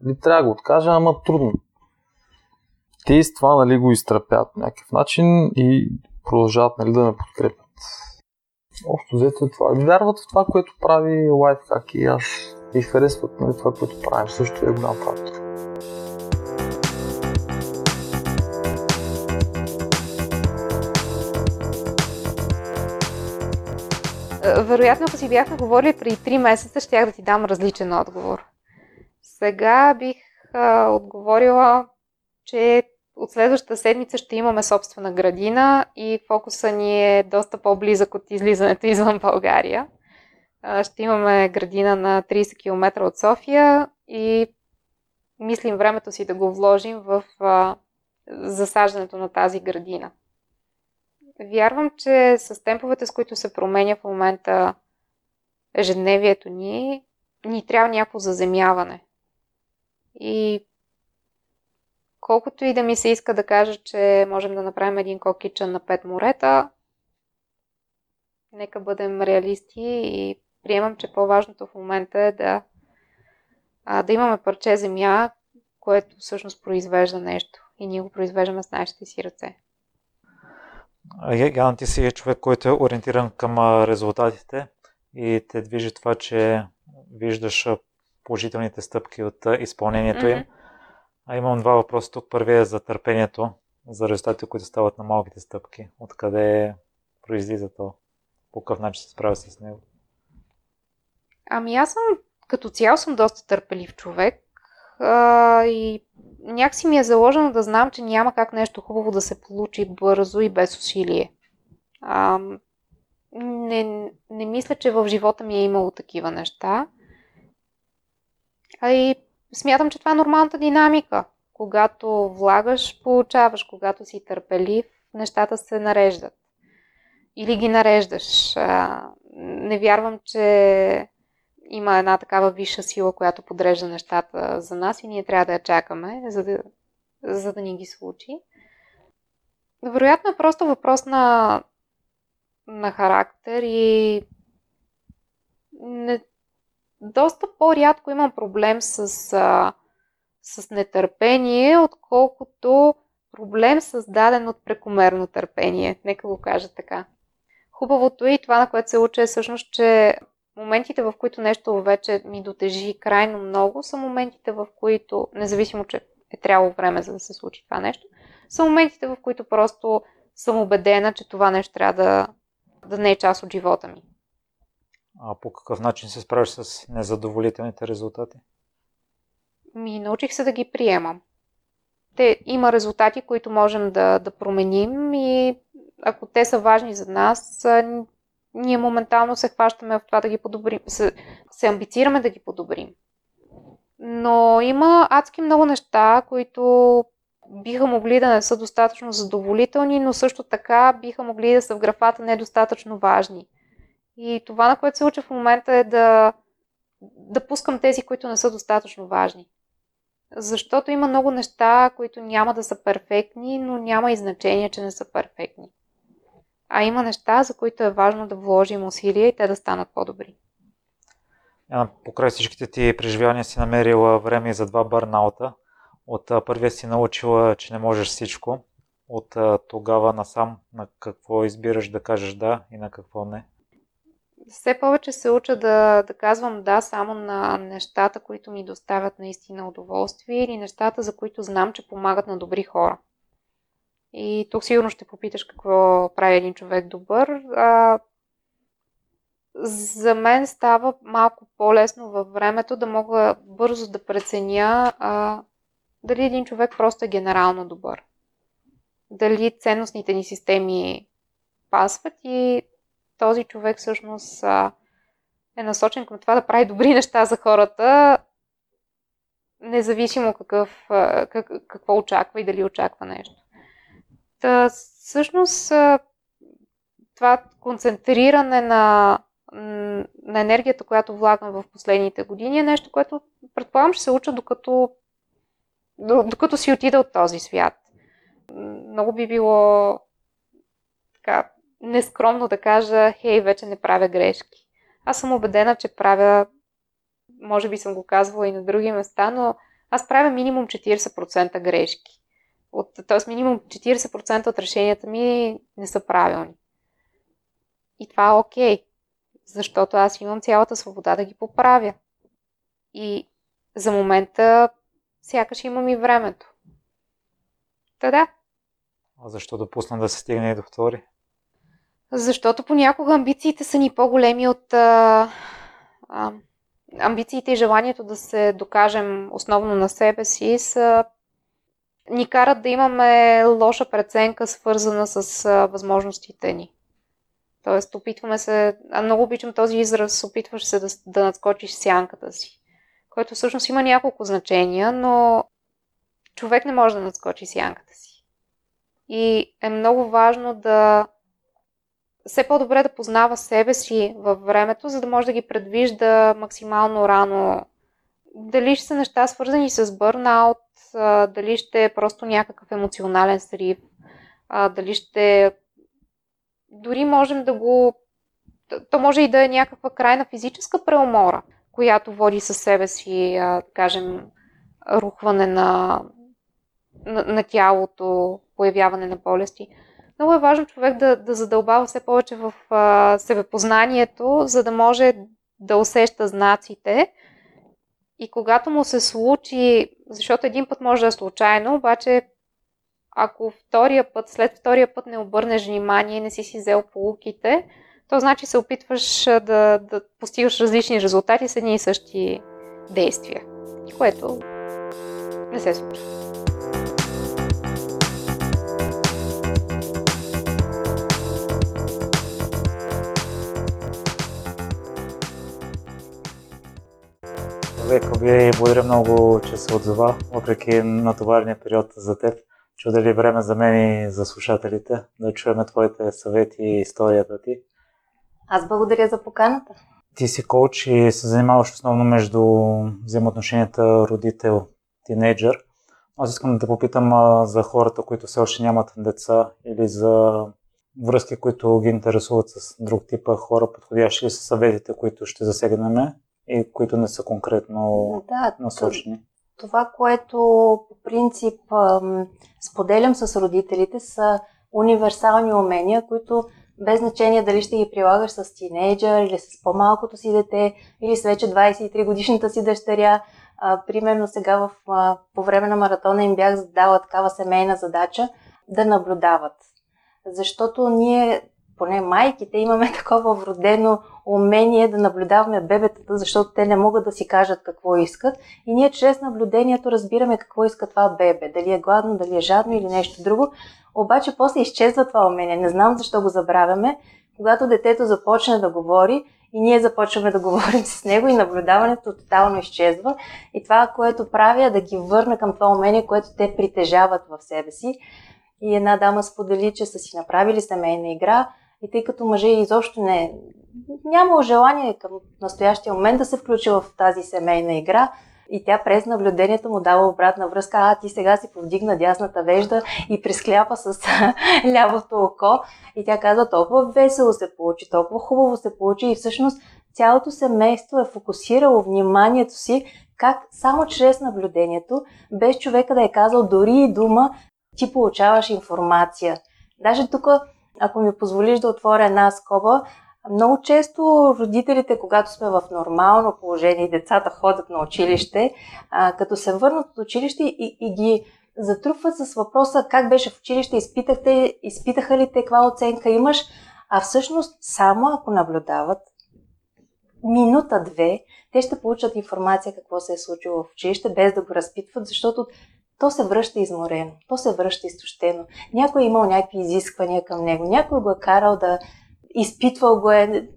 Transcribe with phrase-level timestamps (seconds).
[0.00, 1.52] Нали, трябва да го откажа, ама трудно.
[3.06, 5.88] Те с това нали, го изтърпят по някакъв начин и
[6.24, 7.66] продължават нали, да ме подкрепят.
[8.86, 9.70] Общо взето е това.
[9.74, 12.24] Вярват в това, което прави лайфхак и аз
[12.74, 14.28] и харесват нали, това, което правим.
[14.28, 15.44] Също е голям фактор.
[24.58, 28.44] Вероятно, ако си бяхме говорили преди 3 месеца, щях да ти дам различен отговор.
[29.22, 30.16] Сега бих
[30.54, 31.86] а, отговорила,
[32.44, 32.82] че
[33.16, 38.86] от следващата седмица ще имаме собствена градина и фокуса ни е доста по-близък от излизането
[38.86, 39.88] извън България.
[40.82, 44.46] Ще имаме градина на 30 км от София и
[45.38, 47.24] мислим времето си да го вложим в
[48.28, 50.10] засаждането на тази градина.
[51.52, 54.74] Вярвам, че с темповете, с които се променя в момента
[55.74, 57.04] ежедневието ни,
[57.46, 59.04] ни трябва някакво заземяване.
[60.14, 60.66] И
[62.24, 65.80] колкото и да ми се иска да кажа, че можем да направим един кокичен на
[65.80, 66.70] пет морета,
[68.52, 72.62] нека бъдем реалисти и приемам, че по-важното в момента е да,
[73.84, 75.30] а, да имаме парче земя,
[75.80, 77.60] което всъщност произвежда нещо.
[77.78, 79.56] И ние го произвеждаме с нашите си ръце.
[81.54, 84.66] Ян, ти си човек, който е ориентиран към резултатите
[85.14, 86.66] и те движи това, че
[87.12, 87.68] виждаш
[88.24, 90.44] положителните стъпки от изпълнението им.
[91.26, 92.30] А имам два въпроса тук.
[92.30, 93.50] Първият е за търпението,
[93.88, 95.88] за резултатите, които стават на малките стъпки.
[95.98, 96.74] Откъде
[97.26, 97.94] произлиза то?
[98.52, 99.80] По какъв начин се справя с него?
[101.50, 102.02] Ами аз съм,
[102.48, 104.44] като цяло съм доста търпелив човек
[104.98, 106.04] а, и
[106.40, 110.40] някакси ми е заложено да знам, че няма как нещо хубаво да се получи бързо
[110.40, 111.32] и без усилие.
[112.00, 112.40] А,
[113.32, 116.86] не, не мисля, че в живота ми е имало такива неща.
[118.80, 119.16] А и
[119.54, 121.24] смятам, че това е нормалната динамика.
[121.52, 123.64] Когато влагаш, получаваш.
[123.64, 124.84] Когато си търпелив,
[125.14, 126.34] нещата се нареждат.
[127.36, 128.56] Или ги нареждаш.
[129.36, 131.08] Не вярвам, че
[131.70, 135.62] има една такава висша сила, която подрежда нещата за нас и ние трябва да я
[135.62, 136.62] чакаме, за да,
[137.22, 138.38] за да ни ги случи.
[139.82, 141.62] Вероятно е просто въпрос на,
[142.66, 144.22] на характер и
[145.80, 146.24] не,
[147.04, 149.72] доста по-рядко имам проблем с, а,
[150.42, 152.94] с нетърпение, отколкото
[153.32, 156.00] проблем създаден от прекомерно търпение.
[156.04, 157.04] Нека го кажа така.
[157.72, 160.16] Хубавото и това, на което се уча е всъщност, че
[160.56, 166.00] моментите, в които нещо вече ми дотежи крайно много, са моментите, в които, независимо, че
[166.30, 168.06] е трябвало време за да се случи това нещо,
[168.48, 170.02] са моментите, в които просто
[170.34, 172.26] съм убедена, че това нещо трябва да,
[172.86, 174.02] да не е част от живота ми.
[175.20, 178.38] А по какъв начин се справиш с незадоволителните резултати?
[179.74, 181.20] Ми научих се да ги приемам.
[182.16, 185.58] Те има резултати, които можем да, да променим и
[186.02, 187.66] ако те са важни за нас,
[188.54, 191.12] ние моментално се хващаме в това да ги подобрим, се,
[191.50, 192.94] се амбицираме да ги подобрим.
[193.98, 197.04] Но има адски много неща, които
[197.48, 201.78] биха могли да не са достатъчно задоволителни, но също така биха могли да са в
[201.78, 203.46] графата недостатъчно важни.
[204.16, 206.32] И това, на което се уча в момента е да,
[207.02, 209.48] да пускам тези, които не са достатъчно важни.
[210.36, 214.90] Защото има много неща, които няма да са перфектни, но няма и значение, че не
[214.90, 215.70] са перфектни.
[216.68, 220.36] А има неща, за които е важно да вложим усилия и те да станат по-добри.
[222.04, 225.52] Покрай всичките ти преживявания си намерила време за два бърнаута.
[226.06, 228.64] От първия си научила, че не можеш всичко.
[229.08, 229.36] От
[229.68, 233.46] тогава насам на какво избираш да кажеш да и на какво не?
[234.48, 239.68] Все повече се уча да, да казвам да само на нещата, които ми доставят наистина
[239.68, 242.98] удоволствие или нещата, за които знам, че помагат на добри хора.
[244.12, 247.28] И тук сигурно ще попиташ какво прави един човек добър.
[247.56, 247.98] А,
[249.54, 255.42] за мен става малко по-лесно във времето да мога бързо да преценя а,
[256.02, 258.02] дали един човек просто е генерално добър.
[259.10, 261.06] Дали ценностните ни системи
[261.70, 262.62] пасват и
[263.18, 264.42] този човек всъщност
[265.56, 268.18] е насочен към това да прави добри неща за хората,
[269.60, 270.84] независимо какъв,
[271.30, 273.34] как, какво очаква и дали очаква нещо.
[274.40, 275.72] Та, всъщност,
[277.14, 279.18] това концентриране на,
[280.22, 283.20] на енергията, която влагам в последните години е нещо, което
[283.54, 284.90] предполагам ще се уча докато,
[285.98, 287.74] докато си отида от този свят.
[288.88, 290.00] Много би било
[291.14, 291.50] така
[291.84, 294.66] нескромно да кажа, хей, вече не правя грешки.
[295.04, 296.46] Аз съм убедена, че правя,
[297.42, 299.56] може би съм го казвала и на други места, но
[299.90, 302.20] аз правя минимум 40% грешки.
[302.72, 303.18] От, т.е.
[303.28, 306.54] минимум 40% от решенията ми не са правилни.
[307.98, 308.84] И това е окей,
[309.46, 311.94] защото аз имам цялата свобода да ги поправя.
[312.94, 313.28] И
[313.76, 314.68] за момента
[315.22, 316.54] сякаш имам и времето.
[317.98, 318.26] Та да.
[319.24, 321.04] А защо допусна да се стигне и до втори?
[322.12, 325.30] Защото понякога амбициите са ни по-големи от а,
[326.08, 326.32] а,
[326.98, 331.04] амбициите и желанието да се докажем основно на себе си са
[332.10, 336.72] ни карат да имаме лоша преценка, свързана с а, възможностите ни.
[337.62, 342.60] Тоест, опитваме се, а много обичам този израз, опитваш се да, да надскочиш сянката си,
[343.10, 345.44] който всъщност има няколко значения, но
[346.34, 348.24] човек не може да надскочи сянката си.
[349.08, 351.06] И е много важно да
[352.26, 357.08] все по-добре да познава себе си във времето, за да може да ги предвижда максимално
[357.08, 357.66] рано.
[358.34, 360.58] Дали ще са неща свързани с бърнаут,
[361.28, 363.78] дали ще е просто някакъв емоционален срив,
[364.50, 365.52] дали ще
[366.70, 367.94] дори можем да го...
[368.90, 373.40] То може и да е някаква крайна физическа преумора, която води със себе си,
[373.74, 374.26] кажем,
[374.92, 376.02] рухване на,
[377.06, 379.68] на, на тялото, появяване на болести.
[380.18, 385.12] Много е важно човек да, да задълбава все повече в а, себепознанието, за да може
[385.60, 387.12] да усеща знаците.
[388.18, 392.22] И когато му се случи, защото един път може да е случайно, обаче
[393.16, 397.66] ако втория път, след втория път не обърнеш внимание не си си взел полуките,
[398.08, 402.40] то значи се опитваш да, да постигаш различни резултати с едни и същи
[402.90, 403.42] действия,
[403.98, 404.38] което
[405.52, 406.23] не се случва.
[417.88, 422.38] Века ви благодаря много, че се отзова, въпреки натоварения период за теб.
[422.76, 427.60] Чуда ли време за мен и за слушателите да чуем твоите съвети и историята ти.
[428.48, 429.74] Аз благодаря за поканата.
[430.14, 432.42] Ти си коуч и се занимаваш основно между
[433.04, 435.58] взаимоотношенията родител-тинейджър.
[436.18, 440.44] Аз искам да те попитам а, за хората, които все още нямат деца или за
[441.02, 446.14] връзки, които ги интересуват с друг тип хора, подходящи ли са съветите, които ще засегнем
[446.48, 449.20] и които не са конкретно да, насочени?
[449.58, 450.36] Това, което
[450.88, 451.60] по принцип
[452.70, 454.40] споделям с родителите, са
[454.72, 456.44] универсални умения, които
[456.78, 461.22] без значение дали ще ги прилагаш с тинейджър или с по-малкото си дете или с
[461.22, 463.22] вече 23 годишната си дъщеря.
[463.58, 468.28] А, примерно сега в, а, по време на маратона им бях задала такава семейна задача
[468.68, 469.52] да наблюдават.
[470.26, 471.42] Защото ние
[471.78, 477.28] поне майките, имаме такова вродено умение да наблюдаваме бебетата, защото те не могат да си
[477.28, 478.36] кажат какво искат.
[478.66, 481.52] И ние чрез наблюдението разбираме какво иска това бебе.
[481.54, 483.52] Дали е гладно, дали е жадно или нещо друго.
[483.94, 485.56] Обаче после изчезва това умение.
[485.56, 486.98] Не знам защо го забравяме.
[487.36, 492.58] Когато детето започне да говори и ние започваме да говорим с него и наблюдаването тотално
[492.58, 493.16] изчезва.
[493.54, 497.42] И това, което правя, е да ги върна към това умение, което те притежават в
[497.42, 497.98] себе си.
[498.60, 501.48] И една дама сподели, че са си направили семейна игра,
[501.84, 503.32] и тъй като мъже изобщо не
[504.04, 505.10] няма желание към
[505.42, 508.12] настоящия момент да се включи в тази семейна игра,
[508.50, 512.82] и тя през наблюдението му дава обратна връзка, а ти сега си повдигна дясната вежда
[513.10, 514.00] и прескляпа с
[514.72, 515.64] лявото око.
[515.96, 519.62] И тя казва, толкова весело се получи, толкова хубаво се получи и всъщност
[519.94, 522.84] цялото семейство е фокусирало вниманието си
[523.16, 527.30] как само чрез наблюдението, без човека да е казал дори и дума,
[527.76, 529.36] ти получаваш информация.
[529.78, 530.26] Даже тук
[530.80, 532.82] ако ми позволиш да отворя една скоба,
[533.30, 538.54] много често родителите, когато сме в нормално положение децата ходят на училище,
[538.90, 541.24] а, като се върнат от училище и, и ги
[541.58, 546.44] затрупват с въпроса как беше в училище, изпитахте, изпитаха ли те, каква оценка имаш,
[546.88, 548.98] а всъщност само ако наблюдават
[550.24, 551.20] минута-две,
[551.52, 555.46] те ще получат информация какво се е случило в училище, без да го разпитват, защото
[555.98, 558.44] то се връща изморено, то се връща изтощено.
[558.72, 561.78] Някой е имал някакви изисквания към него, някой го е карал да
[562.34, 563.48] изпитвал го е.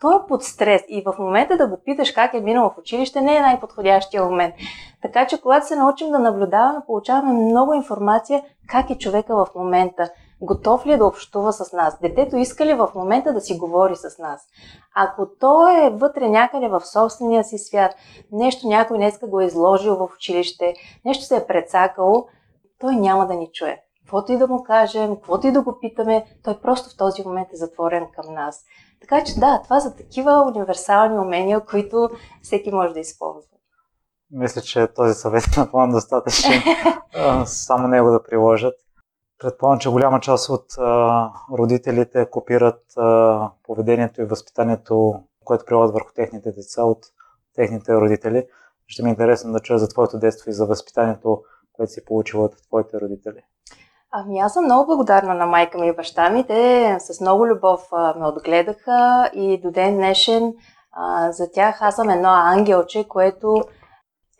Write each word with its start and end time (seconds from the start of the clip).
Той 0.00 0.16
е 0.16 0.26
под 0.28 0.42
стрес 0.42 0.82
и 0.88 1.02
в 1.06 1.14
момента 1.18 1.56
да 1.56 1.66
го 1.66 1.76
питаш 1.84 2.12
как 2.12 2.34
е 2.34 2.40
минало 2.40 2.70
в 2.70 2.78
училище 2.78 3.20
не 3.20 3.36
е 3.36 3.40
най-подходящия 3.40 4.24
момент. 4.24 4.54
Така 5.02 5.26
че 5.26 5.40
когато 5.40 5.66
се 5.66 5.76
научим 5.76 6.10
да 6.10 6.18
наблюдаваме, 6.18 6.80
получаваме 6.86 7.32
много 7.32 7.74
информация 7.74 8.42
как 8.68 8.90
е 8.90 8.98
човека 8.98 9.36
в 9.36 9.46
момента 9.54 10.10
готов 10.42 10.86
ли 10.86 10.92
е 10.92 10.96
да 10.96 11.06
общува 11.06 11.52
с 11.52 11.72
нас? 11.72 11.98
Детето 12.00 12.36
иска 12.36 12.66
ли 12.66 12.74
в 12.74 12.90
момента 12.94 13.32
да 13.32 13.40
си 13.40 13.58
говори 13.58 13.96
с 13.96 14.18
нас? 14.18 14.42
Ако 14.94 15.26
той 15.40 15.86
е 15.86 15.90
вътре 15.90 16.28
някъде 16.28 16.68
в 16.68 16.86
собствения 16.86 17.44
си 17.44 17.58
свят, 17.58 17.94
нещо 18.32 18.66
някой 18.66 18.96
днеска 18.96 19.26
го 19.26 19.40
е 19.40 19.44
изложил 19.44 19.96
в 19.96 20.08
училище, 20.16 20.74
нещо 21.04 21.24
се 21.24 21.36
е 21.36 21.46
прецакало, 21.46 22.26
той 22.78 22.96
няма 22.96 23.26
да 23.26 23.34
ни 23.34 23.50
чуе. 23.52 23.82
Каквото 24.02 24.32
и 24.32 24.36
да 24.36 24.46
му 24.46 24.62
кажем, 24.62 25.16
каквото 25.16 25.46
и 25.46 25.52
да 25.52 25.62
го 25.62 25.78
питаме, 25.80 26.24
той 26.44 26.60
просто 26.60 26.90
в 26.90 26.96
този 26.96 27.22
момент 27.22 27.48
е 27.52 27.56
затворен 27.56 28.06
към 28.14 28.34
нас. 28.34 28.64
Така 29.00 29.24
че 29.24 29.40
да, 29.40 29.60
това 29.64 29.80
са 29.80 29.96
такива 29.96 30.52
универсални 30.54 31.18
умения, 31.18 31.60
които 31.60 32.10
всеки 32.42 32.70
може 32.70 32.94
да 32.94 33.00
използва. 33.00 33.48
Мисля, 34.30 34.60
че 34.60 34.86
този 34.86 35.14
съвет 35.14 35.44
е 35.56 35.60
напълно 35.60 35.92
достатъчен. 35.92 36.62
Само 37.46 37.88
него 37.88 38.10
да 38.10 38.22
приложат. 38.22 38.74
Предполагам, 39.42 39.78
че 39.78 39.90
голяма 39.90 40.20
част 40.20 40.48
от 40.48 40.64
а, 40.78 41.30
родителите 41.52 42.30
копират 42.30 42.82
а, 42.96 43.50
поведението 43.62 44.22
и 44.22 44.24
възпитанието, 44.24 45.14
което 45.44 45.64
прилагат 45.64 45.94
върху 45.94 46.12
техните 46.14 46.52
деца 46.52 46.84
от 46.84 46.98
техните 47.54 47.94
родители. 47.94 48.46
Ще 48.86 49.02
ми 49.02 49.08
е 49.08 49.10
интересно 49.10 49.52
да 49.52 49.60
чуя 49.60 49.78
за 49.78 49.88
твоето 49.88 50.18
детство 50.18 50.50
и 50.50 50.52
за 50.52 50.66
възпитанието, 50.66 51.42
което 51.72 51.92
си 51.92 52.04
получила 52.04 52.44
от 52.44 52.52
твоите 52.68 53.00
родители. 53.00 53.42
Ами 54.12 54.38
аз 54.38 54.52
съм 54.52 54.64
много 54.64 54.86
благодарна 54.86 55.34
на 55.34 55.46
майка 55.46 55.78
ми 55.78 55.88
и 55.88 55.96
баща 55.96 56.30
ми. 56.30 56.46
Те 56.46 56.96
с 57.00 57.20
много 57.20 57.46
любов 57.46 57.80
а, 57.92 58.14
ме 58.18 58.26
отгледаха 58.26 59.30
и 59.34 59.60
до 59.60 59.70
ден 59.70 59.94
днешен 59.94 60.54
а, 60.92 61.32
за 61.32 61.50
тях 61.50 61.82
аз 61.82 61.94
съм 61.96 62.10
едно 62.10 62.28
ангелче, 62.28 63.08
което 63.08 63.54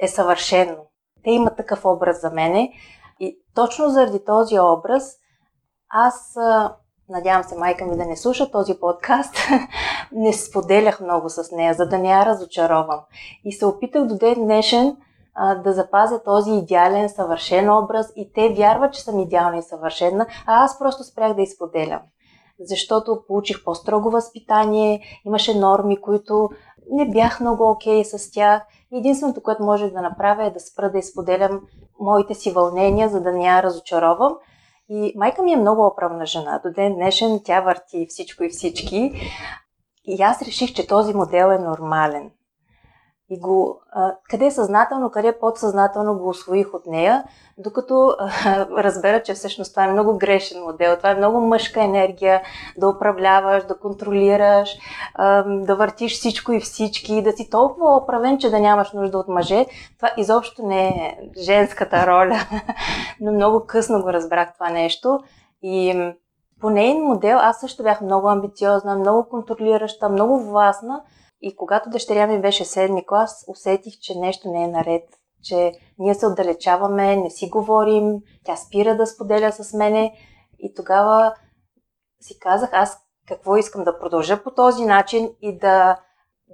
е 0.01 0.09
съвършено. 0.09 0.77
Те 1.25 1.31
имат 1.31 1.57
такъв 1.57 1.85
образ 1.85 2.21
за 2.21 2.31
мене 2.31 2.73
и 3.23 3.39
точно 3.55 3.89
заради 3.89 4.25
този 4.25 4.61
образ 4.61 5.17
аз, 5.89 6.37
надявам 7.09 7.45
се 7.45 7.59
майка 7.59 7.85
ми 7.85 7.97
да 7.97 8.07
не 8.07 8.17
слуша 8.17 8.51
този 8.51 8.75
подкаст, 8.75 9.35
не 10.13 10.33
споделях 10.33 11.01
много 11.01 11.29
с 11.29 11.53
нея, 11.53 11.75
за 11.75 11.87
да 11.89 11.99
не 11.99 12.11
я 12.11 12.27
разочаровам. 12.27 13.01
И 13.45 13.53
се 13.53 13.67
опитах 13.67 14.07
до 14.07 14.17
ден 14.17 14.35
днешен 14.35 14.97
а, 15.35 15.55
да 15.55 15.73
запазя 15.73 16.23
този 16.23 16.51
идеален, 16.51 17.09
съвършен 17.09 17.71
образ 17.71 18.13
и 18.17 18.33
те 18.33 18.49
вярват, 18.49 18.93
че 18.93 19.03
съм 19.03 19.19
идеална 19.19 19.59
и 19.59 19.63
съвършена, 19.63 20.27
а 20.47 20.65
аз 20.65 20.79
просто 20.79 21.05
спрях 21.05 21.35
да 21.35 21.43
изподелям. 21.43 22.01
Защото 22.61 23.23
получих 23.27 23.65
по-строго 23.65 24.11
възпитание, 24.11 25.03
имаше 25.27 25.59
норми, 25.59 26.01
които 26.01 26.51
не 26.91 27.11
бях 27.11 27.41
много 27.41 27.71
окей 27.71 28.03
okay 28.03 28.17
с 28.17 28.31
тях. 28.31 28.63
Единственото, 28.93 29.43
което 29.43 29.63
може 29.63 29.91
да 29.91 30.03
направя 30.03 30.47
е 30.47 30.51
да 30.51 30.61
спра 30.61 30.91
да 30.91 30.99
изподелям 30.99 31.61
моите 32.01 32.35
си 32.35 32.51
вълнения, 32.51 33.09
за 33.09 33.21
да 33.21 33.33
не 33.33 33.45
я 33.45 33.63
разочаровам. 33.63 34.37
И 34.89 35.13
майка 35.17 35.43
ми 35.43 35.53
е 35.53 35.57
много 35.57 35.87
оправна 35.87 36.27
жена. 36.27 36.61
До 36.65 36.73
ден 36.73 36.95
днешен 36.95 37.41
тя 37.45 37.61
върти 37.61 38.07
всичко 38.09 38.45
и 38.45 38.49
всички. 38.49 39.13
И 40.05 40.23
аз 40.23 40.43
реших, 40.43 40.75
че 40.75 40.87
този 40.87 41.15
модел 41.15 41.47
е 41.47 41.59
нормален 41.59 42.31
и 43.33 43.39
го, 43.39 43.81
а, 43.93 44.15
къде 44.31 44.47
е 44.47 44.51
съзнателно, 44.51 45.11
къде 45.11 45.29
е 45.29 45.39
подсъзнателно 45.39 46.19
го 46.19 46.29
освоих 46.29 46.75
от 46.75 46.87
нея, 46.87 47.25
докато 47.59 48.17
а, 48.19 48.67
разбера, 48.85 49.23
че 49.23 49.35
всъщност 49.35 49.73
това 49.73 49.85
е 49.85 49.93
много 49.93 50.19
грешен 50.19 50.63
модел, 50.63 50.97
това 50.97 51.11
е 51.11 51.15
много 51.15 51.41
мъжка 51.41 51.83
енергия, 51.83 52.43
да 52.79 52.89
управляваш, 52.89 53.65
да 53.65 53.79
контролираш, 53.79 54.71
а, 55.15 55.43
да 55.43 55.77
въртиш 55.77 56.13
всичко 56.13 56.53
и 56.53 56.61
всички, 56.61 57.23
да 57.23 57.33
си 57.33 57.51
толкова 57.51 57.97
оправен, 57.97 58.39
че 58.39 58.51
да 58.51 58.61
нямаш 58.61 58.93
нужда 58.93 59.19
от 59.19 59.29
мъже. 59.29 59.67
Това 59.97 60.11
изобщо 60.17 60.67
не 60.67 60.89
е 60.89 61.19
женската 61.41 62.07
роля, 62.07 62.37
но 63.21 63.33
много 63.33 63.67
късно 63.67 64.03
го 64.03 64.13
разбрах 64.13 64.55
това 64.55 64.71
нещо. 64.71 65.21
И 65.63 66.13
по 66.61 66.71
нейн 66.71 67.03
модел 67.03 67.39
аз 67.39 67.61
също 67.61 67.83
бях 67.83 68.01
много 68.01 68.29
амбициозна, 68.29 68.97
много 68.97 69.29
контролираща, 69.29 70.09
много 70.09 70.39
властна, 70.39 71.01
и 71.43 71.57
когато 71.57 71.91
дъщеря 71.91 72.27
ми 72.27 72.41
беше 72.41 72.65
седми 72.65 73.07
клас, 73.07 73.45
усетих, 73.49 73.95
че 74.01 74.19
нещо 74.19 74.51
не 74.51 74.65
е 74.65 74.69
наред, 74.69 75.05
че 75.43 75.73
ние 75.99 76.15
се 76.15 76.27
отдалечаваме, 76.27 77.17
не 77.17 77.31
си 77.31 77.49
говорим, 77.49 78.19
тя 78.45 78.57
спира 78.57 78.97
да 78.97 79.07
споделя 79.07 79.53
с 79.53 79.73
мене 79.73 80.15
и 80.59 80.75
тогава 80.75 81.35
си 82.21 82.39
казах 82.39 82.71
аз 82.73 82.99
какво 83.29 83.57
искам 83.57 83.85
да 83.85 83.99
продължа 83.99 84.43
по 84.43 84.51
този 84.51 84.85
начин 84.85 85.31
и 85.43 85.59
да, 85.59 86.01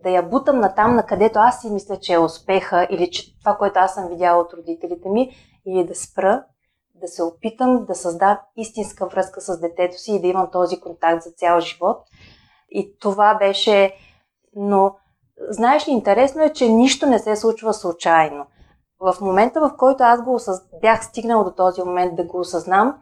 да 0.03 0.11
я 0.11 0.23
бутам 0.23 0.61
на 0.61 0.75
там, 0.75 0.95
на 0.95 1.07
където 1.07 1.39
аз 1.39 1.61
си 1.61 1.71
мисля, 1.71 2.01
че 2.01 2.13
е 2.13 2.19
успеха 2.19 2.87
или 2.91 3.11
че 3.11 3.39
това, 3.39 3.57
което 3.57 3.79
аз 3.79 3.95
съм 3.95 4.09
видяла 4.09 4.41
от 4.41 4.53
родителите 4.53 5.09
ми, 5.09 5.31
или 5.67 5.87
да 5.87 5.95
спра, 5.95 6.45
да 6.95 7.09
се 7.09 7.23
опитам 7.23 7.85
да 7.85 7.95
създам 7.95 8.39
истинска 8.57 9.07
връзка 9.07 9.41
с 9.41 9.61
детето 9.61 9.99
си 9.99 10.13
и 10.13 10.21
да 10.21 10.27
имам 10.27 10.51
този 10.53 10.81
контакт 10.81 11.23
за 11.23 11.31
цял 11.31 11.61
живот. 11.61 11.97
И 12.71 12.99
това 12.99 13.35
беше 13.35 13.95
но, 14.57 14.95
знаеш 15.51 15.89
ли, 15.89 15.93
интересно 15.93 16.43
е, 16.43 16.53
че 16.53 16.69
нищо 16.69 17.07
не 17.07 17.19
се 17.19 17.37
случва 17.37 17.75
случайно. 17.75 18.47
В 19.01 19.21
момента, 19.21 19.61
в 19.61 19.77
който 19.79 20.03
аз 20.03 20.23
го 20.23 20.35
осъз... 20.35 20.61
бях 20.81 21.05
стигнал 21.05 21.45
до 21.45 21.51
този 21.51 21.83
момент 21.83 22.17
да 22.17 22.25
го 22.25 22.41
осъзнам, 22.41 22.95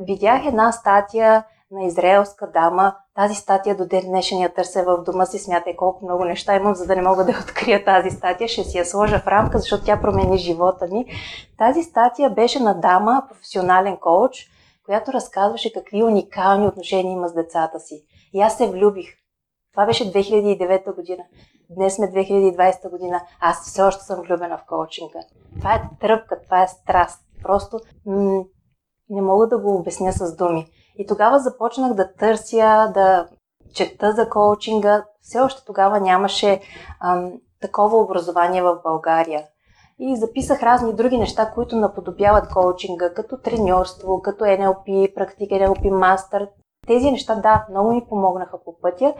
видях 0.00 0.46
една 0.46 0.72
статия 0.72 1.44
на 1.70 1.84
израелска 1.84 2.50
дама. 2.50 2.94
Тази 3.14 3.34
статия 3.34 3.76
до 3.76 3.86
ден 3.86 4.02
днешен 4.06 4.38
я 4.38 4.54
търся 4.54 4.82
в 4.82 5.02
дома 5.04 5.26
си. 5.26 5.38
Смятай 5.38 5.76
колко 5.76 6.04
много 6.04 6.24
неща 6.24 6.56
имам, 6.56 6.74
за 6.74 6.86
да 6.86 6.96
не 6.96 7.02
мога 7.02 7.24
да 7.24 7.32
открия 7.42 7.84
тази 7.84 8.10
статия. 8.10 8.48
Ще 8.48 8.64
си 8.64 8.78
я 8.78 8.86
сложа 8.86 9.18
в 9.18 9.26
рамка, 9.26 9.58
защото 9.58 9.84
тя 9.84 10.00
промени 10.00 10.38
живота 10.38 10.86
ми. 10.86 11.06
Тази 11.58 11.82
статия 11.82 12.30
беше 12.30 12.62
на 12.62 12.80
дама, 12.80 13.22
професионален 13.28 13.96
коуч, 13.96 14.46
която 14.84 15.12
разказваше 15.12 15.72
какви 15.72 16.02
уникални 16.02 16.66
отношения 16.66 17.12
има 17.12 17.28
с 17.28 17.34
децата 17.34 17.80
си. 17.80 18.04
И 18.32 18.40
аз 18.40 18.56
се 18.56 18.66
влюбих. 18.70 19.19
Това 19.72 19.86
беше 19.86 20.12
2009 20.12 20.94
година. 20.94 21.24
Днес 21.70 21.94
сме 21.94 22.06
2020 22.06 22.90
година. 22.90 23.20
Аз 23.40 23.62
все 23.62 23.82
още 23.82 24.04
съм 24.04 24.22
влюбена 24.22 24.58
в 24.58 24.66
коучинга. 24.66 25.18
Това 25.58 25.74
е 25.74 25.82
тръпка, 26.00 26.40
това 26.42 26.62
е 26.62 26.68
страст. 26.68 27.20
Просто 27.42 27.80
м- 28.06 28.44
не 29.10 29.22
мога 29.22 29.48
да 29.48 29.58
го 29.58 29.74
обясня 29.76 30.12
с 30.12 30.36
думи. 30.36 30.66
И 30.98 31.06
тогава 31.06 31.38
започнах 31.38 31.94
да 31.94 32.12
търся, 32.12 32.90
да 32.94 33.28
чета 33.74 34.12
за 34.12 34.28
коучинга. 34.28 35.04
Все 35.22 35.40
още 35.40 35.64
тогава 35.64 36.00
нямаше 36.00 36.60
ам, 37.00 37.32
такова 37.60 37.98
образование 37.98 38.62
в 38.62 38.80
България. 38.82 39.44
И 39.98 40.16
записах 40.16 40.62
разни 40.62 40.94
други 40.94 41.18
неща, 41.18 41.50
които 41.54 41.76
наподобяват 41.76 42.48
коучинга, 42.52 43.14
като 43.14 43.36
треньорство, 43.38 44.22
като 44.22 44.44
NLP, 44.44 45.14
практика 45.14 45.54
NLP 45.54 45.90
мастър. 45.90 46.48
Тези 46.86 47.10
неща, 47.10 47.34
да, 47.34 47.66
много 47.70 47.92
ми 47.92 48.06
помогнаха 48.08 48.64
по 48.64 48.80
пътя 48.80 49.14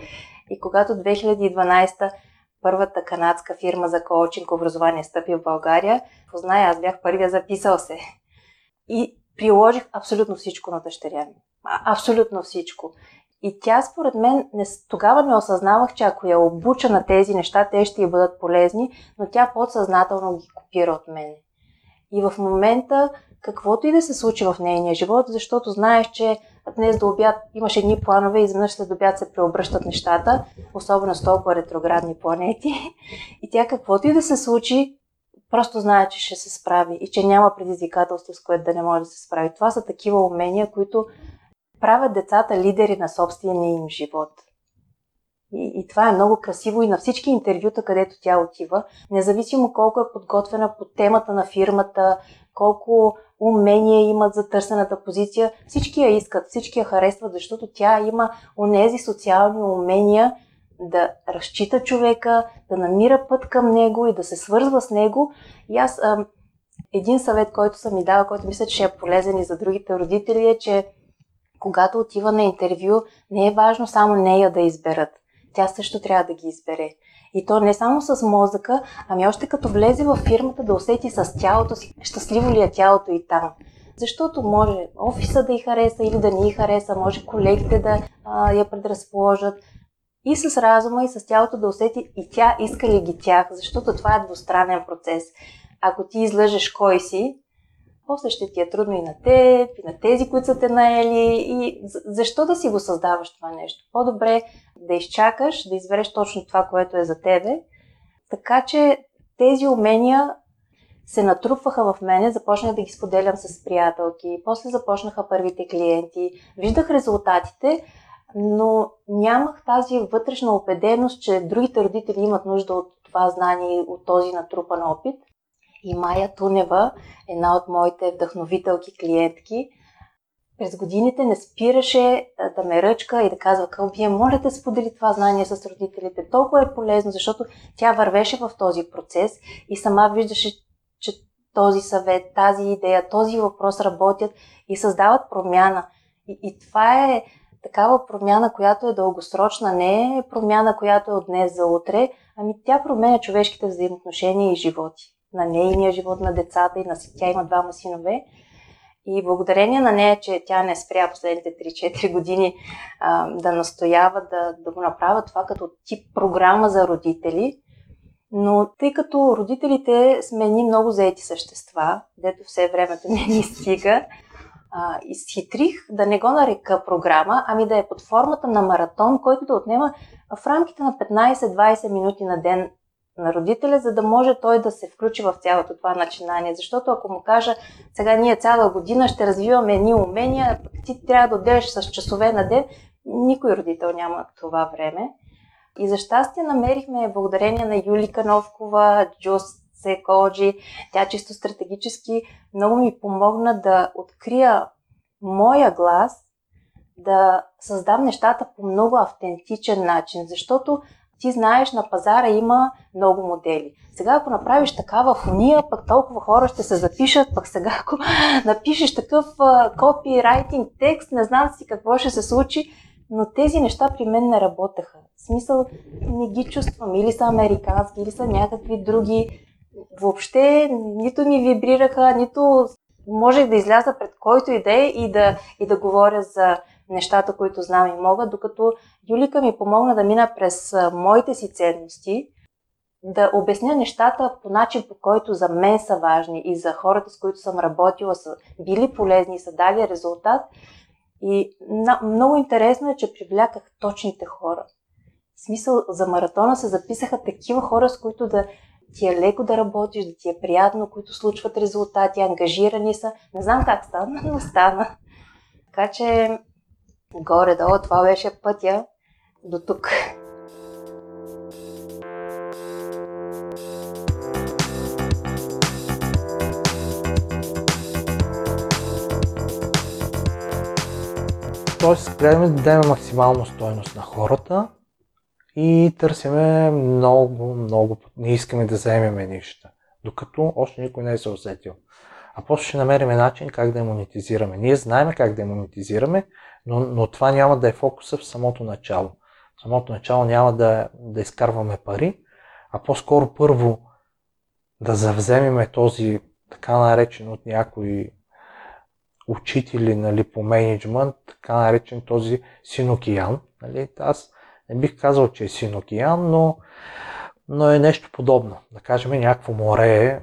и 0.50 0.60
когато 0.60 0.92
2012 0.92 2.10
първата 2.62 3.04
канадска 3.04 3.56
фирма 3.60 3.88
за 3.88 4.04
коучинг 4.04 4.52
образование 4.52 5.04
стъпи 5.04 5.34
в 5.34 5.42
България, 5.42 6.02
позная, 6.32 6.68
аз 6.68 6.80
бях 6.80 7.02
първия 7.02 7.30
записал 7.30 7.78
се. 7.78 7.98
И 8.88 9.16
приложих 9.36 9.88
абсолютно 9.92 10.36
всичко 10.36 10.70
на 10.70 10.80
дъщеря 10.80 11.24
ми. 11.24 11.34
Абсолютно 11.86 12.42
всичко. 12.42 12.92
И 13.42 13.60
тя, 13.60 13.82
според 13.82 14.14
мен, 14.14 14.48
не, 14.54 14.64
тогава 14.88 15.22
не 15.22 15.36
осъзнавах, 15.36 15.94
че 15.94 16.04
ако 16.04 16.26
я 16.26 16.38
обуча 16.38 16.88
на 16.88 17.06
тези 17.06 17.34
неща, 17.34 17.68
те 17.70 17.84
ще 17.84 18.02
й 18.02 18.06
бъдат 18.06 18.40
полезни, 18.40 18.90
но 19.18 19.30
тя 19.30 19.50
подсъзнателно 19.54 20.36
ги 20.36 20.48
копира 20.54 20.92
от 20.92 21.14
мен. 21.14 21.34
И 22.12 22.22
в 22.22 22.38
момента, 22.38 23.10
каквото 23.40 23.86
и 23.86 23.92
да 23.92 24.02
се 24.02 24.14
случи 24.14 24.44
в 24.44 24.56
нейния 24.60 24.94
живот, 24.94 25.26
защото 25.28 25.70
знаеш, 25.70 26.10
че 26.10 26.38
днес 26.76 26.98
до 26.98 27.08
обяд 27.08 27.36
имаш 27.54 27.76
едни 27.76 28.00
планове 28.00 28.40
изведнъж 28.40 28.72
след 28.72 28.90
обяд 28.90 29.18
се 29.18 29.32
преобръщат 29.32 29.84
нещата, 29.84 30.44
особено 30.74 31.14
с 31.14 31.24
толкова 31.24 31.54
ретроградни 31.54 32.14
планети. 32.14 32.72
И 33.42 33.50
тя 33.50 33.66
каквото 33.66 34.08
и 34.08 34.12
да 34.12 34.22
се 34.22 34.36
случи, 34.36 34.98
просто 35.50 35.80
знае, 35.80 36.08
че 36.08 36.20
ще 36.20 36.36
се 36.36 36.50
справи 36.60 36.98
и 37.00 37.10
че 37.10 37.26
няма 37.26 37.54
предизвикателство, 37.56 38.34
с 38.34 38.42
което 38.42 38.64
да 38.64 38.74
не 38.74 38.82
може 38.82 39.00
да 39.00 39.06
се 39.06 39.26
справи. 39.26 39.50
Това 39.54 39.70
са 39.70 39.84
такива 39.84 40.26
умения, 40.26 40.70
които 40.70 41.06
правят 41.80 42.12
децата 42.12 42.58
лидери 42.58 42.96
на 42.96 43.08
собствения 43.08 43.74
им 43.74 43.88
живот. 43.88 44.30
И, 45.52 45.72
и 45.74 45.86
това 45.86 46.08
е 46.08 46.12
много 46.12 46.40
красиво 46.40 46.82
и 46.82 46.88
на 46.88 46.98
всички 46.98 47.30
интервюта, 47.30 47.82
където 47.82 48.16
тя 48.22 48.38
отива, 48.38 48.84
независимо 49.10 49.72
колко 49.72 50.00
е 50.00 50.12
подготвена 50.12 50.74
по 50.78 50.84
темата 50.84 51.32
на 51.32 51.44
фирмата, 51.44 52.18
колко 52.54 53.16
умения 53.40 54.00
имат 54.00 54.34
за 54.34 54.48
търсената 54.48 55.04
позиция, 55.04 55.52
всички 55.66 56.00
я 56.00 56.16
искат, 56.16 56.48
всички 56.48 56.78
я 56.78 56.84
харесват, 56.84 57.32
защото 57.32 57.68
тя 57.74 58.00
има 58.00 58.30
онези 58.56 58.98
социални 58.98 59.62
умения 59.62 60.34
да 60.80 61.10
разчита 61.28 61.82
човека, 61.82 62.46
да 62.70 62.76
намира 62.76 63.26
път 63.28 63.48
към 63.48 63.70
него 63.70 64.06
и 64.06 64.14
да 64.14 64.24
се 64.24 64.36
свързва 64.36 64.80
с 64.80 64.90
него. 64.90 65.32
И 65.68 65.78
аз 65.78 65.98
а, 66.02 66.26
един 66.92 67.18
съвет, 67.18 67.52
който 67.52 67.78
съм 67.78 67.94
ми 67.94 68.04
дала, 68.04 68.26
който 68.26 68.46
мисля, 68.46 68.66
че 68.66 68.84
е 68.84 68.96
полезен 68.96 69.38
и 69.38 69.44
за 69.44 69.58
другите 69.58 69.98
родители, 69.98 70.48
е, 70.48 70.58
че 70.58 70.86
когато 71.58 71.98
отива 71.98 72.32
на 72.32 72.42
интервю, 72.42 73.00
не 73.30 73.46
е 73.46 73.54
важно 73.54 73.86
само 73.86 74.14
нея 74.14 74.52
да 74.52 74.60
изберат. 74.60 75.08
Тя 75.54 75.68
също 75.68 76.00
трябва 76.00 76.24
да 76.24 76.34
ги 76.34 76.48
избере. 76.48 76.90
И 77.34 77.46
то 77.46 77.60
не 77.60 77.74
само 77.74 78.00
с 78.00 78.26
мозъка, 78.26 78.82
ами 79.08 79.26
още 79.26 79.46
като 79.46 79.68
влезе 79.68 80.04
в 80.04 80.16
фирмата 80.16 80.62
да 80.62 80.74
усети 80.74 81.10
с 81.10 81.38
тялото 81.38 81.76
си, 81.76 81.94
щастливо 82.02 82.50
ли 82.50 82.60
е 82.60 82.70
тялото 82.70 83.10
и 83.10 83.26
там. 83.26 83.50
Защото 83.96 84.42
може 84.42 84.88
офиса 84.98 85.42
да 85.44 85.52
й 85.52 85.58
хареса 85.58 86.04
или 86.04 86.18
да 86.18 86.30
ни 86.30 86.48
й 86.48 86.52
хареса, 86.52 86.96
може 86.96 87.26
колегите 87.26 87.78
да 87.78 87.98
а, 88.24 88.52
я 88.52 88.70
предразположат. 88.70 89.64
И 90.24 90.36
с 90.36 90.62
разума, 90.62 91.04
и 91.04 91.08
с 91.08 91.26
тялото 91.26 91.56
да 91.56 91.68
усети 91.68 92.12
и 92.16 92.28
тя 92.30 92.56
иска 92.60 92.88
ли 92.88 93.00
ги 93.00 93.18
тях, 93.18 93.46
защото 93.50 93.96
това 93.96 94.14
е 94.14 94.24
двустранен 94.26 94.84
процес. 94.86 95.24
Ако 95.80 96.08
ти 96.08 96.18
излъжеш 96.18 96.70
кой 96.70 97.00
си, 97.00 97.40
после 98.06 98.30
ще 98.30 98.52
ти 98.52 98.60
е 98.60 98.70
трудно 98.70 98.94
и 98.94 99.02
на 99.02 99.14
теб, 99.24 99.70
и 99.78 99.86
на 99.86 100.00
тези, 100.00 100.30
които 100.30 100.46
са 100.46 100.58
те 100.58 100.68
наели. 100.68 101.44
И 101.48 101.80
защо 102.06 102.46
да 102.46 102.56
си 102.56 102.68
го 102.68 102.80
създаваш 102.80 103.36
това 103.36 103.50
нещо? 103.50 103.84
По-добре 103.92 104.42
да 104.80 104.94
изчакаш, 104.94 105.68
да 105.68 105.76
избереш 105.76 106.12
точно 106.12 106.46
това, 106.46 106.66
което 106.70 106.96
е 106.96 107.04
за 107.04 107.20
тебе. 107.20 107.62
Така 108.30 108.64
че 108.64 108.98
тези 109.38 109.68
умения 109.68 110.34
се 111.06 111.22
натрупваха 111.22 111.92
в 111.92 112.00
мене, 112.00 112.32
започнах 112.32 112.74
да 112.74 112.82
ги 112.82 112.92
споделям 112.92 113.36
с 113.36 113.64
приятелки, 113.64 114.42
после 114.44 114.70
започнаха 114.70 115.28
първите 115.28 115.66
клиенти, 115.70 116.30
виждах 116.58 116.90
резултатите, 116.90 117.84
но 118.34 118.90
нямах 119.08 119.64
тази 119.64 119.98
вътрешна 120.12 120.52
убеденост, 120.52 121.22
че 121.22 121.40
другите 121.40 121.84
родители 121.84 122.20
имат 122.20 122.46
нужда 122.46 122.74
от 122.74 122.92
това 123.04 123.30
знание, 123.30 123.80
от 123.80 124.04
този 124.06 124.32
натрупан 124.32 124.82
опит. 124.82 125.16
И 125.84 125.94
Майя 125.94 126.34
Тунева, 126.34 126.92
една 127.28 127.56
от 127.56 127.68
моите 127.68 128.12
вдъхновителки 128.14 128.96
клиентки, 129.00 129.68
през 130.60 130.76
годините 130.76 131.24
не 131.24 131.36
спираше 131.36 132.26
да 132.56 132.64
ме 132.64 132.82
ръчка 132.82 133.22
и 133.22 133.30
да 133.30 133.38
казва, 133.38 133.70
Кълбия, 133.70 134.10
моля 134.10 134.40
да 134.42 134.50
сподели 134.50 134.94
това 134.94 135.12
знание 135.12 135.44
с 135.44 135.66
родителите. 135.66 136.30
Толкова 136.30 136.62
е 136.62 136.74
полезно, 136.74 137.10
защото 137.10 137.44
тя 137.76 137.92
вървеше 137.92 138.36
в 138.36 138.50
този 138.58 138.90
процес 138.90 139.32
и 139.68 139.76
сама 139.76 140.10
виждаше, 140.14 140.52
че 141.00 141.12
този 141.54 141.80
съвет, 141.80 142.22
тази 142.34 142.62
идея, 142.62 143.08
този 143.08 143.40
въпрос 143.40 143.80
работят 143.80 144.30
и 144.68 144.76
създават 144.76 145.20
промяна. 145.30 145.86
И, 146.28 146.38
и 146.42 146.58
това 146.58 147.04
е 147.04 147.24
такава 147.62 148.06
промяна, 148.06 148.52
която 148.52 148.88
е 148.88 148.94
дългосрочна, 148.94 149.72
не 149.72 150.18
е 150.18 150.22
промяна, 150.30 150.76
която 150.76 151.10
е 151.10 151.14
от 151.14 151.26
днес 151.26 151.56
за 151.56 151.66
утре, 151.66 152.12
ами 152.36 152.54
тя 152.66 152.82
променя 152.82 153.18
човешките 153.18 153.66
взаимоотношения 153.66 154.52
и 154.52 154.56
животи. 154.56 155.04
На 155.32 155.44
нейния 155.44 155.92
живот, 155.92 156.20
на 156.20 156.34
децата 156.34 156.80
и 156.80 156.84
на 156.84 156.96
тя 157.18 157.30
има 157.30 157.44
двама 157.44 157.72
синове. 157.72 158.24
И 159.12 159.22
благодарение 159.22 159.80
на 159.80 159.92
нея, 159.92 160.20
че 160.20 160.42
тя 160.46 160.62
не 160.62 160.76
спря 160.76 161.10
последните 161.10 161.50
3-4 161.50 162.12
години 162.12 162.54
а, 163.00 163.30
да 163.30 163.52
настоява 163.52 164.20
да, 164.30 164.54
да 164.64 164.70
го 164.70 164.80
направя 164.80 165.24
това 165.24 165.44
като 165.44 165.70
тип 165.84 166.14
програма 166.14 166.68
за 166.68 166.88
родители, 166.88 167.58
но 168.32 168.70
тъй 168.78 168.92
като 168.92 169.36
родителите 169.36 170.18
сме 170.22 170.48
ни 170.48 170.64
много 170.64 170.90
заети 170.90 171.22
същества, 171.22 172.00
дето 172.18 172.38
все 172.44 172.68
времето 172.68 173.02
не 173.08 173.34
ни 173.34 173.42
стига, 173.42 174.06
а, 174.72 174.98
изхитрих 175.04 175.74
да 175.90 176.06
не 176.06 176.18
го 176.18 176.28
нарека 176.28 176.84
програма, 176.86 177.44
ами 177.46 177.68
да 177.68 177.78
е 177.78 177.88
под 177.88 178.02
формата 178.02 178.46
на 178.46 178.62
маратон, 178.62 179.18
който 179.22 179.44
да 179.44 179.54
отнема 179.54 179.94
в 180.36 180.46
рамките 180.46 180.82
на 180.82 180.96
15-20 181.00 181.92
минути 181.92 182.24
на 182.24 182.42
ден 182.42 182.70
на 183.18 183.34
родителя, 183.34 183.78
за 183.78 183.94
да 183.94 184.02
може 184.02 184.40
той 184.40 184.62
да 184.62 184.70
се 184.70 184.90
включи 184.94 185.22
в 185.22 185.34
цялото 185.40 185.76
това 185.76 185.94
начинание. 185.94 186.54
Защото 186.54 186.90
ако 186.90 187.12
му 187.12 187.22
кажа, 187.22 187.54
сега 187.94 188.16
ние 188.16 188.36
цяла 188.36 188.70
година 188.70 189.08
ще 189.08 189.26
развиваме 189.26 189.74
едни 189.74 189.94
умения, 189.94 190.60
пък 190.62 190.72
ти 190.84 191.06
трябва 191.06 191.28
да 191.28 191.34
отделяш 191.34 191.68
с 191.68 191.90
часове 191.90 192.32
на 192.32 192.48
ден, 192.48 192.64
никой 193.04 193.56
родител 193.56 193.92
няма 193.92 194.26
това 194.40 194.70
време. 194.72 195.10
И 195.78 195.88
за 195.88 195.96
щастие 195.96 196.42
намерихме 196.42 197.12
благодарение 197.14 197.64
на 197.64 197.82
Юлика 197.86 198.24
Новкова, 198.24 199.10
Джус 199.20 199.42
Секоджи, 199.74 200.58
тя 200.92 201.08
чисто 201.08 201.32
стратегически 201.32 202.22
много 202.54 202.76
ми 202.76 202.98
помогна 203.00 203.60
да 203.60 203.92
открия 203.94 204.66
моя 205.22 205.70
глас, 205.70 206.24
да 206.96 207.44
създам 207.60 208.04
нещата 208.04 208.46
по 208.56 208.66
много 208.66 208.96
автентичен 208.96 209.84
начин, 209.84 210.26
защото 210.26 210.82
ти 211.20 211.32
знаеш, 211.32 211.72
на 211.72 211.90
пазара 211.90 212.28
има 212.28 212.70
много 212.94 213.26
модели. 213.26 213.72
Сега, 213.94 214.14
ако 214.14 214.30
направиш 214.30 214.76
такава 214.76 215.14
фония, 215.14 215.62
пък 215.70 215.86
толкова 215.86 216.20
хора 216.20 216.48
ще 216.48 216.62
се 216.62 216.76
запишат, 216.76 217.28
пък 217.34 217.46
сега, 217.46 217.70
ако 217.80 217.96
напишеш 218.44 218.94
такъв 218.94 219.26
копирайтинг 219.78 220.68
текст, 220.78 221.12
не 221.12 221.24
знам 221.24 221.50
си 221.58 221.66
какво 221.66 221.98
ще 221.98 222.10
се 222.10 222.22
случи, 222.22 222.70
но 223.10 223.26
тези 223.34 223.60
неща 223.60 223.88
при 223.98 224.04
мен 224.04 224.28
не 224.28 224.40
работеха. 224.40 224.98
В 225.16 225.22
смисъл, 225.26 225.66
не 226.02 226.28
ги 226.28 226.44
чувствам. 226.44 226.94
Или 226.94 227.12
са 227.12 227.24
американски, 227.24 228.00
или 228.00 228.10
са 228.10 228.26
някакви 228.26 228.84
други. 228.84 229.28
Въобще 230.00 230.68
нито 230.72 231.24
ми 231.24 231.42
вибрираха, 231.42 232.14
нито 232.16 232.66
можех 233.06 233.48
да 233.48 233.56
изляза 233.56 233.94
пред 233.98 234.10
който 234.20 234.50
и 234.50 234.62
да, 235.12 235.38
и 235.60 235.66
да 235.66 235.76
говоря 235.76 236.22
за 236.22 236.56
нещата, 236.90 237.36
които 237.36 237.62
знам 237.62 237.86
и 237.86 238.00
мога, 238.00 238.26
докато 238.26 238.72
Юлика 239.08 239.42
ми 239.42 239.58
помогна 239.58 239.94
да 239.94 240.04
мина 240.04 240.32
през 240.38 240.74
моите 240.92 241.34
си 241.34 241.52
ценности, 241.52 242.28
да 243.02 243.30
обясня 243.34 243.76
нещата 243.76 244.36
по 244.42 244.50
начин, 244.50 244.84
по 244.88 244.94
който 245.00 245.34
за 245.34 245.48
мен 245.48 245.78
са 245.78 245.96
важни 245.96 246.42
и 246.44 246.56
за 246.56 246.72
хората, 246.72 247.10
с 247.10 247.18
които 247.18 247.38
съм 247.38 247.58
работила, 247.58 248.14
са 248.14 248.36
били 248.60 248.94
полезни 248.94 249.36
и 249.36 249.38
са 249.38 249.52
дали 249.52 249.88
резултат. 249.88 250.42
И 251.22 251.50
много 252.02 252.36
интересно 252.36 252.90
е, 252.90 252.96
че 252.96 253.12
привляках 253.12 253.62
точните 253.80 254.24
хора. 254.26 254.64
В 255.36 255.44
смисъл, 255.44 255.82
за 255.88 256.06
маратона 256.06 256.56
се 256.56 256.68
записаха 256.68 257.22
такива 257.22 257.60
хора, 257.60 257.88
с 257.88 258.00
които 258.00 258.26
да 258.26 258.46
ти 258.94 259.06
е 259.06 259.20
леко 259.20 259.44
да 259.44 259.56
работиш, 259.56 260.04
да 260.04 260.16
ти 260.18 260.28
е 260.28 260.40
приятно, 260.40 260.90
които 260.90 261.12
случват 261.12 261.56
резултати, 261.56 262.20
ангажирани 262.20 262.94
са. 262.94 263.12
Не 263.34 263.42
знам 263.42 263.64
как 263.64 263.84
стана, 263.84 264.20
но 264.24 264.40
стана. 264.40 264.96
Така 265.66 265.90
че 265.90 266.38
Горе-долу 267.14 267.78
това 267.82 268.02
беше 268.02 268.40
пътя 268.42 268.86
до 269.44 269.60
тук. 269.60 269.90
Тоест, 281.80 282.18
гледаме 282.18 282.46
да 282.46 282.52
дадем 282.52 282.80
максимална 282.88 283.46
стойност 283.46 283.96
на 283.96 284.02
хората 284.02 284.68
и 285.56 285.94
търсиме 285.98 286.70
много, 286.70 287.54
много. 287.54 287.96
Не 288.16 288.32
искаме 288.32 288.66
да 288.66 288.74
вземеме 288.74 289.26
нищо, 289.26 289.68
докато 290.04 290.52
още 290.56 290.80
никой 290.80 291.04
не 291.04 291.12
е 291.12 291.18
се 291.18 291.28
усетил. 291.28 291.74
А 292.34 292.42
после 292.42 292.64
ще 292.64 292.76
намерим 292.76 293.08
начин 293.08 293.48
как 293.48 293.72
да 293.72 293.78
я 293.78 293.84
монетизираме. 293.84 294.56
Ние 294.56 294.76
знаем 294.76 295.12
как 295.16 295.34
да 295.34 295.46
монетизираме, 295.46 296.26
но, 296.66 296.80
но 296.80 297.06
това 297.06 297.32
няма 297.32 297.58
да 297.58 297.68
е 297.68 297.72
фокуса 297.72 298.16
в 298.16 298.24
самото 298.24 298.64
начало. 298.64 299.10
В 299.56 299.62
самото 299.62 299.92
начало 299.92 300.24
няма 300.24 300.52
да, 300.52 300.88
да 300.94 301.20
изкарваме 301.20 301.78
пари, 301.84 302.18
а 302.72 302.82
по-скоро 302.82 303.34
първо 303.34 303.80
да 304.80 304.94
завземеме 304.94 305.66
този 305.66 306.20
така 306.50 306.78
наречен 306.78 307.28
от 307.28 307.46
някои 307.46 308.10
учители 309.28 309.94
нали, 309.94 310.24
по 310.24 310.42
менеджмент, 310.42 311.14
така 311.26 311.54
наречен 311.54 312.00
този 312.00 312.42
синокиян. 312.64 313.40
Нали. 313.62 313.88
Аз 313.98 314.30
не 314.68 314.80
бих 314.80 315.00
казал, 315.00 315.28
че 315.28 315.44
е 315.44 315.48
синокиян, 315.48 316.30
но, 316.30 316.58
но 317.48 317.70
е 317.70 317.78
нещо 317.78 318.10
подобно. 318.12 318.56
Да 318.72 318.80
кажем, 318.80 319.20
някакво 319.20 319.52
море 319.52 320.22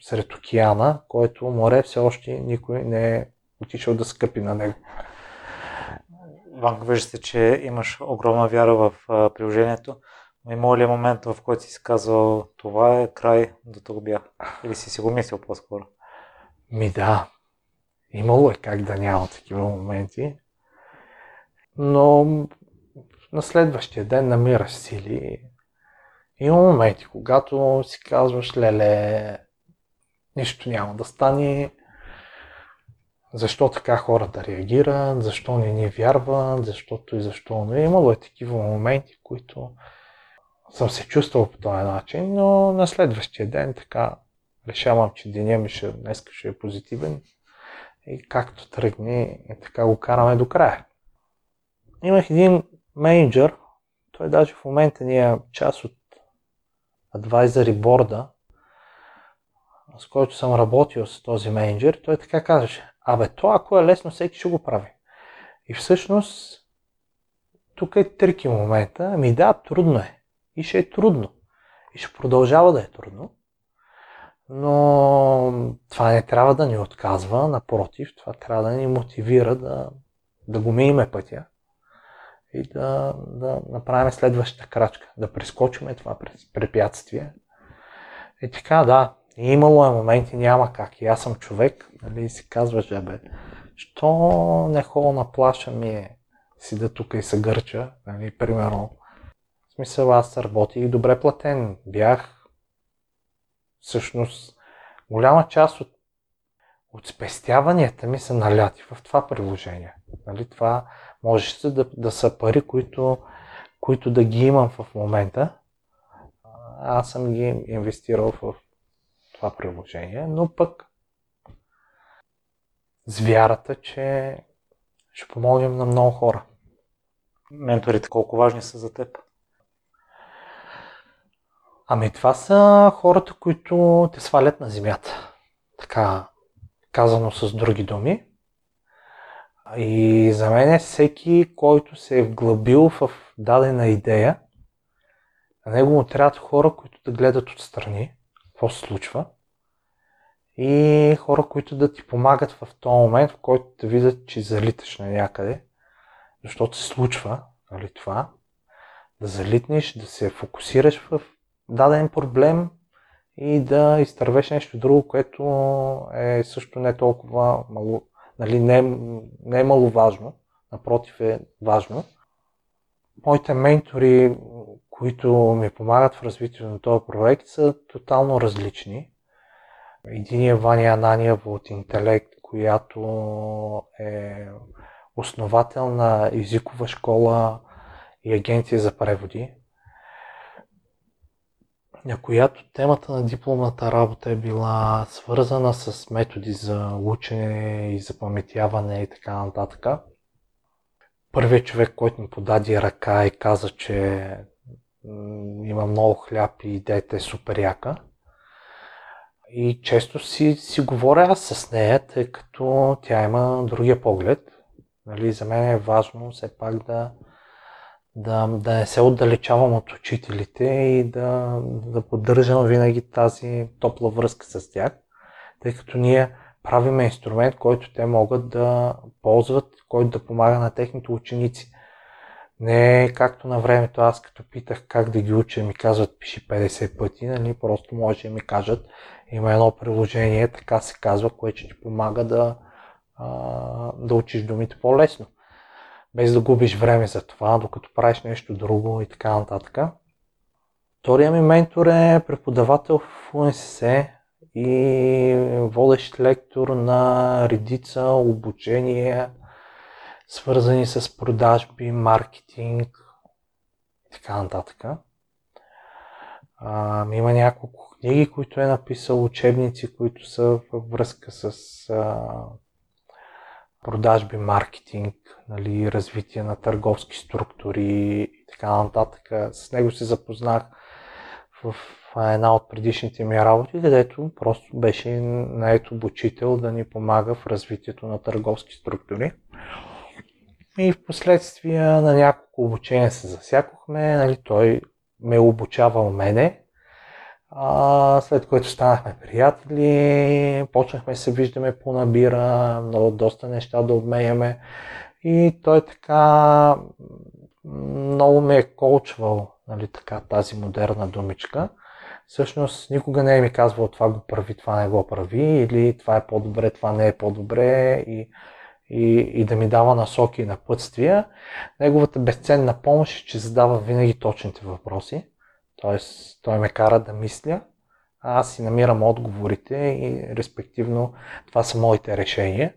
сред 0.00 0.34
океана, 0.34 1.00
което 1.08 1.46
море 1.46 1.82
все 1.82 1.98
още 1.98 2.40
никой 2.40 2.84
не 2.84 3.16
е 3.16 3.26
отишъл 3.62 3.94
да 3.94 4.04
скъпи 4.04 4.40
на 4.40 4.54
него. 4.54 4.74
Ванко, 6.52 6.84
вижда 6.84 7.08
се, 7.08 7.20
че 7.20 7.60
имаш 7.64 7.98
огромна 8.00 8.48
вяра 8.48 8.74
в 8.74 8.94
а, 9.08 9.30
приложението. 9.30 9.96
Но 10.46 10.76
ли 10.76 10.86
момент, 10.86 11.24
в 11.24 11.36
който 11.44 11.62
си 11.62 11.82
казал, 11.82 12.48
това 12.56 13.00
е 13.00 13.12
край, 13.14 13.52
до 13.64 13.80
тук 13.80 14.04
бях? 14.04 14.22
Или 14.64 14.74
си 14.74 14.90
си 14.90 15.00
го 15.00 15.10
мислил 15.10 15.38
по-скоро? 15.38 15.86
Ми 16.70 16.90
да. 16.90 17.30
Имало 18.12 18.50
е 18.50 18.54
как 18.54 18.82
да 18.82 18.94
няма 18.94 19.28
такива 19.28 19.60
моменти. 19.60 20.36
Но 21.78 22.24
на 23.32 23.42
следващия 23.42 24.04
ден 24.04 24.28
намираш 24.28 24.72
сили. 24.72 25.44
Има 26.38 26.56
моменти, 26.56 27.06
когато 27.06 27.82
си 27.84 28.00
казваш, 28.00 28.56
леле, 28.56 29.38
нищо 30.36 30.68
няма 30.68 30.94
да 30.94 31.04
стане, 31.04 31.70
защо 33.34 33.68
така 33.68 33.96
хората 33.96 34.44
реагират, 34.44 35.22
защо 35.22 35.58
не 35.58 35.72
ни 35.72 35.88
вярват, 35.88 36.64
защото 36.66 37.16
и 37.16 37.20
защо 37.20 37.64
не. 37.64 37.80
Имало 37.80 38.12
е 38.12 38.16
такива 38.16 38.56
моменти, 38.56 39.16
които 39.22 39.70
съм 40.70 40.90
се 40.90 41.08
чувствал 41.08 41.50
по 41.50 41.58
този 41.58 41.84
начин, 41.84 42.34
но 42.34 42.72
на 42.72 42.86
следващия 42.86 43.50
ден 43.50 43.74
така 43.74 44.16
решавам, 44.68 45.10
че 45.14 45.32
деня 45.32 45.58
ми 45.58 45.68
ще, 45.68 45.92
днес 45.92 46.24
ще 46.30 46.48
е 46.48 46.58
позитивен 46.58 47.22
и 48.06 48.28
както 48.28 48.70
тръгне, 48.70 49.40
така 49.62 49.86
го 49.86 50.00
караме 50.00 50.36
до 50.36 50.48
края. 50.48 50.86
Имах 52.02 52.30
един 52.30 52.62
менеджер, 52.96 53.54
той 54.12 54.28
даже 54.28 54.54
в 54.54 54.64
момента 54.64 55.04
ни 55.04 55.18
е 55.18 55.38
част 55.52 55.84
от 55.84 55.96
advisory 57.16 57.80
борда, 57.80 58.28
с 59.98 60.06
който 60.06 60.36
съм 60.36 60.54
работил 60.54 61.06
с 61.06 61.22
този 61.22 61.50
менеджер, 61.50 62.00
той 62.04 62.16
така 62.16 62.44
казваше, 62.44 62.90
Абе, 63.06 63.28
то 63.28 63.48
ако 63.48 63.78
е 63.78 63.84
лесно, 63.84 64.10
всеки 64.10 64.38
ще 64.38 64.48
го 64.48 64.58
прави. 64.58 64.92
И 65.66 65.74
всъщност, 65.74 66.60
тук 67.74 67.96
е 67.96 68.16
трики 68.16 68.48
момента. 68.48 69.10
Ами 69.14 69.34
да, 69.34 69.52
трудно 69.52 69.98
е. 69.98 70.20
И 70.56 70.62
ще 70.62 70.78
е 70.78 70.90
трудно. 70.90 71.32
И 71.94 71.98
ще 71.98 72.12
продължава 72.12 72.72
да 72.72 72.80
е 72.80 72.86
трудно. 72.86 73.30
Но 74.48 75.76
това 75.90 76.12
не 76.12 76.22
трябва 76.22 76.54
да 76.54 76.66
ни 76.66 76.78
отказва, 76.78 77.48
напротив, 77.48 78.08
това 78.16 78.32
трябва 78.32 78.62
да 78.62 78.70
ни 78.70 78.86
мотивира 78.86 79.56
да, 79.56 79.90
да 80.48 80.60
го 80.60 80.72
миниме 80.72 81.10
пътя 81.10 81.44
и 82.54 82.62
да, 82.62 83.14
да 83.26 83.60
направим 83.70 84.12
следващата 84.12 84.70
крачка, 84.70 85.12
да 85.16 85.32
прескочиме 85.32 85.94
това 85.94 86.18
препятствие. 86.52 87.32
И 88.42 88.50
така, 88.50 88.84
да, 88.84 89.14
И 89.36 89.52
имало 89.52 89.86
е 89.86 89.90
моменти, 89.90 90.36
няма 90.36 90.72
как. 90.72 91.02
И 91.02 91.06
аз 91.06 91.22
съм 91.22 91.34
човек, 91.34 91.90
нали, 92.02 92.24
и 92.24 92.28
си 92.28 92.48
казваш, 92.48 92.88
бе, 92.88 93.20
що 93.76 94.08
не 94.70 94.82
ходя 94.82 95.12
на 95.12 95.32
плаша 95.32 95.70
ми 95.70 95.88
е 95.88 96.16
си 96.58 96.78
да 96.78 96.94
тук 96.94 97.14
и 97.14 97.22
се 97.22 97.40
гърча, 97.40 97.92
нали, 98.06 98.38
примерно. 98.38 98.90
В 99.68 99.74
смисъл, 99.74 100.12
аз 100.12 100.38
работих 100.38 100.88
добре 100.88 101.20
платен. 101.20 101.76
Бях 101.86 102.46
всъщност 103.80 104.56
голяма 105.10 105.48
част 105.48 105.80
от, 105.80 105.90
от 106.92 107.06
спестяванията 107.06 108.06
ми 108.06 108.18
са 108.18 108.34
наляти 108.34 108.82
в 108.82 109.02
това 109.02 109.26
приложение. 109.26 109.94
Нали, 110.26 110.48
това 110.48 110.86
можеш 111.22 111.60
да, 111.60 111.86
да 111.96 112.10
са 112.10 112.38
пари, 112.38 112.60
които, 112.60 113.18
които 113.80 114.10
да 114.10 114.24
ги 114.24 114.46
имам 114.46 114.68
в 114.68 114.94
момента. 114.94 115.58
Аз 116.80 117.10
съм 117.10 117.32
ги 117.32 117.64
инвестирал 117.68 118.32
в 118.42 118.54
това 119.44 119.56
приложение, 119.56 120.26
но 120.26 120.54
пък 120.54 120.86
с 123.06 123.20
вярата, 123.20 123.74
че 123.74 124.38
ще 125.12 125.32
помогнем 125.32 125.76
на 125.76 125.84
много 125.84 126.10
хора. 126.10 126.44
Менторите 127.50 128.08
колко 128.08 128.36
важни 128.36 128.62
са 128.62 128.78
за 128.78 128.94
теб? 128.94 129.18
Ами 131.86 132.12
това 132.12 132.34
са 132.34 132.90
хората, 132.94 133.34
които 133.40 134.10
те 134.12 134.20
свалят 134.20 134.60
на 134.60 134.70
земята. 134.70 135.32
Така 135.78 136.28
казано 136.92 137.30
с 137.30 137.56
други 137.56 137.84
думи. 137.84 138.26
И 139.76 140.32
за 140.32 140.50
мен 140.50 140.74
е 140.74 140.78
всеки, 140.78 141.54
който 141.56 141.96
се 141.96 142.18
е 142.18 142.22
вглъбил 142.22 142.88
в 142.88 143.10
дадена 143.38 143.86
идея, 143.86 144.40
на 145.66 145.72
него 145.72 145.90
му 145.90 146.04
трябват 146.04 146.36
хора, 146.36 146.76
които 146.76 147.00
да 147.04 147.12
гледат 147.12 147.50
отстрани 147.50 148.14
какво 148.54 148.68
се 148.68 148.78
случва 148.78 149.26
и 150.56 151.16
хора, 151.20 151.42
които 151.48 151.76
да 151.76 151.92
ти 151.92 152.06
помагат 152.06 152.52
в 152.52 152.68
този 152.80 152.94
момент, 152.94 153.30
в 153.30 153.36
който 153.36 153.66
да 153.80 153.86
видят, 153.86 154.26
че 154.26 154.40
залиташ 154.40 154.98
на 154.98 155.06
някъде, 155.06 155.62
защото 156.44 156.76
се 156.76 156.88
случва 156.88 157.42
нали, 157.70 157.90
това, 157.94 158.28
да 159.20 159.26
залитнеш, 159.26 159.92
да 159.92 160.06
се 160.06 160.30
фокусираш 160.30 160.98
в 160.98 161.22
даден 161.68 162.08
проблем 162.08 162.70
и 163.36 163.60
да 163.60 164.00
изтървеш 164.00 164.50
нещо 164.50 164.78
друго, 164.78 165.08
което 165.08 165.42
е 166.14 166.44
също 166.44 166.78
не 166.78 166.96
толкова 166.96 167.64
мало, 167.70 168.02
нали, 168.38 168.60
не, 168.60 168.82
не 169.44 169.60
е 169.60 169.64
маловажно, 169.64 170.34
напротив 170.72 171.20
е 171.20 171.40
важно. 171.62 172.04
Моите 173.26 173.54
ментори, 173.54 174.38
които 174.90 175.32
ми 175.34 175.70
помагат 175.70 176.14
в 176.14 176.22
развитието 176.22 176.68
на 176.68 176.78
този 176.78 177.04
проект, 177.06 177.46
са 177.46 177.74
тотално 177.88 178.40
различни. 178.40 179.10
Един 180.06 180.48
е 180.48 180.54
Ваня 180.54 180.82
Ананиева 180.82 181.50
от 181.50 181.70
Интелект, 181.70 182.28
която 182.42 183.00
е 184.00 184.46
основател 185.16 185.88
на 185.88 186.30
езикова 186.32 186.88
школа 186.88 187.60
и 188.24 188.34
агенция 188.34 188.80
за 188.80 188.98
преводи, 188.98 189.54
на 192.04 192.22
която 192.22 192.70
темата 192.72 193.12
на 193.12 193.24
дипломната 193.24 193.92
работа 193.92 194.30
е 194.30 194.36
била 194.36 195.06
свързана 195.08 195.74
с 195.74 196.10
методи 196.10 196.52
за 196.52 196.98
учене 197.02 197.88
и 197.94 198.00
запаметяване 198.00 199.02
и 199.02 199.06
така 199.06 199.44
нататък. 199.44 199.86
Първият 201.32 201.66
човек, 201.66 201.92
който 201.96 202.20
ми 202.20 202.30
подаде 202.30 202.82
ръка 202.82 203.26
и 203.26 203.30
каза, 203.30 203.70
че 203.70 204.28
има 205.64 205.86
много 205.86 206.14
хляб 206.14 206.62
и 206.62 206.68
идеята 206.68 207.16
е 207.16 207.20
супер 207.20 207.58
яка. 207.58 207.96
И 209.50 209.80
често 209.82 210.18
си, 210.18 210.56
си 210.56 210.80
говоря 210.80 211.26
аз 211.30 211.40
с 211.40 211.72
нея, 211.72 212.06
тъй 212.06 212.30
като 212.30 212.96
тя 213.02 213.24
има 213.24 213.64
другия 213.66 214.00
поглед. 214.00 214.40
Нали, 215.06 215.32
за 215.32 215.44
мен 215.44 215.70
е 215.70 215.76
важно 215.76 216.30
все 216.30 216.58
пак 216.58 216.86
да, 216.86 217.10
да, 218.16 218.46
да 218.46 218.74
не 218.74 218.86
се 218.86 219.00
отдалечавам 219.00 219.74
от 219.74 219.92
учителите 219.92 220.64
и 220.64 221.04
да, 221.04 221.60
да 221.64 222.02
поддържам 222.02 222.66
винаги 222.66 223.10
тази 223.10 223.68
топла 223.80 224.10
връзка 224.10 224.46
с 224.46 224.70
тях, 224.70 224.92
тъй 225.60 225.74
като 225.74 225.98
ние 225.98 226.34
правим 226.62 227.00
инструмент, 227.00 227.56
който 227.56 227.92
те 227.92 228.06
могат 228.06 228.48
да 228.48 228.96
ползват, 229.22 229.72
който 229.88 230.18
да 230.18 230.24
помага 230.24 230.58
на 230.58 230.70
техните 230.70 231.12
ученици. 231.12 231.70
Не 232.60 233.12
както 233.14 233.48
на 233.48 233.60
времето 233.60 234.00
аз 234.00 234.22
като 234.22 234.42
питах 234.50 234.84
как 234.88 235.10
да 235.10 235.22
ги 235.22 235.32
уча, 235.32 235.62
ми 235.62 235.74
казват 235.74 236.18
пиши 236.20 236.48
50 236.48 236.98
пъти, 236.98 237.26
нали? 237.26 237.54
просто 237.54 237.94
може 237.94 238.28
да 238.28 238.34
ми 238.34 238.40
кажат 238.40 238.86
има 239.32 239.52
едно 239.52 239.70
приложение, 239.70 240.48
така 240.48 240.80
се 240.80 240.94
казва, 241.00 241.30
което 241.30 241.68
ти 241.68 241.80
помага 241.80 242.24
да, 242.24 242.56
да 243.98 244.14
учиш 244.14 244.42
думите 244.42 244.80
по-лесно 244.80 245.26
без 246.14 246.32
да 246.32 246.40
губиш 246.40 246.76
време 246.76 247.06
за 247.06 247.26
това, 247.26 247.58
докато 247.58 247.94
правиш 247.94 248.22
нещо 248.22 248.54
друго 248.54 249.00
и 249.00 249.06
така 249.06 249.38
нататък. 249.38 249.78
Втория 251.00 251.30
ми 251.30 251.40
ментор 251.40 251.86
е 251.86 252.22
преподавател 252.26 252.98
в 252.98 253.34
УНСС 253.34 254.06
и 254.54 255.58
водещ 255.72 256.20
лектор 256.20 256.68
на 256.68 257.48
редица 257.48 258.04
обучения, 258.04 259.30
свързани 260.28 260.86
с 260.86 261.16
продажби, 261.16 261.92
маркетинг 261.92 262.98
и 264.06 264.10
така 264.12 264.42
нататък. 264.42 264.84
А, 266.56 267.06
има 267.12 267.32
няколко 267.32 267.83
книги, 268.04 268.30
които 268.30 268.60
е 268.60 268.66
написал, 268.66 269.24
учебници, 269.24 269.96
които 269.96 270.26
са 270.26 270.60
във 270.72 270.90
връзка 270.90 271.30
с 271.30 271.50
а, 271.90 272.22
продажби, 273.84 274.36
маркетинг, 274.36 275.14
нали, 275.48 275.92
развитие 275.92 276.42
на 276.42 276.56
търговски 276.56 277.16
структури 277.16 277.84
и 277.84 278.44
така 278.52 278.82
нататък. 278.82 279.52
С 279.52 279.72
него 279.72 279.90
се 279.90 280.04
запознах 280.04 280.62
в 281.62 281.74
една 282.16 282.54
от 282.54 282.70
предишните 282.70 283.24
ми 283.24 283.36
работи, 283.36 283.72
където 283.72 284.30
просто 284.36 284.76
беше 284.76 285.10
наед 285.20 285.90
обучител 285.90 286.56
да 286.56 286.72
ни 286.72 286.84
помага 286.84 287.34
в 287.34 287.46
развитието 287.46 288.06
на 288.06 288.22
търговски 288.22 288.74
структури. 288.74 289.32
И 290.78 290.92
в 290.92 291.04
последствие 291.04 291.80
на 291.80 292.14
няколко 292.14 292.64
обучения 292.64 293.10
се 293.10 293.26
засякохме, 293.26 294.16
нали, 294.16 294.38
той 294.44 294.80
ме 295.20 295.38
обучавал 295.38 296.10
мене, 296.10 296.63
а, 297.56 298.20
след 298.20 298.46
което 298.46 298.68
станахме 298.68 299.16
приятели, 299.22 300.66
почнахме 300.72 301.12
да 301.12 301.18
се 301.18 301.32
виждаме 301.32 301.78
по 301.78 301.92
набира, 301.92 302.80
много 302.86 303.10
доста 303.10 303.48
неща 303.48 303.82
да 303.82 303.94
обменяме. 303.94 304.58
И 305.22 305.60
той 305.62 305.84
така 305.84 306.76
много 307.64 308.40
ме 308.40 308.56
е 308.56 308.62
колчвал, 308.62 309.50
нали, 309.68 309.86
така, 309.86 310.20
тази 310.20 310.56
модерна 310.56 311.06
думичка. 311.06 311.68
Всъщност 312.26 312.90
никога 312.90 313.22
не 313.22 313.38
е 313.38 313.40
ми 313.40 313.52
казвал 313.52 313.88
това 313.88 314.08
го 314.08 314.20
прави, 314.28 314.54
това 314.54 314.80
не 314.80 314.88
го 314.88 315.06
прави, 315.06 315.42
или 315.42 315.98
това 315.98 316.16
е 316.16 316.26
по-добре, 316.26 316.70
това 316.70 316.92
не 316.92 317.08
е 317.08 317.16
по-добре 317.16 318.04
и, 318.06 318.28
и, 318.90 319.18
и 319.34 319.44
да 319.44 319.56
ми 319.56 319.68
дава 319.68 319.94
насоки 319.94 320.42
и 320.42 320.46
напътствия. 320.46 321.24
Неговата 321.80 322.18
безценна 322.18 322.74
помощ 322.82 323.22
е, 323.22 323.26
че 323.26 323.38
задава 323.38 323.78
винаги 323.78 324.18
точните 324.18 324.66
въпроси. 324.66 325.26
Тоест, 325.84 326.38
той 326.42 326.58
ме 326.58 326.68
кара 326.68 327.00
да 327.00 327.12
мисля, 327.12 327.60
а 328.20 328.38
аз 328.38 328.52
си 328.52 328.62
намирам 328.62 329.02
отговорите 329.02 329.76
и 329.76 330.36
респективно 330.36 331.12
това 331.46 331.62
са 331.62 331.78
моите 331.78 332.16
решения. 332.16 332.74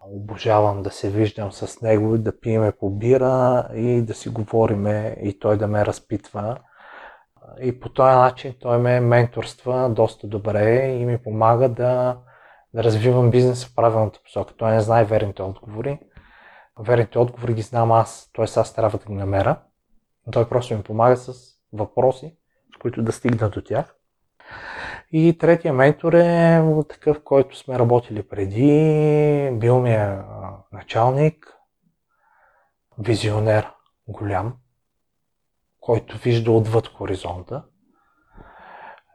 Обожавам 0.00 0.82
да 0.82 0.90
се 0.90 1.10
виждам 1.10 1.52
с 1.52 1.80
него, 1.80 2.18
да 2.18 2.40
пиеме 2.40 2.72
по 2.72 2.90
бира 2.90 3.68
и 3.74 4.02
да 4.02 4.14
си 4.14 4.28
говориме 4.28 5.16
и 5.22 5.38
той 5.38 5.58
да 5.58 5.66
ме 5.66 5.86
разпитва. 5.86 6.58
И 7.60 7.80
по 7.80 7.88
този 7.88 8.16
начин 8.16 8.54
той 8.60 8.78
ме 8.78 9.00
менторства 9.00 9.90
доста 9.90 10.26
добре 10.26 10.86
и 10.86 11.06
ми 11.06 11.18
помага 11.18 11.68
да, 11.68 12.18
да 12.74 12.84
развивам 12.84 13.30
бизнес 13.30 13.66
в 13.66 13.74
правилната 13.74 14.20
посока. 14.24 14.54
Той 14.56 14.72
не 14.72 14.80
знае 14.80 15.04
верните 15.04 15.42
отговори. 15.42 15.98
Верните 16.78 17.18
отговори 17.18 17.54
ги 17.54 17.62
знам 17.62 17.92
аз, 17.92 18.30
т.е. 18.36 18.44
аз 18.44 18.74
трябва 18.74 18.98
да 18.98 19.04
ги 19.04 19.14
намеря. 19.14 19.56
Той 20.32 20.48
просто 20.48 20.76
ми 20.76 20.82
помага 20.82 21.16
с 21.16 21.59
въпроси, 21.72 22.36
с 22.74 22.78
които 22.78 23.02
да 23.02 23.12
стигна 23.12 23.50
до 23.50 23.62
тях. 23.62 23.96
И 25.12 25.38
третия 25.38 25.74
ментор 25.74 26.12
е 26.12 26.62
такъв, 26.88 27.22
който 27.24 27.56
сме 27.58 27.78
работили 27.78 28.28
преди. 28.28 29.50
Бил 29.52 29.80
ми 29.80 29.92
е 29.94 30.18
началник, 30.72 31.56
визионер 32.98 33.70
голям, 34.08 34.56
който 35.80 36.18
вижда 36.18 36.52
отвъд 36.52 36.86
хоризонта. 36.86 37.64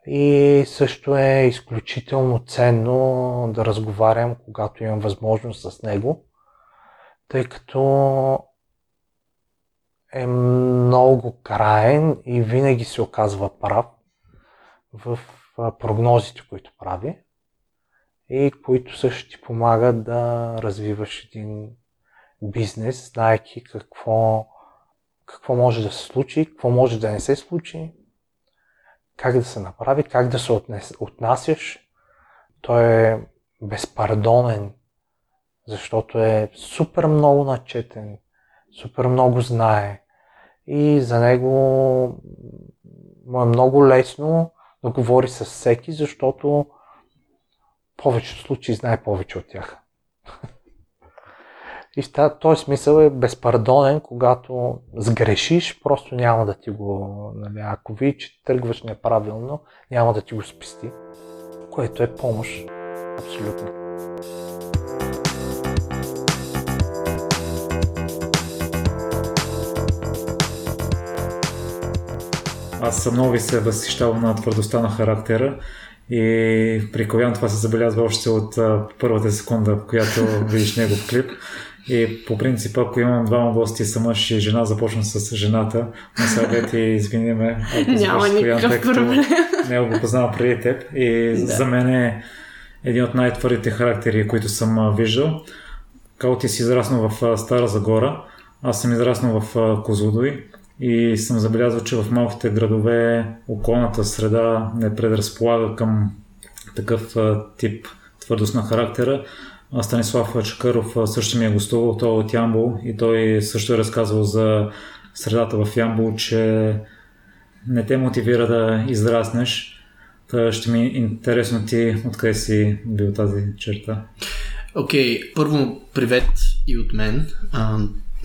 И 0.08 0.64
също 0.68 1.18
е 1.18 1.46
изключително 1.48 2.46
ценно 2.46 3.52
да 3.56 3.66
разговарям, 3.66 4.36
когато 4.46 4.84
имам 4.84 5.00
възможност 5.00 5.72
с 5.72 5.84
него, 5.84 6.26
тъй 7.28 7.44
като 7.44 8.40
е 10.16 10.28
много 10.28 11.42
краен 11.42 12.22
и 12.26 12.42
винаги 12.42 12.86
се 12.86 13.02
оказва 13.02 13.60
прав 13.60 13.86
в 14.94 15.20
прогнозите, 15.80 16.42
които 16.50 16.72
прави 16.80 17.20
и 18.30 18.52
които 18.66 18.98
също 18.98 19.30
ти 19.30 19.42
помагат 19.42 20.04
да 20.04 20.54
развиваш 20.60 21.26
един 21.26 21.70
бизнес, 22.42 23.12
знаеки 23.14 23.64
какво, 23.64 24.48
какво 25.26 25.56
може 25.56 25.84
да 25.84 25.92
се 25.92 26.04
случи, 26.04 26.46
какво 26.46 26.70
може 26.70 27.00
да 27.00 27.12
не 27.12 27.20
се 27.20 27.36
случи, 27.36 27.94
как 29.18 29.38
да 29.38 29.44
се 29.44 29.60
направи, 29.60 30.04
как 30.04 30.30
да 30.30 30.40
се 30.40 30.52
отнес, 30.52 30.94
отнасяш. 31.00 31.80
Той 32.62 32.84
е 32.84 33.20
безпардонен, 33.62 34.74
защото 35.68 36.20
е 36.20 36.52
супер 36.56 37.06
много 37.06 37.44
начетен, 37.44 38.18
супер 38.82 39.06
много 39.06 39.42
знае 39.42 40.05
и 40.68 41.02
за 41.02 41.20
него 41.20 41.50
му 43.28 43.42
е 43.42 43.46
много 43.46 43.88
лесно 43.88 44.52
да 44.84 44.90
говори 44.90 45.28
с 45.28 45.46
всеки, 45.46 45.92
защото 45.92 46.66
повечето 47.98 48.42
случаи 48.42 48.76
знае 48.76 49.04
повече 49.04 49.38
от 49.38 49.48
тях. 49.48 49.78
И 51.98 52.02
в 52.02 52.40
този 52.40 52.64
смисъл 52.64 53.00
е 53.00 53.10
безпардонен, 53.10 54.00
когато 54.00 54.80
сгрешиш, 54.96 55.82
просто 55.84 56.16
няма 56.16 56.46
да 56.46 56.54
ти 56.54 56.70
го... 56.70 57.32
Нали, 57.36 57.60
ако 57.64 57.94
види, 57.94 58.18
че 58.18 58.44
тръгваш 58.44 58.84
неправилно, 58.84 59.60
няма 59.92 60.14
да 60.14 60.22
ти 60.22 60.34
го 60.34 60.44
спести, 60.44 60.92
което 61.72 62.04
е 62.04 62.16
помощ. 62.16 62.70
Абсолютно. 63.20 63.68
Аз 72.82 73.04
съм 73.04 73.14
много 73.14 73.40
се 73.40 73.60
възхищавам 73.60 74.22
на 74.22 74.36
твърдостта 74.36 74.80
на 74.80 74.90
характера 74.90 75.60
и 76.10 76.82
при 76.94 77.08
Ковян 77.08 77.34
това 77.34 77.50
се 77.50 77.56
забелязва 77.56 78.04
още 78.04 78.30
от 78.30 78.56
първата 79.00 79.32
секунда, 79.32 79.76
в 79.76 79.88
която 79.88 80.28
видиш 80.48 80.76
негов 80.76 81.08
клип. 81.10 81.32
И 81.88 82.26
по 82.26 82.38
принцип, 82.38 82.78
ако 82.78 83.00
имам 83.00 83.26
двама 83.26 83.54
гости 83.54 83.86
са 83.86 84.00
мъж 84.00 84.32
и 84.32 84.40
жена, 84.40 84.66
започвам 84.66 85.04
с 85.04 85.36
жената. 85.36 85.88
Но 86.20 86.26
сега 86.26 86.68
ти 86.68 86.80
извини 86.80 87.34
ме, 87.34 87.66
ако 87.82 87.92
Няма 87.92 88.30
никакъв 88.30 88.82
проблем. 88.82 89.24
Не 89.70 89.80
го 89.80 90.00
познавам 90.02 90.32
преди 90.38 90.62
теб. 90.62 90.84
И 90.96 91.30
да. 91.30 91.46
за 91.46 91.66
мен 91.66 91.88
е 91.90 92.24
един 92.84 93.04
от 93.04 93.16
най-твърдите 93.16 93.72
характери, 93.72 94.28
които 94.28 94.50
съм 94.50 94.96
виждал. 94.98 95.42
Као 96.18 96.38
ти 96.38 96.50
си 96.50 96.62
израснал 96.62 97.10
в 97.10 97.38
Стара 97.38 97.68
Загора, 97.68 98.24
аз 98.64 98.82
съм 98.82 98.94
израснал 98.94 99.42
в 99.42 99.82
Козлодой 99.86 100.44
и 100.80 101.18
съм 101.18 101.40
забелязал, 101.40 101.84
че 101.84 101.96
в 101.96 102.12
малките 102.12 102.50
градове 102.50 103.28
околната 103.48 104.04
среда 104.04 104.72
не 104.76 104.96
предразполага 104.96 105.76
към 105.76 106.12
такъв 106.76 107.16
тип 107.58 107.88
твърдост 108.20 108.56
на 108.56 108.64
характера. 108.64 109.24
Станислав 109.82 110.44
Чакаров 110.44 110.98
също 111.06 111.38
ми 111.38 111.46
е 111.46 111.52
гостувал, 111.52 111.98
той 111.98 112.10
е 112.10 112.12
от 112.12 112.34
Ямбол 112.34 112.78
и 112.84 112.98
той 112.98 113.42
също 113.42 113.74
е 113.74 113.78
разказвал 113.78 114.24
за 114.24 114.70
средата 115.14 115.66
в 115.66 115.78
Ямбол, 115.78 116.16
че 116.16 116.74
не 117.68 117.86
те 117.86 117.98
мотивира 117.98 118.48
да 118.48 118.86
израснеш. 118.92 119.72
Та 120.30 120.52
ще 120.52 120.72
ми 120.72 120.80
е 120.80 120.88
интересно 120.88 121.66
ти 121.66 121.96
откъде 122.08 122.34
си 122.34 122.80
бил 122.86 123.14
тази 123.14 123.44
черта. 123.58 124.04
Окей, 124.76 125.20
okay, 125.20 125.34
първо 125.36 125.82
привет 125.94 126.30
и 126.68 126.78
от 126.78 126.94
мен, 126.94 127.28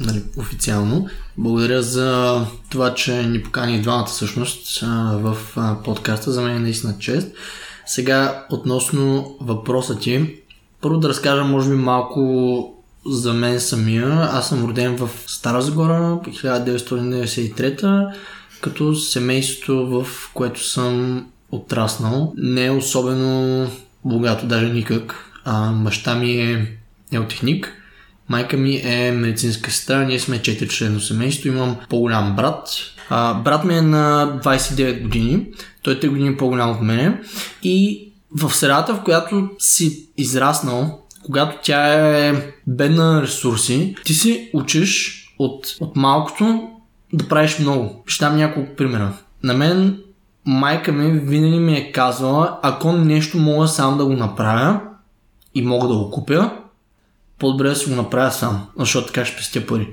нали, 0.01 0.23
официално. 0.37 1.09
Благодаря 1.39 1.83
за 1.83 2.41
това, 2.71 2.95
че 2.95 3.23
ни 3.23 3.43
покани 3.43 3.83
двамата 3.83 4.07
всъщност 4.07 4.81
в 5.13 5.37
подкаста. 5.85 6.33
За 6.33 6.43
мен 6.43 6.57
е 6.57 6.61
наистина 6.61 6.99
чест. 6.99 7.29
Сега, 7.87 8.47
относно 8.51 9.37
въпроса 9.41 9.99
ти, 9.99 10.37
първо 10.81 10.99
да 10.99 11.09
разкажа, 11.09 11.45
може 11.45 11.71
би, 11.71 11.77
малко 11.77 12.75
за 13.07 13.33
мен 13.33 13.61
самия. 13.61 14.09
Аз 14.33 14.49
съм 14.49 14.65
роден 14.65 14.97
в 14.97 15.11
Стара 15.27 15.63
Загора, 15.63 16.21
1993 16.25 18.15
като 18.61 18.95
семейството, 18.95 19.87
в 19.87 20.31
което 20.35 20.69
съм 20.69 21.27
отраснал, 21.51 22.33
не 22.37 22.67
е 22.67 22.71
особено 22.71 23.67
богато, 24.05 24.47
даже 24.47 24.69
никак. 24.69 25.15
А, 25.45 25.73
баща 25.73 26.15
ми 26.15 26.31
е 26.33 26.77
неотехник, 27.13 27.80
майка 28.31 28.57
ми 28.57 28.81
е 28.85 29.13
медицинска 29.13 29.71
сестра, 29.71 30.05
ние 30.05 30.21
сме 30.21 30.39
4 30.39 30.69
члено 30.69 31.01
семейство, 31.01 31.49
имам 31.49 31.77
по-голям 31.89 32.37
брат. 32.37 32.69
А, 33.09 33.35
брат 33.35 33.65
ми 33.65 33.77
е 33.77 33.83
на 33.83 34.39
29 34.45 35.03
години, 35.03 35.47
той 35.83 35.95
е 35.95 36.01
3 36.01 36.09
години 36.09 36.37
по-голям 36.37 36.71
от 36.71 36.81
мене 36.81 37.21
и 37.63 38.07
в 38.37 38.55
средата, 38.55 38.95
в 38.95 39.03
която 39.05 39.51
си 39.59 40.09
израснал, 40.17 41.01
когато 41.27 41.59
тя 41.63 41.95
е 42.29 42.53
бедна 42.67 43.13
на 43.13 43.23
ресурси, 43.23 43.95
ти 44.05 44.15
си 44.15 44.51
учиш 44.55 45.25
от, 45.39 45.77
от 45.81 45.97
малкото 45.97 46.69
да 47.13 47.29
правиш 47.29 47.59
много. 47.59 48.03
Ще 48.07 48.25
дам 48.25 48.37
няколко 48.37 48.77
примера. 48.77 49.13
На 49.43 49.55
мен 49.55 49.99
майка 50.45 50.93
ми 50.93 51.19
винаги 51.19 51.59
ми 51.59 51.75
е 51.75 51.93
казвала, 51.93 52.59
ако 52.63 52.93
нещо 52.93 53.39
мога 53.39 53.69
сам 53.69 53.99
да 53.99 54.05
го 54.05 54.13
направя 54.13 54.81
и 55.55 55.63
мога 55.63 55.89
да 55.89 55.95
го 55.95 56.11
купя, 56.11 56.51
по-добре 57.41 57.69
да 57.69 57.77
си 57.77 57.91
го 57.91 57.97
направя 57.97 58.31
сам, 58.31 58.67
защото 58.79 59.07
така 59.07 59.25
ще 59.25 59.37
пестя 59.37 59.67
пари. 59.67 59.89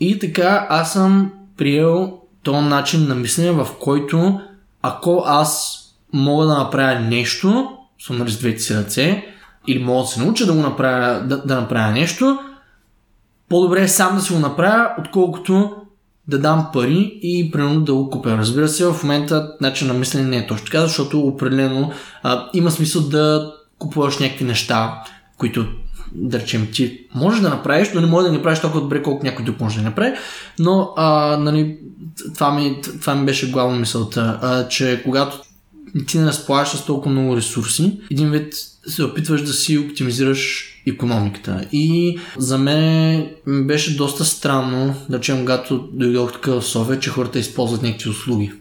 И 0.00 0.18
така 0.18 0.66
аз 0.70 0.92
съм 0.92 1.32
приел 1.56 2.18
този 2.42 2.66
начин 2.66 3.08
на 3.08 3.14
мислене, 3.14 3.50
в 3.50 3.68
който 3.80 4.40
ако 4.82 5.22
аз 5.26 5.78
мога 6.12 6.46
да 6.46 6.58
направя 6.58 7.00
нещо, 7.00 7.68
съм 8.00 8.18
нали 8.18 8.30
с 8.30 8.38
двете 8.38 8.58
си 8.58 8.74
ръце, 8.74 9.24
или 9.66 9.84
мога 9.84 10.02
да 10.02 10.06
се 10.08 10.20
науча 10.20 10.46
да 10.46 10.52
го 10.52 10.60
направя, 10.60 11.20
да, 11.20 11.36
да 11.36 11.60
направя 11.60 11.92
нещо, 11.92 12.38
по-добре 13.48 13.82
е 13.82 13.88
сам 13.88 14.16
да 14.16 14.22
си 14.22 14.32
го 14.32 14.38
направя, 14.38 14.90
отколкото 14.98 15.76
да 16.28 16.38
дам 16.38 16.70
пари 16.72 17.18
и 17.22 17.50
примерно 17.50 17.80
да 17.80 17.94
го 17.94 18.10
купя. 18.10 18.30
Разбира 18.30 18.68
се, 18.68 18.86
в 18.86 19.02
момента 19.02 19.52
начин 19.60 19.88
на 19.88 19.94
мислене 19.94 20.28
не 20.28 20.36
е 20.36 20.46
точно 20.46 20.64
така, 20.64 20.80
защото 20.80 21.20
определено 21.20 21.92
а, 22.22 22.50
има 22.54 22.70
смисъл 22.70 23.02
да 23.02 23.54
купуваш 23.78 24.18
някакви 24.18 24.44
неща, 24.44 25.02
които 25.38 25.66
да 26.12 26.40
речем 26.40 26.68
ти 26.72 27.00
можеш 27.14 27.40
да 27.40 27.48
направиш, 27.48 27.90
но 27.94 28.00
не 28.00 28.06
можеш 28.06 28.30
да 28.30 28.36
не 28.36 28.42
правиш 28.42 28.60
толкова 28.60 28.80
добре, 28.80 29.02
колко 29.02 29.26
някой 29.26 29.44
друг 29.44 29.60
може 29.60 29.76
да 29.76 29.82
направи. 29.82 30.16
Но 30.58 30.92
а, 30.96 31.36
нали, 31.36 31.78
това, 32.34 32.54
ми, 32.54 32.80
това 33.00 33.14
ми 33.14 33.26
беше 33.26 33.50
главна 33.50 33.78
мисълта, 33.78 34.38
а, 34.42 34.68
че 34.68 35.00
когато 35.04 35.38
ти 36.06 36.18
не 36.18 36.26
разполагаш 36.26 36.68
с 36.68 36.84
толкова 36.84 37.12
много 37.12 37.36
ресурси, 37.36 38.00
един 38.10 38.30
вид 38.30 38.54
се 38.86 39.04
опитваш 39.04 39.42
да 39.42 39.52
си 39.52 39.78
оптимизираш 39.78 40.72
економиката. 40.86 41.64
И 41.72 42.18
за 42.38 42.58
мен 42.58 43.30
беше 43.46 43.96
доста 43.96 44.24
странно, 44.24 44.94
да 45.08 45.18
речем, 45.18 45.38
когато 45.38 45.88
дойдох 45.92 46.32
тук 46.32 46.46
в 46.46 46.62
София, 46.62 47.00
че 47.00 47.10
хората 47.10 47.38
използват 47.38 47.82
някакви 47.82 48.10
услуги. 48.10 48.52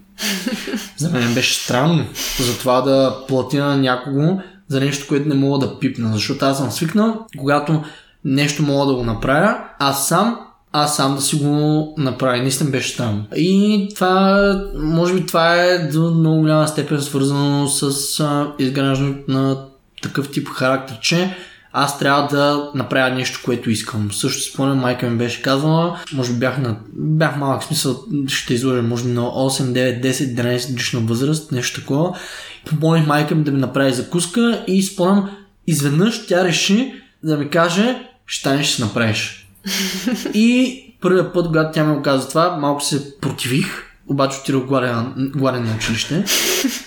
за 0.98 1.10
мен 1.10 1.34
беше 1.34 1.54
странно 1.54 2.06
за 2.40 2.58
това 2.58 2.82
да 2.82 3.26
платя 3.28 3.66
на 3.66 3.78
някого 3.78 4.42
за 4.68 4.80
нещо, 4.80 5.06
което 5.08 5.30
не 5.30 5.36
мога 5.36 5.68
да 5.68 5.80
пипна, 5.80 6.14
защото 6.14 6.46
аз 6.46 6.58
съм 6.58 6.72
свикнал, 6.72 7.26
когато 7.38 7.84
нещо 8.26 8.64
мога 8.64 8.86
да 8.86 8.98
го 8.98 9.04
направя, 9.04 9.58
аз 9.80 10.08
сам 10.08 10.40
аз 10.72 10.96
сам 10.96 11.16
да 11.16 11.22
си 11.22 11.36
го 11.36 11.94
направя. 11.98 12.38
Наистина 12.38 12.70
беше 12.70 12.94
странно. 12.94 13.26
И 13.36 13.90
това, 13.96 14.64
може 14.76 15.14
би 15.14 15.26
това 15.26 15.56
е 15.56 15.88
до 15.88 16.12
много 16.12 16.40
голяма 16.40 16.68
степен 16.68 17.02
свързано 17.02 17.68
с 17.68 18.50
изграждането 18.60 19.32
на 19.32 19.58
такъв 20.02 20.32
тип 20.32 20.50
характер, 20.50 21.00
че 21.02 21.38
аз 21.80 22.00
трябва 22.00 22.28
да 22.28 22.72
направя 22.76 23.16
нещо, 23.16 23.42
което 23.46 23.70
искам. 23.70 24.12
Също 24.12 24.52
спомням, 24.52 24.78
майка 24.78 25.10
ми 25.10 25.18
беше 25.18 25.42
казала, 25.42 26.00
може 26.14 26.34
би 26.34 26.40
бях, 26.40 26.58
на, 26.58 26.78
бях 26.94 27.38
малък 27.38 27.64
смисъл, 27.64 28.04
ще 28.28 28.54
изложа, 28.54 28.82
може 28.82 29.04
би 29.04 29.12
на 29.12 29.22
8, 29.22 29.64
9, 29.64 30.04
10, 30.04 30.12
11 30.12 30.70
годишна 30.70 31.00
възраст, 31.00 31.52
нещо 31.52 31.82
такова. 31.82 32.18
Помолих 32.66 33.08
майка 33.08 33.36
ми 33.36 33.44
да 33.44 33.52
ми 33.52 33.60
направи 33.60 33.94
закуска 33.94 34.64
и 34.68 34.84
спомням, 34.84 35.30
изведнъж 35.68 36.28
тя 36.28 36.44
реши 36.44 36.94
да 37.24 37.38
ми 37.38 37.50
каже, 37.50 38.08
ще 38.26 38.64
ще 38.64 38.84
направиш. 38.84 39.48
и 40.34 40.84
първият 41.02 41.34
път, 41.34 41.46
когато 41.46 41.72
тя 41.74 41.84
ми 41.84 42.04
каза 42.04 42.30
това, 42.30 42.58
малко 42.58 42.84
се 42.84 43.20
противих, 43.20 43.87
обаче 44.10 44.40
отидох 44.42 44.66
гладен, 44.66 45.34
на 45.36 45.76
училище. 45.78 46.24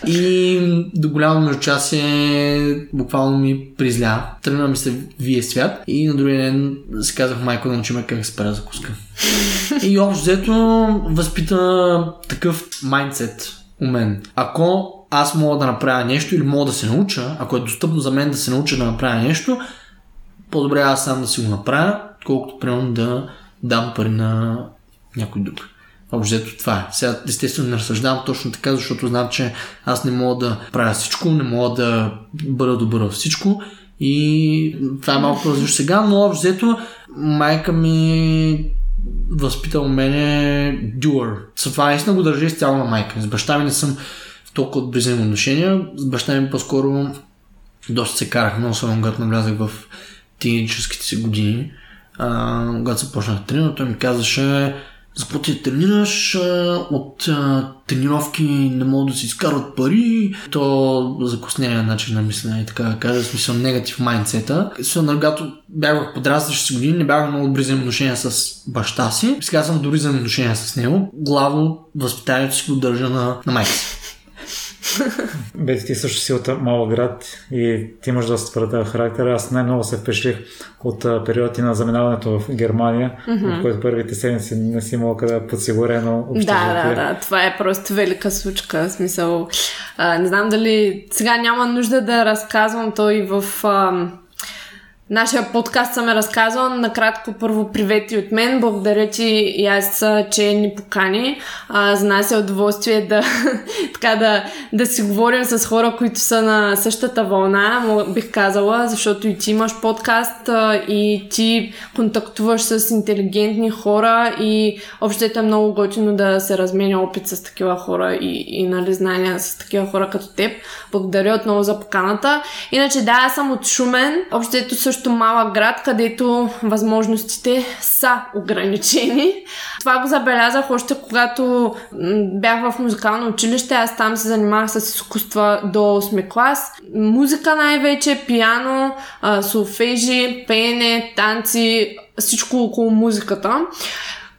И 0.06 0.60
до 0.94 1.10
голямо 1.10 1.40
междучасие 1.40 2.86
буквално 2.92 3.38
ми 3.38 3.66
призля. 3.78 4.22
Тръгна 4.42 4.68
ми 4.68 4.76
се 4.76 4.94
вие 5.20 5.42
свят 5.42 5.84
и 5.86 6.08
на 6.08 6.14
другия 6.14 6.42
ден 6.42 6.76
си 7.00 7.14
казах 7.14 7.42
майко 7.42 7.68
да 7.68 7.74
научим 7.74 8.04
как 8.08 8.26
се 8.26 8.52
закуска. 8.52 8.92
И 9.82 9.98
общо 9.98 10.22
взето 10.22 10.52
възпита 11.08 12.12
такъв 12.28 12.82
майндсет 12.82 13.56
у 13.80 13.86
мен. 13.86 14.22
Ако 14.36 14.94
аз 15.10 15.34
мога 15.34 15.58
да 15.58 15.66
направя 15.66 16.04
нещо 16.04 16.34
или 16.34 16.42
мога 16.42 16.64
да 16.64 16.72
се 16.72 16.86
науча, 16.86 17.36
ако 17.40 17.56
е 17.56 17.60
достъпно 17.60 18.00
за 18.00 18.10
мен 18.10 18.30
да 18.30 18.36
се 18.36 18.50
науча 18.50 18.76
да 18.76 18.84
направя 18.84 19.22
нещо, 19.22 19.58
по-добре 20.50 20.80
аз 20.80 21.04
сам 21.04 21.20
да 21.20 21.26
си 21.26 21.40
го 21.40 21.50
направя, 21.50 22.00
колкото 22.26 22.58
примерно 22.58 22.92
да 22.92 23.28
дам 23.62 23.92
пари 23.96 24.08
на 24.08 24.58
някой 25.16 25.42
друг. 25.42 25.69
Общо 26.12 26.58
това 26.58 26.78
е. 26.78 26.92
Сега 26.92 27.20
естествено 27.28 27.68
не 27.68 27.76
разсъждавам 27.76 28.22
точно 28.26 28.52
така, 28.52 28.76
защото 28.76 29.06
знам, 29.06 29.28
че 29.28 29.54
аз 29.84 30.04
не 30.04 30.10
мога 30.10 30.46
да 30.46 30.60
правя 30.72 30.94
всичко, 30.94 31.30
не 31.30 31.42
мога 31.42 31.82
да 31.82 32.12
бъда 32.34 32.76
добър 32.76 33.00
във 33.00 33.12
всичко. 33.12 33.62
И 34.00 34.76
това 35.02 35.14
е 35.14 35.18
малко 35.18 35.48
различно 35.48 35.74
сега, 35.76 36.00
но 36.00 36.16
общо 36.16 36.78
майка 37.16 37.72
ми 37.72 38.70
възпитал 39.30 39.88
мене 39.88 40.92
doer. 40.98 41.36
С 41.56 41.70
това 41.70 41.86
наистина 41.86 42.16
го 42.16 42.22
държа 42.22 42.46
изцяло 42.46 42.76
на 42.76 42.84
майка. 42.84 43.20
С 43.20 43.26
баща 43.26 43.58
ми 43.58 43.64
не 43.64 43.70
съм 43.70 43.96
в 44.44 44.52
толкова 44.52 44.84
добри 44.84 44.98
взаимоотношения. 44.98 45.86
С 45.96 46.04
баща 46.04 46.40
ми 46.40 46.50
по-скоро 46.50 47.14
доста 47.88 48.18
се 48.18 48.30
карахме, 48.30 48.68
особено 48.68 49.00
когато 49.02 49.20
навлязах 49.20 49.54
в 49.58 49.70
тиническите 50.38 51.04
си 51.04 51.16
години. 51.16 51.72
А, 52.18 52.66
когато 52.78 53.06
започнах 53.06 53.38
да 53.38 53.44
тренирам, 53.44 53.74
той 53.74 53.86
ми 53.86 53.98
казваше 53.98 54.74
започти 55.20 55.54
да 55.54 55.62
тренираш, 55.62 56.38
от 56.90 57.28
а, 57.28 57.68
тренировки 57.86 58.42
не 58.72 58.84
могат 58.84 59.14
да 59.14 59.18
си 59.18 59.26
изкарват 59.26 59.76
пари, 59.76 60.34
то 60.50 61.16
закоснения 61.20 61.82
начин 61.82 62.14
на 62.14 62.22
мислене 62.22 62.66
така 62.66 62.82
да 62.82 62.96
кажа, 62.96 63.22
смисъл 63.22 63.54
негатив 63.54 63.98
майндсета. 63.98 64.70
Сега, 64.82 65.06
когато 65.06 65.52
бях 65.68 65.94
в 65.94 66.14
подрастващи 66.14 66.66
си 66.66 66.74
години, 66.74 66.98
не 66.98 67.04
бях 67.04 67.30
много 67.30 67.46
добри 67.46 67.60
взаимоотношения 67.60 68.16
с 68.16 68.54
баща 68.66 69.10
си, 69.10 69.36
сега 69.40 69.62
съм 69.62 69.82
добри 69.82 69.98
взаимоотношения 69.98 70.56
с 70.56 70.76
него. 70.76 71.10
Главно 71.14 71.78
възпитанието 71.96 72.56
си 72.56 72.70
го 72.70 72.76
държа 72.76 73.08
на, 73.08 73.36
на 73.46 73.52
майка 73.52 73.70
си. 73.70 73.99
Бе, 75.54 75.78
ти 75.78 75.94
също 75.94 76.20
си 76.20 76.32
от 76.32 76.48
малък 76.60 76.90
град 76.90 77.24
и 77.52 77.86
ти 78.02 78.10
имаш 78.10 78.26
доста 78.26 78.50
твърда 78.50 78.84
характер. 78.84 79.26
Аз 79.26 79.50
най-много 79.50 79.84
се 79.84 79.96
впечатлих 79.96 80.36
от 80.84 81.24
периоди 81.26 81.62
на 81.62 81.74
заминаването 81.74 82.38
в 82.38 82.54
Германия, 82.54 83.12
mm-hmm. 83.28 83.58
в 83.58 83.62
който 83.62 83.80
първите 83.80 84.14
седмици 84.14 84.54
не 84.54 84.80
си 84.80 84.94
имал 84.94 85.16
къде 85.16 85.46
подсигурено 85.46 86.18
общежитие. 86.18 86.54
Да, 86.54 86.88
да, 86.88 86.94
да. 86.94 87.18
Това 87.20 87.44
е 87.44 87.56
просто 87.58 87.94
велика 87.94 88.30
случка. 88.30 88.88
В 88.88 88.92
смисъл, 88.92 89.48
а, 89.96 90.18
не 90.18 90.28
знам 90.28 90.48
дали 90.48 91.06
сега 91.10 91.36
няма 91.36 91.66
нужда 91.66 92.00
да 92.00 92.24
разказвам 92.24 92.92
той 92.92 93.22
в... 93.22 93.44
А, 93.64 94.08
нашия 95.10 95.52
подкаст 95.52 95.94
съм 95.94 96.08
е 96.08 96.14
разказала. 96.14 96.70
Накратко 96.70 97.32
първо 97.32 97.72
привет 97.72 98.12
и 98.12 98.18
от 98.18 98.32
мен. 98.32 98.60
Благодаря 98.60 99.10
ти 99.10 99.54
и 99.56 99.66
аз, 99.66 100.04
че 100.30 100.42
ни 100.42 100.74
покани. 100.76 101.40
А, 101.68 101.96
за 101.96 102.06
нас 102.06 102.32
е 102.32 102.36
удоволствие 102.36 103.06
да, 103.06 103.22
така 103.94 104.16
да, 104.16 104.44
да 104.72 104.86
си 104.86 105.02
говорим 105.02 105.44
с 105.44 105.66
хора, 105.66 105.94
които 105.98 106.20
са 106.20 106.42
на 106.42 106.76
същата 106.76 107.24
вълна, 107.24 108.04
бих 108.08 108.30
казала, 108.30 108.88
защото 108.88 109.28
и 109.28 109.38
ти 109.38 109.50
имаш 109.50 109.80
подкаст 109.80 110.48
а, 110.48 110.74
и 110.74 111.28
ти 111.30 111.72
контактуваш 111.96 112.62
с 112.62 112.90
интелигентни 112.90 113.70
хора 113.70 114.36
и 114.40 114.80
общо 115.00 115.24
е 115.34 115.42
много 115.42 115.74
готино 115.74 116.16
да 116.16 116.40
се 116.40 116.58
разменя 116.58 117.02
опит 117.02 117.28
с 117.28 117.42
такива 117.42 117.76
хора 117.76 118.14
и, 118.14 118.44
и 118.48 118.68
нали, 118.68 118.94
знания 118.94 119.40
с 119.40 119.58
такива 119.58 119.86
хора 119.86 120.10
като 120.10 120.28
теб. 120.28 120.52
Благодаря 120.92 121.34
отново 121.34 121.62
за 121.62 121.80
поканата. 121.80 122.42
Иначе 122.72 123.04
да, 123.04 123.12
аз 123.12 123.34
съм 123.34 123.50
от 123.50 123.66
Шумен. 123.66 124.14
Общо 124.32 124.74
също 124.74 124.99
също 125.00 125.10
малък 125.10 125.54
град, 125.54 125.82
където 125.84 126.50
възможностите 126.62 127.64
са 127.80 128.20
ограничени. 128.34 129.34
Това 129.80 129.98
го 129.98 130.08
забелязах 130.08 130.70
още 130.70 130.94
когато 131.02 131.74
бях 132.32 132.70
в 132.70 132.78
музикално 132.78 133.28
училище. 133.28 133.74
Аз 133.74 133.96
там 133.96 134.16
се 134.16 134.28
занимавах 134.28 134.70
с 134.70 134.94
изкуства 134.94 135.60
до 135.64 135.78
8 135.78 136.28
клас. 136.28 136.72
Музика 136.94 137.56
най-вече, 137.56 138.24
пиано, 138.26 138.94
солфежи, 139.42 140.44
пеене, 140.48 141.12
танци, 141.16 141.96
всичко 142.18 142.56
около 142.56 142.90
музиката 142.90 143.60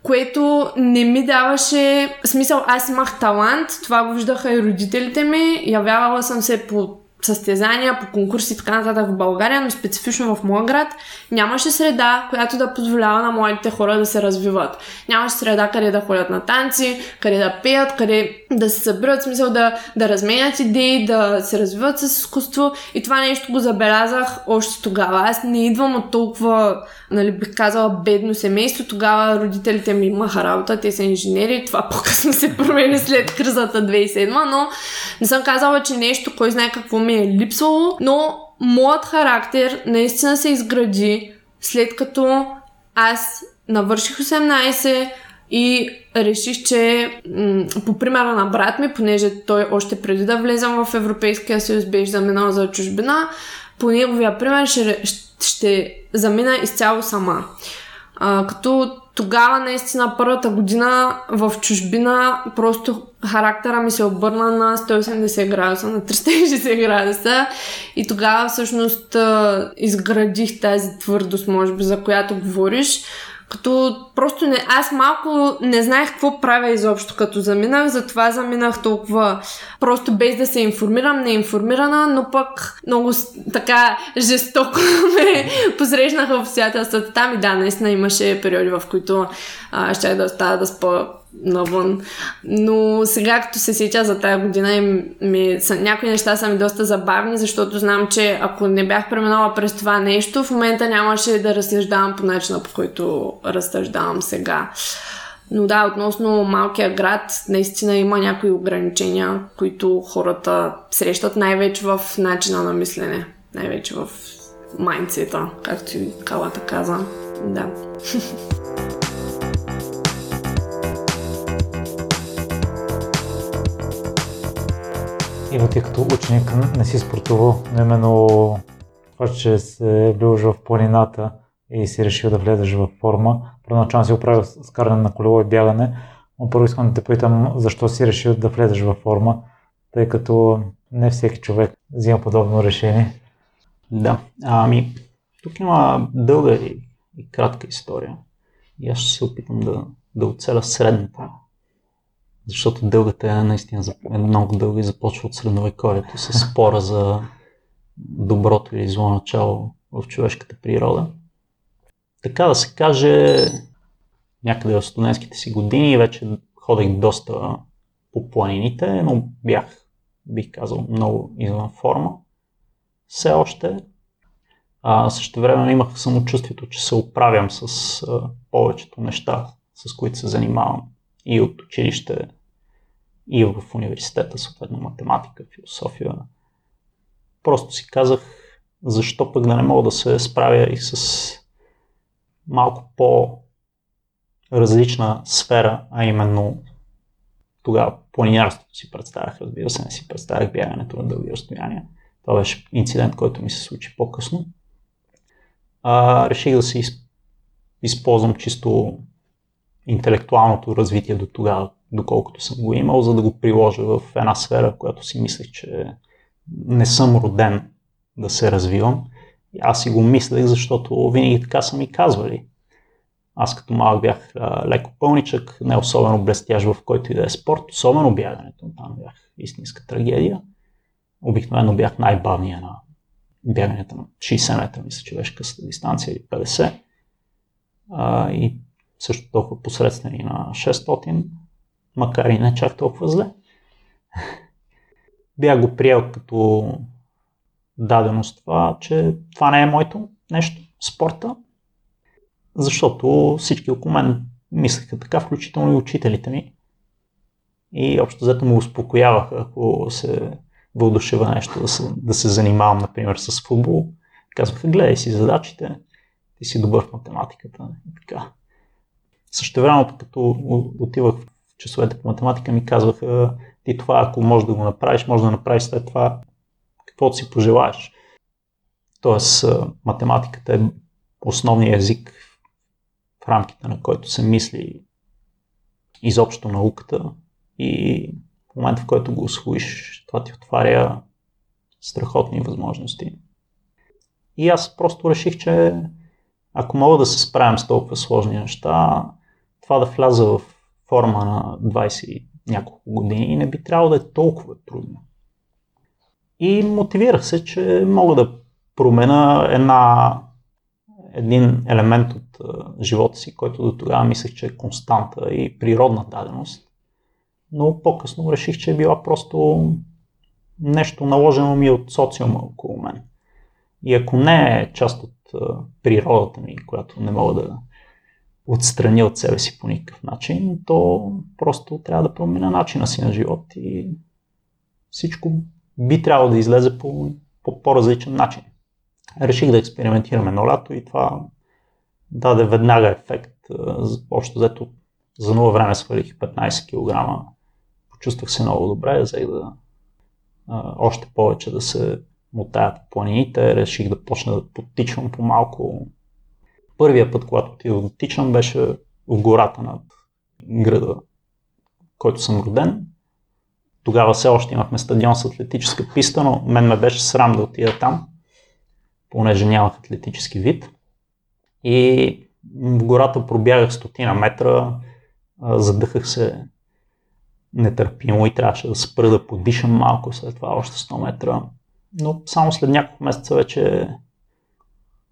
което 0.03 0.69
не 0.77 1.05
ми 1.05 1.25
даваше 1.25 2.15
смисъл. 2.25 2.63
Аз 2.67 2.89
имах 2.89 3.19
талант, 3.19 3.67
това 3.83 4.03
го 4.03 4.13
виждаха 4.13 4.53
и 4.53 4.63
родителите 4.63 5.23
ми. 5.23 5.61
Явявала 5.65 6.23
съм 6.23 6.41
се 6.41 6.67
по 6.67 7.00
състезания, 7.21 7.99
по 7.99 8.07
конкурси 8.11 8.53
и 8.53 8.57
така 8.57 8.79
нататък 8.79 9.07
в 9.07 9.17
България, 9.17 9.61
но 9.61 9.71
специфично 9.71 10.35
в 10.35 10.43
моя 10.43 10.65
град 10.65 10.87
нямаше 11.31 11.71
среда, 11.71 12.27
която 12.29 12.57
да 12.57 12.73
позволява 12.73 13.21
на 13.21 13.31
младите 13.31 13.69
хора 13.69 13.97
да 13.97 14.05
се 14.05 14.21
развиват. 14.21 14.77
Нямаше 15.09 15.35
среда 15.35 15.67
къде 15.67 15.91
да 15.91 16.01
ходят 16.01 16.29
на 16.29 16.39
танци, 16.39 17.01
къде 17.19 17.37
да 17.37 17.53
пеят, 17.63 17.95
къде 17.95 18.37
да 18.51 18.69
се 18.69 18.79
събират, 18.79 19.23
смисъл 19.23 19.49
да, 19.49 19.75
да 19.95 20.09
разменят 20.09 20.59
идеи, 20.59 21.05
да 21.05 21.41
се 21.41 21.59
развиват 21.59 21.99
с 21.99 22.17
изкуство. 22.17 22.71
И 22.93 23.03
това 23.03 23.21
нещо 23.21 23.51
го 23.51 23.59
забелязах 23.59 24.27
още 24.47 24.81
тогава. 24.81 25.21
Аз 25.29 25.43
не 25.43 25.65
идвам 25.65 25.95
от 25.95 26.11
толкова, 26.11 26.77
нали, 27.11 27.31
бих 27.31 27.55
казала, 27.55 27.89
бедно 27.89 28.35
семейство. 28.35 28.83
Тогава 28.89 29.39
родителите 29.39 29.93
ми 29.93 30.05
имаха 30.05 30.43
работа, 30.43 30.79
те 30.79 30.91
са 30.91 31.03
инженери. 31.03 31.63
Това 31.67 31.81
по-късно 31.91 32.33
се 32.33 32.57
промени 32.57 32.99
след 32.99 33.35
кризата 33.35 33.87
2007, 33.87 34.29
но 34.51 34.67
не 35.21 35.27
съм 35.27 35.43
казала, 35.43 35.83
че 35.83 35.93
нещо, 35.93 36.31
кой 36.37 36.51
знае 36.51 36.71
какво 36.71 36.99
ми 36.99 37.10
е 37.13 37.27
липсвало, 37.27 37.97
но 38.01 38.39
моят 38.59 39.05
характер 39.05 39.83
наистина 39.85 40.37
се 40.37 40.49
изгради 40.49 41.33
след 41.61 41.95
като 41.95 42.47
аз 42.95 43.45
навърших 43.67 44.17
18, 44.17 45.09
и 45.51 45.89
реших, 46.15 46.63
че 46.63 47.11
м- 47.37 47.65
по 47.85 47.97
примера 47.97 48.35
на 48.35 48.45
брат 48.45 48.79
ми, 48.79 48.93
понеже 48.93 49.45
той 49.45 49.67
още 49.71 50.01
преди 50.01 50.25
да 50.25 50.37
влезам 50.37 50.85
в 50.85 50.93
Европейския 50.93 51.61
съюз 51.61 51.85
беше 51.85 52.11
заминал 52.11 52.51
за 52.51 52.71
чужбина, 52.71 53.29
по 53.79 53.91
неговия 53.91 54.37
пример 54.37 54.65
ще, 54.65 55.01
ще 55.39 55.95
замина 56.13 56.55
изцяло 56.63 57.01
сама. 57.01 57.45
А, 58.15 58.47
като 58.47 59.00
тогава 59.15 59.59
наистина 59.59 60.15
първата 60.17 60.49
година 60.49 61.17
в 61.29 61.53
чужбина 61.61 62.43
просто 62.55 63.01
характера 63.25 63.81
ми 63.81 63.91
се 63.91 64.03
обърна 64.03 64.51
на 64.51 64.77
180 64.77 65.49
градуса, 65.49 65.87
на 65.87 66.01
360 66.01 66.87
градуса 66.87 67.45
и 67.95 68.07
тогава 68.07 68.49
всъщност 68.49 69.17
изградих 69.77 70.59
тази 70.59 70.99
твърдост, 70.99 71.47
може 71.47 71.73
би, 71.73 71.83
за 71.83 72.03
която 72.03 72.35
говориш. 72.35 73.03
Като 73.51 73.99
просто 74.15 74.47
не, 74.47 74.65
аз 74.67 74.91
малко 74.91 75.57
не 75.61 75.83
знаех 75.83 76.11
какво 76.11 76.41
правя 76.41 76.69
изобщо 76.69 77.15
като 77.15 77.39
заминах, 77.39 77.87
затова 77.87 78.31
заминах 78.31 78.81
толкова 78.81 79.41
просто 79.79 80.11
без 80.11 80.37
да 80.37 80.47
се 80.47 80.59
информирам, 80.59 81.23
неинформирана, 81.23 82.07
но 82.07 82.31
пък 82.31 82.79
много 82.87 83.11
така 83.53 83.97
жестоко 84.17 84.79
ме 85.15 85.49
посрещнаха 85.77 86.35
обстоятелствата 86.35 87.13
там 87.13 87.33
и 87.33 87.37
да, 87.37 87.53
наистина 87.53 87.89
имаше 87.89 88.41
периоди, 88.41 88.69
в 88.69 88.83
които 88.89 89.25
а, 89.71 89.93
ще 89.93 90.15
да 90.15 90.23
остава 90.23 90.57
да 90.57 90.67
спа 90.67 91.07
навън. 91.43 92.01
Но 92.43 93.05
сега, 93.05 93.41
като 93.41 93.59
се 93.59 93.73
сетя 93.73 94.05
за 94.05 94.19
тази 94.19 94.41
година, 94.43 94.73
и 94.73 95.03
ми, 95.21 95.57
са, 95.61 95.75
някои 95.75 96.09
неща 96.09 96.35
са 96.35 96.47
ми 96.47 96.57
доста 96.57 96.85
забавни, 96.85 97.37
защото 97.37 97.79
знам, 97.79 98.07
че 98.07 98.39
ако 98.41 98.67
не 98.67 98.87
бях 98.87 99.09
преминала 99.09 99.53
през 99.53 99.73
това 99.73 99.99
нещо, 99.99 100.43
в 100.43 100.51
момента 100.51 100.89
нямаше 100.89 101.39
да 101.39 101.55
разсъждавам 101.55 102.15
по 102.15 102.25
начина, 102.25 102.63
по 102.63 102.69
който 102.73 103.33
разсъждавам 103.45 104.21
сега. 104.21 104.69
Но 105.51 105.67
да, 105.67 105.85
относно 105.85 106.43
малкия 106.43 106.93
град, 106.93 107.21
наистина 107.49 107.95
има 107.95 108.17
някои 108.17 108.51
ограничения, 108.51 109.39
които 109.57 110.01
хората 110.01 110.75
срещат 110.91 111.35
най-вече 111.35 111.85
в 111.85 112.01
начина 112.17 112.63
на 112.63 112.73
мислене, 112.73 113.25
най-вече 113.55 113.95
в 113.95 114.09
майнцета, 114.79 115.49
както 115.63 115.97
и 115.97 116.09
Калата 116.25 116.59
каза. 116.59 116.97
Да. 117.45 117.65
Има 125.53 125.69
ти 125.69 125.81
като 125.81 126.01
ученик 126.01 126.53
не 126.77 126.85
си 126.85 126.99
спортувал, 126.99 127.63
но 127.73 127.81
именно 127.81 128.27
това, 129.13 129.27
че 129.27 129.59
се 129.59 130.15
влюж 130.19 130.41
в 130.41 130.55
планината 130.65 131.31
и 131.71 131.87
си 131.87 132.05
решил 132.05 132.29
да 132.29 132.37
влезеш 132.37 132.73
в 132.73 132.89
форма. 132.99 133.51
Първоначално 133.67 134.05
си 134.05 134.13
оправил 134.13 134.43
с 134.43 134.71
каране 134.71 135.01
на 135.01 135.13
колело 135.13 135.41
и 135.41 135.43
бягане, 135.43 135.97
но 136.39 136.49
първо 136.49 136.65
искам 136.65 136.87
да 136.87 136.93
те 136.93 137.13
питам 137.13 137.53
защо 137.55 137.89
си 137.89 138.07
решил 138.07 138.35
да 138.35 138.49
влезеш 138.49 138.81
в 138.81 138.95
форма, 139.03 139.41
тъй 139.91 140.09
като 140.09 140.63
не 140.91 141.09
всеки 141.09 141.41
човек 141.41 141.73
взима 141.93 142.21
подобно 142.21 142.63
решение. 142.63 143.13
Да, 143.91 144.19
ами 144.43 144.95
тук 145.43 145.59
има 145.59 146.07
дълга 146.13 146.53
и, 146.53 146.81
и 147.17 147.31
кратка 147.31 147.67
история. 147.67 148.17
И 148.79 148.89
аз 148.89 148.97
ще 148.97 149.17
се 149.17 149.23
опитам 149.23 149.59
да, 149.59 149.85
да 150.15 150.25
оцеля 150.25 150.63
средната 150.63 151.29
защото 152.51 152.89
дългата 152.89 153.31
е 153.31 153.43
наистина 153.43 153.83
е 154.13 154.17
много 154.17 154.55
дълга 154.55 154.79
и 154.79 154.83
започва 154.83 155.27
от 155.27 155.35
средновековието 155.35 156.17
с 156.17 156.39
спора 156.39 156.81
за 156.81 157.21
доброто 157.97 158.75
или 158.75 158.87
зло 158.87 159.09
начало 159.09 159.73
в 159.91 160.07
човешката 160.07 160.55
природа. 160.61 161.07
Така 162.23 162.45
да 162.45 162.55
се 162.55 162.75
каже, 162.75 163.45
някъде 164.43 164.75
в 164.75 164.81
студентските 164.81 165.37
си 165.37 165.51
години 165.51 165.97
вече 165.97 166.27
ходех 166.55 166.89
доста 166.89 167.57
по 168.11 168.29
планините, 168.29 169.03
но 169.03 169.23
бях, 169.43 169.85
бих 170.25 170.51
казал, 170.51 170.85
много 170.89 171.35
извън 171.39 171.71
форма. 171.81 172.11
Все 173.07 173.31
още. 173.31 173.77
А, 174.81 175.09
също 175.09 175.41
време 175.41 175.71
имах 175.71 175.99
самочувствието, 175.99 176.69
че 176.69 176.85
се 176.85 176.95
оправям 176.95 177.51
с 177.51 178.03
а, 178.03 178.29
повечето 178.51 179.01
неща, 179.01 179.47
с 179.75 179.95
които 179.95 180.17
се 180.17 180.27
занимавам 180.27 180.81
и 181.25 181.41
от 181.41 181.61
училище, 181.61 182.27
и 183.27 183.45
в 183.45 183.63
университета, 183.75 184.37
съответно 184.37 184.77
математика, 184.77 185.43
философия. 185.55 186.13
Просто 187.43 187.73
си 187.73 187.87
казах, 187.87 188.21
защо 188.83 189.31
пък 189.31 189.47
да 189.47 189.55
не 189.55 189.63
мога 189.63 189.83
да 189.83 189.91
се 189.91 190.19
справя 190.19 190.67
и 190.71 190.77
с 190.77 191.31
малко 192.47 192.91
по-различна 194.51 195.21
сфера, 195.25 195.85
а 195.91 196.05
именно 196.05 196.63
тогава 197.63 197.97
планинарството 198.11 198.75
си 198.75 198.91
представях, 198.91 199.41
разбира 199.41 199.69
се, 199.69 199.83
не 199.85 199.91
си 199.91 200.07
представях 200.07 200.51
бягането 200.51 200.97
на 200.97 201.07
дълги 201.07 201.31
разстояния. 201.31 201.83
Това 202.21 202.39
беше 202.39 202.67
инцидент, 202.71 203.15
който 203.15 203.41
ми 203.41 203.49
се 203.49 203.59
случи 203.59 203.95
по-късно. 203.97 204.45
А, 205.83 206.29
реших 206.29 206.55
да 206.55 206.63
се 206.63 206.81
използвам 207.83 208.35
чисто 208.35 208.99
интелектуалното 209.87 210.75
развитие 210.75 211.15
до 211.15 211.25
тогава, 211.25 211.71
доколкото 211.91 212.43
съм 212.43 212.57
го 212.57 212.73
имал, 212.73 213.01
за 213.01 213.13
да 213.13 213.21
го 213.21 213.39
приложа 213.39 213.83
в 213.83 214.01
една 214.15 214.35
сфера, 214.35 214.77
която 214.77 215.05
си 215.05 215.21
мислех, 215.21 215.51
че 215.51 215.85
не 216.65 216.85
съм 216.85 217.15
роден 217.15 217.71
да 218.17 218.29
се 218.29 218.51
развивам. 218.51 219.03
Аз 219.61 219.83
си 219.83 219.89
го 219.89 220.01
мислех, 220.01 220.45
защото 220.45 221.11
винаги 221.11 221.41
така 221.41 221.61
са 221.61 221.77
ми 221.77 221.91
казвали. 221.91 222.45
Аз 223.35 223.55
като 223.55 223.73
малък 223.73 224.01
бях 224.01 224.31
а, 224.35 224.67
леко 224.67 224.91
пълничък, 224.99 225.57
не 225.61 225.77
особено 225.77 226.25
блестящ 226.25 226.65
в 226.65 226.77
който 226.85 227.11
и 227.11 227.15
да 227.15 227.25
е 227.25 227.29
спорт, 227.29 227.61
особено 227.71 228.15
бягането. 228.15 228.65
Там 228.77 228.95
бях 228.97 229.13
истинска 229.37 229.87
трагедия. 229.87 230.41
Обикновено 231.21 231.75
бях 231.75 231.99
най-бавния 231.99 232.61
на 232.61 232.75
бягането 233.43 233.95
на 233.95 234.03
60 234.03 234.61
метра, 234.61 234.81
мисля, 234.83 235.03
че 235.03 235.15
беше 235.15 235.35
късата 235.35 235.65
дистанция 235.65 236.11
или 236.11 236.23
50. 236.31 236.73
А, 237.91 238.31
и 238.31 238.57
също 238.99 239.31
толкова 239.31 239.61
посредствени 239.61 240.23
на 240.23 240.49
600, 240.53 241.25
макар 241.95 242.25
и 242.25 242.39
не 242.39 242.53
чак 242.55 242.77
толкова 242.77 243.07
зле. 243.07 243.31
Бях 245.37 245.61
го 245.61 245.75
приел 245.75 246.11
като 246.11 246.69
даденост 247.77 248.39
това, 248.39 248.77
че 248.81 249.15
това 249.35 249.51
не 249.51 249.61
е 249.61 249.65
моето 249.65 250.09
нещо, 250.31 250.61
спорта, 250.81 251.35
защото 252.55 253.35
всички 253.39 253.71
около 253.71 253.93
мен 253.93 254.25
мислеха 254.51 254.99
така, 254.99 255.19
включително 255.19 255.71
и 255.71 255.75
учителите 255.75 256.29
ми. 256.29 256.53
И 257.73 258.01
общо 258.01 258.25
взето 258.25 258.45
му 258.45 258.57
успокояваха, 258.57 259.35
ако 259.39 259.87
се 259.89 260.31
вълдушева 260.75 261.29
нещо 261.29 261.61
да 261.61 261.67
се, 261.67 261.83
да 261.97 262.13
се 262.13 262.29
занимавам, 262.29 262.77
например, 262.77 263.15
с 263.15 263.47
футбол. 263.47 263.87
Казваха, 264.35 264.67
гледай 264.67 264.97
си 264.97 265.11
задачите, 265.11 265.75
ти 266.37 266.45
си 266.45 266.61
добър 266.61 266.85
в 266.85 266.93
математиката 266.93 267.67
и 267.89 267.95
така. 267.95 268.31
Също 269.31 269.61
времето, 269.61 269.97
като 269.97 270.35
отивах 270.79 271.15
часовете 271.61 272.01
по 272.01 272.07
математика, 272.07 272.51
ми 272.51 272.65
казваха, 272.65 273.35
ти 273.63 273.77
това, 273.77 274.05
ако 274.07 274.21
можеш 274.21 274.47
да 274.47 274.53
го 274.53 274.63
направиш, 274.63 275.07
може 275.07 275.23
да 275.23 275.31
направиш 275.31 275.63
след 275.63 275.85
това 275.85 276.21
каквото 276.85 277.15
си 277.15 277.29
пожелаеш. 277.29 277.91
Тоест, 279.01 279.45
математиката 279.85 280.55
е 280.55 280.59
основният 281.21 281.77
език 281.77 282.13
в 283.25 283.29
рамките 283.29 283.67
на 283.67 283.81
който 283.81 284.09
се 284.09 284.23
мисли 284.23 284.81
изобщо 286.01 286.49
науката 286.49 287.11
и 287.59 288.09
в 288.53 288.55
момента, 288.55 288.81
в 288.81 288.85
който 288.85 289.15
го 289.15 289.23
освоиш, 289.23 290.03
това 290.07 290.23
ти 290.23 290.33
отваря 290.33 291.01
страхотни 291.81 292.41
възможности. 292.41 293.15
И 294.37 294.49
аз 294.49 294.77
просто 294.77 295.09
реших, 295.09 295.37
че 295.37 295.83
ако 296.53 296.77
мога 296.77 296.97
да 296.97 297.05
се 297.05 297.19
справям 297.19 297.57
с 297.57 297.67
толкова 297.67 297.95
сложни 297.95 298.39
неща, 298.39 299.05
това 299.61 299.79
да 299.79 299.85
вляза 299.85 300.25
в 300.25 300.41
форма 300.91 301.25
на 301.25 301.71
20 301.71 302.25
няколко 302.47 302.81
години 302.85 303.35
не 303.35 303.49
би 303.49 303.63
трябвало 303.63 303.89
да 303.89 303.95
е 303.95 304.11
толкова 304.13 304.55
трудно. 304.65 305.03
И 306.39 306.63
мотивирах 306.63 307.25
се, 307.25 307.45
че 307.45 307.85
мога 307.87 308.15
да 308.15 308.31
променя 308.75 309.47
една, 309.49 310.19
един 311.13 311.63
елемент 311.67 312.13
от 312.13 312.37
живота 312.81 313.17
си, 313.17 313.35
който 313.35 313.63
до 313.63 313.77
тогава 313.77 314.03
мислех, 314.03 314.33
че 314.33 314.45
е 314.45 314.57
константа 314.57 315.33
и 315.33 315.59
природна 315.59 316.05
даденост. 316.11 316.67
Но 317.51 317.81
по-късно 317.81 318.31
реших, 318.31 318.57
че 318.57 318.71
е 318.71 318.77
била 318.77 319.03
просто 319.03 319.67
нещо 320.59 321.05
наложено 321.05 321.55
ми 321.55 321.69
от 321.69 321.91
социума 321.91 322.39
около 322.39 322.81
мен. 322.81 323.03
И 323.85 323.93
ако 323.93 324.17
не 324.17 324.61
е 324.61 324.73
част 324.73 325.03
от 325.03 325.13
природата 325.83 326.41
ми, 326.41 326.55
която 326.57 327.01
не 327.01 327.11
мога 327.11 327.33
да 327.33 327.57
отстраня 328.53 329.05
от 329.05 329.17
себе 329.17 329.39
си 329.39 329.59
по 329.59 329.67
никакъв 329.67 330.03
начин, 330.03 330.59
то 330.65 331.11
просто 331.37 331.81
трябва 331.83 332.03
да 332.03 332.13
променя 332.13 332.49
начина 332.49 332.87
си 332.87 333.01
на 333.01 333.13
живот 333.13 333.45
и 333.55 333.89
всичко 334.89 335.31
би 335.77 336.01
трябвало 336.01 336.31
да 336.31 336.37
излезе 336.37 336.77
по, 336.77 337.11
по 337.43 337.61
по-различен 337.61 338.15
начин. 338.15 338.43
Реших 339.21 339.51
да 339.51 339.57
експериментирам 339.57 340.27
едно 340.27 340.47
лято 340.47 340.73
и 340.73 340.85
това 340.85 341.25
даде 342.11 342.43
веднага 342.43 342.89
ефект. 342.89 343.33
Общо 344.11 344.39
взето 344.39 344.67
за 345.19 345.35
ново 345.35 345.51
време 345.51 345.75
свалих 345.75 346.17
15 346.17 346.69
кг. 346.69 347.21
Почувствах 347.91 348.31
се 348.31 348.43
много 348.43 348.67
добре, 348.67 349.01
взех 349.01 349.27
да 349.27 349.53
още 350.77 351.11
повече 351.15 351.51
да 351.51 351.61
се 351.61 351.99
мотая 352.33 352.75
по 352.75 352.81
планините. 352.89 353.55
Реших 353.55 353.89
да 353.89 354.05
почна 354.05 354.33
да 354.33 354.47
подтичвам 354.47 355.11
по 355.11 355.23
малко. 355.23 355.87
Първия 356.81 357.11
път, 357.11 357.25
когато 357.25 357.51
отидох 357.51 357.91
тичам, 357.97 358.31
беше 358.31 358.59
в 359.07 359.21
гората 359.21 359.61
над 359.61 359.81
града, 360.49 360.95
който 361.97 362.21
съм 362.21 362.41
роден. 362.41 362.85
Тогава 363.83 364.13
все 364.13 364.27
още 364.27 364.53
имахме 364.53 364.77
стадион 364.77 365.15
с 365.15 365.25
атлетическа 365.25 365.87
писта, 365.93 366.23
но 366.23 366.43
мен 366.45 366.67
ме 366.67 366.77
беше 366.77 367.03
срам 367.03 367.31
да 367.31 367.43
отида 367.43 367.79
там, 367.79 368.07
понеже 369.09 369.45
нямах 369.45 369.77
атлетически 369.77 370.39
вид. 370.39 370.69
И 371.63 372.19
в 372.55 372.83
гората 372.83 373.25
пробягах 373.25 373.73
стотина 373.73 374.13
метра, 374.13 374.75
задъхах 375.41 376.09
се 376.09 376.45
нетърпимо 377.53 378.25
и 378.25 378.33
трябваше 378.33 378.67
да 378.67 378.75
спра 378.75 379.09
да 379.09 379.27
подишам 379.27 379.71
малко, 379.71 380.13
след 380.13 380.35
това 380.35 380.47
още 380.49 380.77
100 380.77 381.03
метра. 381.03 381.41
Но 382.01 382.21
само 382.25 382.51
след 382.51 382.69
няколко 382.69 383.03
месеца 383.03 383.35
вече 383.35 383.89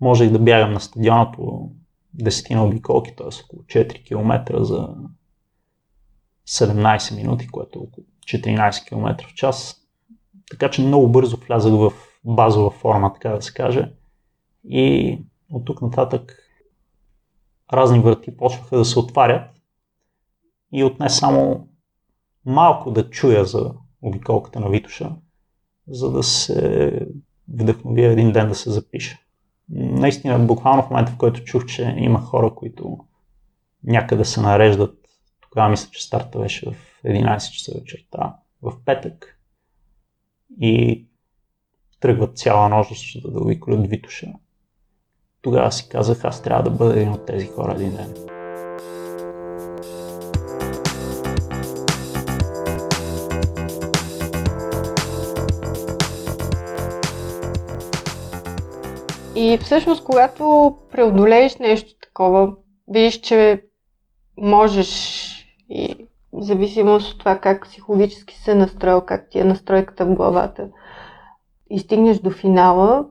можех 0.01 0.31
да 0.31 0.39
бягам 0.39 0.73
на 0.73 0.80
стадиона 0.80 1.31
по 1.31 1.71
10 2.17 2.55
на 2.55 2.65
обиколки, 2.65 3.15
т.е. 3.15 3.27
около 3.45 3.63
4 3.63 4.05
км 4.05 4.63
за 4.63 4.95
17 6.47 7.15
минути, 7.15 7.47
което 7.47 7.80
е 7.80 7.81
около 7.81 8.05
14 8.26 8.88
км 8.88 9.27
в 9.27 9.34
час. 9.34 9.76
Така 10.49 10.69
че 10.69 10.81
много 10.81 11.09
бързо 11.09 11.38
влязах 11.38 11.73
в 11.73 11.91
базова 12.26 12.71
форма, 12.71 13.13
така 13.13 13.30
да 13.30 13.41
се 13.41 13.53
каже. 13.53 13.91
И 14.63 15.17
от 15.51 15.65
тук 15.65 15.81
нататък 15.81 16.35
разни 17.73 17.99
врати 17.99 18.38
почваха 18.38 18.77
да 18.77 18.85
се 18.85 18.99
отварят 18.99 19.51
и 20.71 20.84
отне 20.84 21.09
само 21.09 21.67
малко 22.45 22.91
да 22.91 23.09
чуя 23.09 23.45
за 23.45 23.73
обиколката 24.01 24.59
на 24.59 24.69
Витуша, 24.69 25.15
за 25.88 26.11
да 26.11 26.23
се 26.23 26.91
вдъхновя 27.47 28.05
един 28.05 28.31
ден 28.31 28.49
да 28.49 28.55
се 28.55 28.71
запиша. 28.71 29.19
Наистина, 29.72 30.40
буквално 30.40 30.84
в 30.84 30.90
момента, 30.90 31.12
в 31.12 31.18
който 31.18 31.44
чух, 31.44 31.66
че 31.66 31.96
има 31.98 32.22
хора, 32.22 32.56
които 32.56 32.98
някъде 33.84 34.26
се 34.26 34.41
нареждат, 34.41 34.98
тогава 35.41 35.70
мисля, 35.70 35.90
че 35.91 36.04
старта 36.04 36.40
беше 36.40 36.72
в 36.72 37.02
11 37.06 37.52
часа 37.52 37.72
вечерта 37.76 38.36
в 38.62 38.74
петък 38.86 39.40
и 40.62 41.06
тръгват 42.00 42.38
цяла 42.38 42.70
нощ 42.70 43.22
да, 43.22 43.32
да 43.32 43.40
обиколят 43.40 43.88
Витуша. 43.88 44.28
Тогава 45.41 45.72
си 45.72 45.90
казах, 45.90 46.26
аз 46.26 46.41
трябва 46.41 46.64
да 46.64 46.70
бъда 46.70 46.94
един 46.94 47.12
от 47.12 47.26
тези 47.26 47.48
хора 47.48 47.74
един 47.74 47.96
ден. 47.96 48.39
И 59.40 59.57
всъщност, 59.57 60.03
когато 60.03 60.76
преодолееш 60.91 61.57
нещо 61.57 61.91
такова, 62.02 62.53
видиш, 62.88 63.20
че 63.20 63.64
можеш 64.38 65.30
и 65.70 66.07
в 66.34 66.41
зависимост 66.41 67.14
от 67.14 67.20
това 67.20 67.40
как 67.40 67.64
психологически 67.64 68.36
се 68.36 68.56
настроил, 68.56 69.02
как 69.02 69.30
ти 69.30 69.40
е 69.40 69.44
настройката 69.44 70.06
в 70.06 70.16
главата 70.16 70.68
и 71.70 71.80
стигнеш 71.80 72.20
до 72.20 72.32
финала, 72.32 73.06